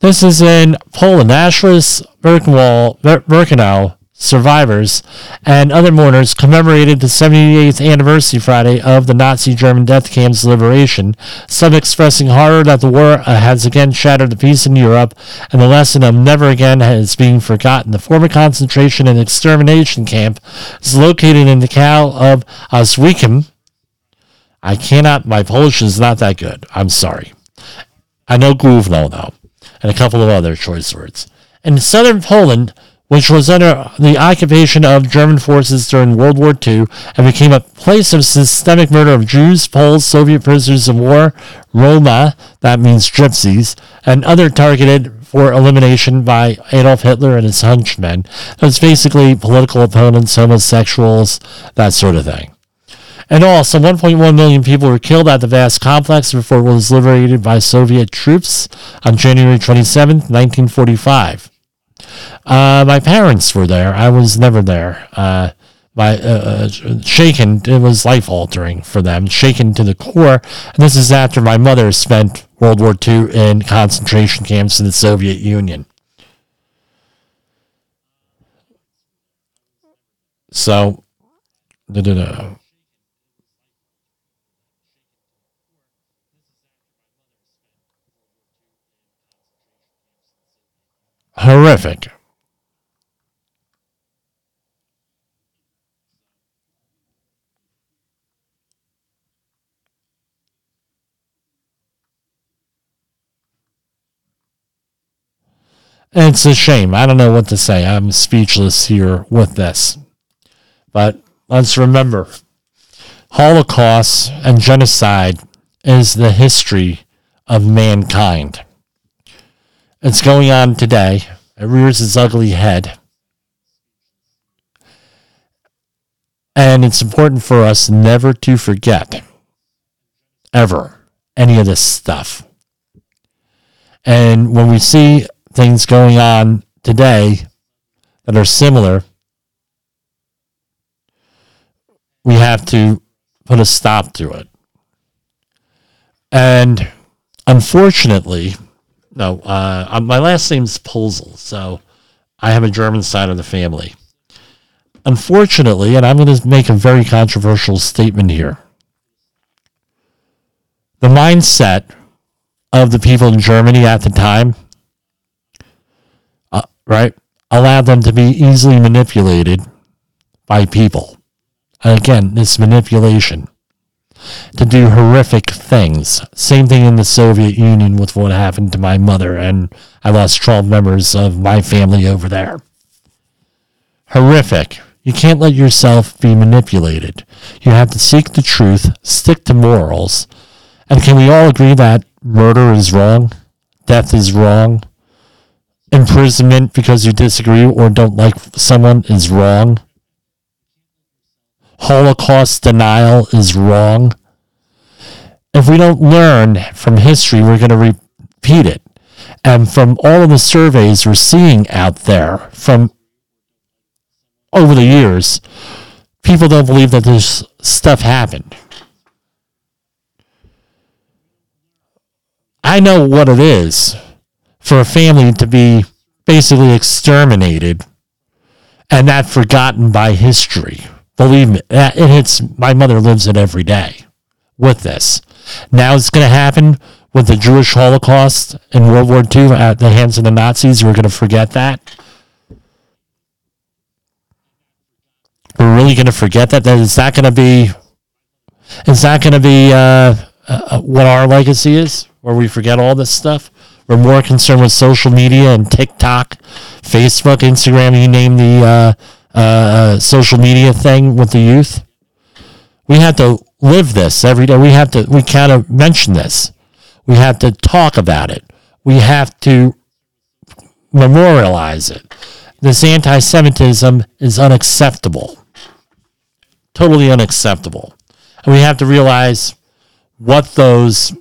This 0.00 0.22
is 0.22 0.42
in 0.42 0.76
Poland. 0.92 1.30
Auschwitz 1.30 2.04
Birkenau 2.22 3.96
survivors 4.18 5.02
and 5.44 5.70
other 5.70 5.92
mourners 5.92 6.32
commemorated 6.32 7.00
the 7.00 7.06
78th 7.06 7.84
anniversary 7.86 8.40
Friday 8.40 8.80
of 8.80 9.06
the 9.06 9.14
Nazi 9.14 9.54
German 9.54 9.84
death 9.84 10.10
camp's 10.10 10.44
liberation, 10.44 11.14
some 11.48 11.74
expressing 11.74 12.28
horror 12.28 12.64
that 12.64 12.80
the 12.80 12.90
war 12.90 13.18
uh, 13.18 13.24
has 13.24 13.66
again 13.66 13.92
shattered 13.92 14.30
the 14.30 14.36
peace 14.36 14.66
in 14.66 14.74
Europe 14.74 15.14
and 15.52 15.60
the 15.60 15.68
lesson 15.68 16.02
of 16.02 16.14
never 16.14 16.48
again 16.48 16.80
is 16.80 17.14
being 17.14 17.40
forgotten. 17.40 17.92
The 17.92 17.98
former 17.98 18.28
concentration 18.28 19.06
and 19.06 19.18
extermination 19.18 20.06
camp 20.06 20.40
is 20.80 20.96
located 20.96 21.46
in 21.46 21.60
the 21.60 21.68
cow 21.68 22.10
of 22.12 22.44
Oswiecim. 22.72 23.50
I 24.62 24.76
cannot, 24.76 25.26
my 25.26 25.42
Polish 25.42 25.82
is 25.82 26.00
not 26.00 26.18
that 26.18 26.38
good. 26.38 26.64
I'm 26.74 26.88
sorry. 26.88 27.34
I 28.26 28.36
know 28.38 28.54
Gówno, 28.54 29.10
though, 29.10 29.34
and 29.82 29.92
a 29.92 29.96
couple 29.96 30.22
of 30.22 30.28
other 30.28 30.56
choice 30.56 30.92
words. 30.94 31.28
In 31.62 31.78
southern 31.78 32.20
Poland, 32.20 32.72
which 33.08 33.30
was 33.30 33.48
under 33.48 33.90
the 33.98 34.18
occupation 34.18 34.84
of 34.84 35.08
German 35.08 35.38
forces 35.38 35.88
during 35.88 36.16
World 36.16 36.38
War 36.38 36.54
II 36.66 36.86
and 37.16 37.26
became 37.26 37.52
a 37.52 37.60
place 37.60 38.12
of 38.12 38.24
systemic 38.24 38.90
murder 38.90 39.12
of 39.12 39.26
Jews, 39.26 39.68
Poles, 39.68 40.04
Soviet 40.04 40.42
prisoners 40.42 40.88
of 40.88 40.98
war, 40.98 41.32
Roma, 41.72 42.36
that 42.60 42.80
means 42.80 43.10
gypsies, 43.10 43.76
and 44.04 44.24
other 44.24 44.48
targeted 44.48 45.12
for 45.24 45.52
elimination 45.52 46.22
by 46.22 46.56
Adolf 46.72 47.02
Hitler 47.02 47.36
and 47.36 47.44
his 47.44 47.60
henchmen. 47.60 48.24
That's 48.58 48.78
basically 48.78 49.34
political 49.34 49.82
opponents, 49.82 50.34
homosexuals, 50.34 51.40
that 51.74 51.92
sort 51.92 52.16
of 52.16 52.24
thing. 52.24 52.52
And 53.28 53.42
also, 53.42 53.80
1.1 53.80 54.36
million 54.36 54.62
people 54.62 54.88
were 54.88 55.00
killed 55.00 55.26
at 55.28 55.40
the 55.40 55.48
vast 55.48 55.80
complex 55.80 56.32
before 56.32 56.58
it 56.58 56.62
was 56.62 56.92
liberated 56.92 57.42
by 57.42 57.58
Soviet 57.58 58.12
troops 58.12 58.68
on 59.04 59.16
January 59.16 59.58
27, 59.58 60.18
1945. 60.18 61.50
Uh, 62.44 62.84
my 62.86 63.00
parents 63.00 63.54
were 63.54 63.66
there. 63.66 63.94
I 63.94 64.08
was 64.08 64.38
never 64.38 64.62
there. 64.62 65.08
Uh, 65.12 65.50
my 65.94 66.18
uh, 66.18 66.68
uh, 66.84 67.00
shaken, 67.00 67.62
it 67.64 67.80
was 67.80 68.04
life 68.04 68.28
altering 68.28 68.82
for 68.82 69.00
them, 69.00 69.26
shaken 69.26 69.72
to 69.74 69.82
the 69.82 69.94
core. 69.94 70.42
And 70.74 70.76
this 70.76 70.94
is 70.94 71.10
after 71.10 71.40
my 71.40 71.56
mother 71.56 71.90
spent 71.90 72.46
World 72.60 72.80
War 72.80 72.94
II 73.06 73.34
in 73.34 73.62
concentration 73.62 74.44
camps 74.44 74.78
in 74.78 74.84
the 74.84 74.92
Soviet 74.92 75.38
Union. 75.38 75.86
So, 80.52 81.04
horrific. 91.38 92.08
It's 106.12 106.46
a 106.46 106.54
shame. 106.54 106.94
I 106.94 107.04
don't 107.04 107.18
know 107.18 107.32
what 107.32 107.48
to 107.48 107.58
say. 107.58 107.84
I'm 107.84 108.10
speechless 108.10 108.86
here 108.86 109.26
with 109.28 109.54
this. 109.54 109.98
But 110.90 111.20
let's 111.46 111.76
remember 111.76 112.26
Holocaust 113.32 114.30
and 114.32 114.58
genocide 114.58 115.40
is 115.84 116.14
the 116.14 116.32
history 116.32 117.00
of 117.46 117.66
mankind. 117.66 118.65
It's 120.08 120.22
going 120.22 120.52
on 120.52 120.76
today. 120.76 121.22
It 121.56 121.64
rears 121.64 122.00
its 122.00 122.16
ugly 122.16 122.50
head. 122.50 122.96
And 126.54 126.84
it's 126.84 127.02
important 127.02 127.42
for 127.42 127.64
us 127.64 127.90
never 127.90 128.32
to 128.32 128.56
forget, 128.56 129.24
ever, 130.54 131.00
any 131.36 131.58
of 131.58 131.66
this 131.66 131.80
stuff. 131.80 132.46
And 134.04 134.54
when 134.54 134.70
we 134.70 134.78
see 134.78 135.26
things 135.52 135.86
going 135.86 136.18
on 136.18 136.62
today 136.84 137.48
that 138.26 138.36
are 138.36 138.44
similar, 138.44 139.02
we 142.22 142.34
have 142.34 142.64
to 142.66 143.02
put 143.44 143.58
a 143.58 143.64
stop 143.64 144.12
to 144.12 144.30
it. 144.30 144.46
And 146.30 146.92
unfortunately, 147.48 148.54
no, 149.16 149.40
uh, 149.44 149.88
uh, 149.90 150.00
my 150.00 150.18
last 150.18 150.50
name's 150.50 150.78
Polzel, 150.78 151.38
so 151.38 151.80
I 152.38 152.52
have 152.52 152.62
a 152.62 152.70
German 152.70 153.02
side 153.02 153.30
of 153.30 153.38
the 153.38 153.42
family. 153.42 153.94
Unfortunately, 155.06 155.96
and 155.96 156.04
I'm 156.04 156.18
going 156.18 156.36
to 156.36 156.46
make 156.46 156.68
a 156.68 156.74
very 156.74 157.02
controversial 157.02 157.78
statement 157.78 158.30
here, 158.30 158.58
the 161.00 161.08
mindset 161.08 161.90
of 162.74 162.90
the 162.90 162.98
people 162.98 163.28
in 163.28 163.40
Germany 163.40 163.86
at 163.86 164.02
the 164.02 164.10
time, 164.10 164.54
uh, 166.52 166.62
right, 166.86 167.14
allowed 167.50 167.86
them 167.86 168.02
to 168.02 168.12
be 168.12 168.22
easily 168.22 168.78
manipulated 168.78 169.60
by 170.44 170.66
people. 170.66 171.16
And 171.82 171.98
again, 171.98 172.34
this 172.34 172.58
manipulation 172.58 173.48
to 174.56 174.64
do 174.64 174.90
horrific 174.90 175.50
things. 175.50 176.20
Same 176.34 176.66
thing 176.66 176.84
in 176.84 176.96
the 176.96 177.04
Soviet 177.04 177.56
Union 177.56 177.96
with 177.96 178.16
what 178.16 178.32
happened 178.32 178.72
to 178.72 178.78
my 178.78 178.98
mother, 178.98 179.36
and 179.36 179.72
I 180.02 180.10
lost 180.10 180.42
12 180.42 180.66
members 180.66 181.14
of 181.14 181.38
my 181.38 181.60
family 181.60 182.06
over 182.06 182.28
there. 182.28 182.60
Horrific. 184.10 184.78
You 185.02 185.12
can't 185.12 185.40
let 185.40 185.54
yourself 185.54 186.18
be 186.18 186.34
manipulated. 186.34 187.24
You 187.62 187.70
have 187.70 187.90
to 187.90 187.98
seek 187.98 188.32
the 188.32 188.42
truth, 188.42 188.90
stick 189.02 189.44
to 189.44 189.54
morals. 189.54 190.26
And 190.90 191.02
can 191.02 191.16
we 191.16 191.30
all 191.30 191.48
agree 191.48 191.74
that 191.74 192.04
murder 192.22 192.72
is 192.72 192.92
wrong? 192.92 193.32
Death 193.86 194.12
is 194.12 194.32
wrong? 194.32 194.82
Imprisonment 195.92 196.72
because 196.72 197.06
you 197.06 197.12
disagree 197.12 197.64
or 197.64 197.88
don't 197.88 198.16
like 198.16 198.34
someone 198.56 199.04
is 199.08 199.30
wrong? 199.30 199.78
Holocaust 201.80 202.62
denial 202.62 203.28
is 203.32 203.56
wrong. 203.56 204.12
If 205.54 205.68
we 205.68 205.76
don't 205.76 206.00
learn 206.00 206.56
from 206.74 206.98
history, 206.98 207.40
we're 207.40 207.58
going 207.58 207.70
to 207.70 207.76
repeat 207.76 208.66
it. 208.66 208.82
And 209.44 209.70
from 209.70 209.96
all 210.02 210.22
of 210.22 210.30
the 210.30 210.38
surveys 210.38 211.06
we're 211.06 211.14
seeing 211.14 211.68
out 211.70 211.96
there 212.00 212.38
from 212.52 212.92
over 214.52 214.74
the 214.74 214.84
years, 214.84 215.40
people 216.22 216.48
don't 216.48 216.66
believe 216.66 216.90
that 216.90 217.04
this 217.04 217.44
stuff 217.60 218.00
happened. 218.00 218.56
I 222.64 222.80
know 222.80 223.06
what 223.06 223.28
it 223.28 223.38
is 223.38 223.94
for 224.58 224.80
a 224.80 224.84
family 224.84 225.32
to 225.34 225.46
be 225.46 225.84
basically 226.24 226.72
exterminated 226.74 227.82
and 228.90 229.06
not 229.06 229.26
forgotten 229.26 229.92
by 229.92 230.12
history. 230.12 230.80
Believe 231.16 231.48
me, 231.48 231.60
it 231.70 232.08
hits. 232.08 232.42
My 232.58 232.74
mother 232.74 233.00
lives 233.00 233.26
it 233.26 233.36
every 233.36 233.64
day 233.64 234.04
with 234.58 234.80
this. 234.80 235.22
Now 235.72 235.94
it's 235.94 236.10
going 236.10 236.24
to 236.24 236.28
happen 236.30 236.78
with 237.12 237.28
the 237.28 237.36
Jewish 237.36 237.72
Holocaust 237.72 238.56
in 238.72 238.88
World 238.88 239.08
War 239.08 239.22
II 239.34 239.52
at 239.52 239.78
the 239.78 239.90
hands 239.90 240.18
of 240.18 240.24
the 240.24 240.30
Nazis. 240.30 240.84
We're 240.84 240.92
going 240.92 241.04
to 241.04 241.08
forget 241.08 241.52
that. 241.52 241.96
We're 245.58 245.76
really 245.76 245.94
going 245.94 246.06
to 246.06 246.12
forget 246.12 246.50
that. 246.50 246.64
That 246.64 246.78
is 246.78 246.94
that 246.96 247.14
going 247.14 247.24
to 247.24 247.32
be? 247.32 247.70
Is 248.86 249.02
that 249.02 249.22
going 249.22 249.32
to 249.32 249.40
be 249.40 249.72
uh, 249.72 250.14
uh, 250.48 250.80
what 250.80 251.06
our 251.06 251.26
legacy 251.26 251.76
is, 251.76 252.08
where 252.20 252.34
we 252.34 252.48
forget 252.48 252.78
all 252.78 252.94
this 252.94 253.10
stuff? 253.10 253.50
We're 253.88 253.96
more 253.96 254.20
concerned 254.20 254.60
with 254.60 254.72
social 254.72 255.12
media 255.12 255.54
and 255.54 255.70
TikTok, 255.70 256.36
Facebook, 256.82 257.36
Instagram. 257.36 257.98
You 258.00 258.08
name 258.08 258.36
the 258.36 258.66
uh, 258.66 258.92
uh, 259.36 259.38
uh, 259.38 260.00
social 260.00 260.38
media 260.38 260.72
thing 260.72 261.14
with 261.14 261.30
the 261.32 261.38
youth. 261.38 261.82
We 262.88 262.96
have 262.96 263.16
to 263.16 263.38
live 263.60 263.92
this 263.92 264.24
every 264.24 264.46
day. 264.46 264.56
We 264.56 264.70
have 264.70 264.90
to, 264.92 265.04
we 265.10 265.22
kind 265.22 265.52
of 265.52 265.68
mention 265.68 266.14
this. 266.14 266.52
We 267.04 267.16
have 267.16 267.38
to 267.40 267.52
talk 267.52 267.98
about 267.98 268.30
it. 268.30 268.44
We 268.82 268.94
have 268.94 269.38
to 269.40 269.74
memorialize 270.90 271.90
it. 271.90 272.14
This 272.62 272.82
anti 272.82 273.18
Semitism 273.18 274.04
is 274.18 274.38
unacceptable. 274.38 275.44
Totally 276.72 277.10
unacceptable. 277.10 277.94
And 278.42 278.54
we 278.54 278.60
have 278.60 278.78
to 278.78 278.86
realize 278.86 279.54
what 280.16 280.54
those 280.54 281.12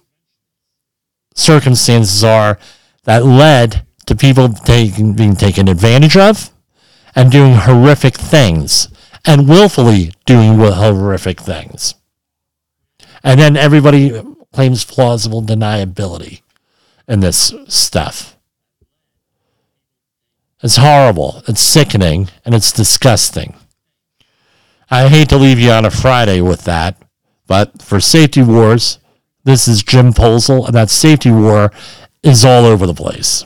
circumstances 1.34 2.24
are 2.24 2.60
that 3.04 3.26
led 3.26 3.86
to 4.06 4.16
people 4.16 4.48
taking, 4.50 5.14
being 5.14 5.36
taken 5.36 5.68
advantage 5.68 6.16
of 6.16 6.55
and 7.16 7.32
doing 7.32 7.54
horrific 7.54 8.16
things 8.16 8.90
and 9.26 9.50
willfully 9.50 10.14
doing 10.26 10.60
horrific 10.60 11.40
things. 11.40 11.96
And 13.24 13.40
then 13.40 13.58
everybody 13.58 14.22
claims 14.54 14.86
plausible 14.86 15.42
deniability 15.42 16.42
in 17.08 17.22
this 17.22 17.54
stuff. 17.68 18.38
It's 20.62 20.78
horrible, 20.78 21.44
it's 21.48 21.62
sickening, 21.62 22.30
and 22.44 22.56
it's 22.56 22.72
disgusting. 22.72 23.56
I 24.90 25.10
hate 25.10 25.30
to 25.30 25.38
leave 25.38 25.60
you 25.60 25.72
on 25.72 25.86
a 25.86 25.92
Friday 25.92 26.42
with 26.42 26.64
that, 26.64 27.02
but 27.48 27.82
for 27.82 28.00
Safety 28.00 28.42
Wars, 28.42 29.00
this 29.44 29.68
is 29.68 29.84
Jim 29.84 30.14
Posel, 30.14 30.66
and 30.66 30.76
that 30.76 30.90
Safety 30.90 31.32
War 31.32 31.72
is 32.24 32.46
all 32.46 32.66
over 32.66 32.88
the 32.88 32.94
place. 32.94 33.46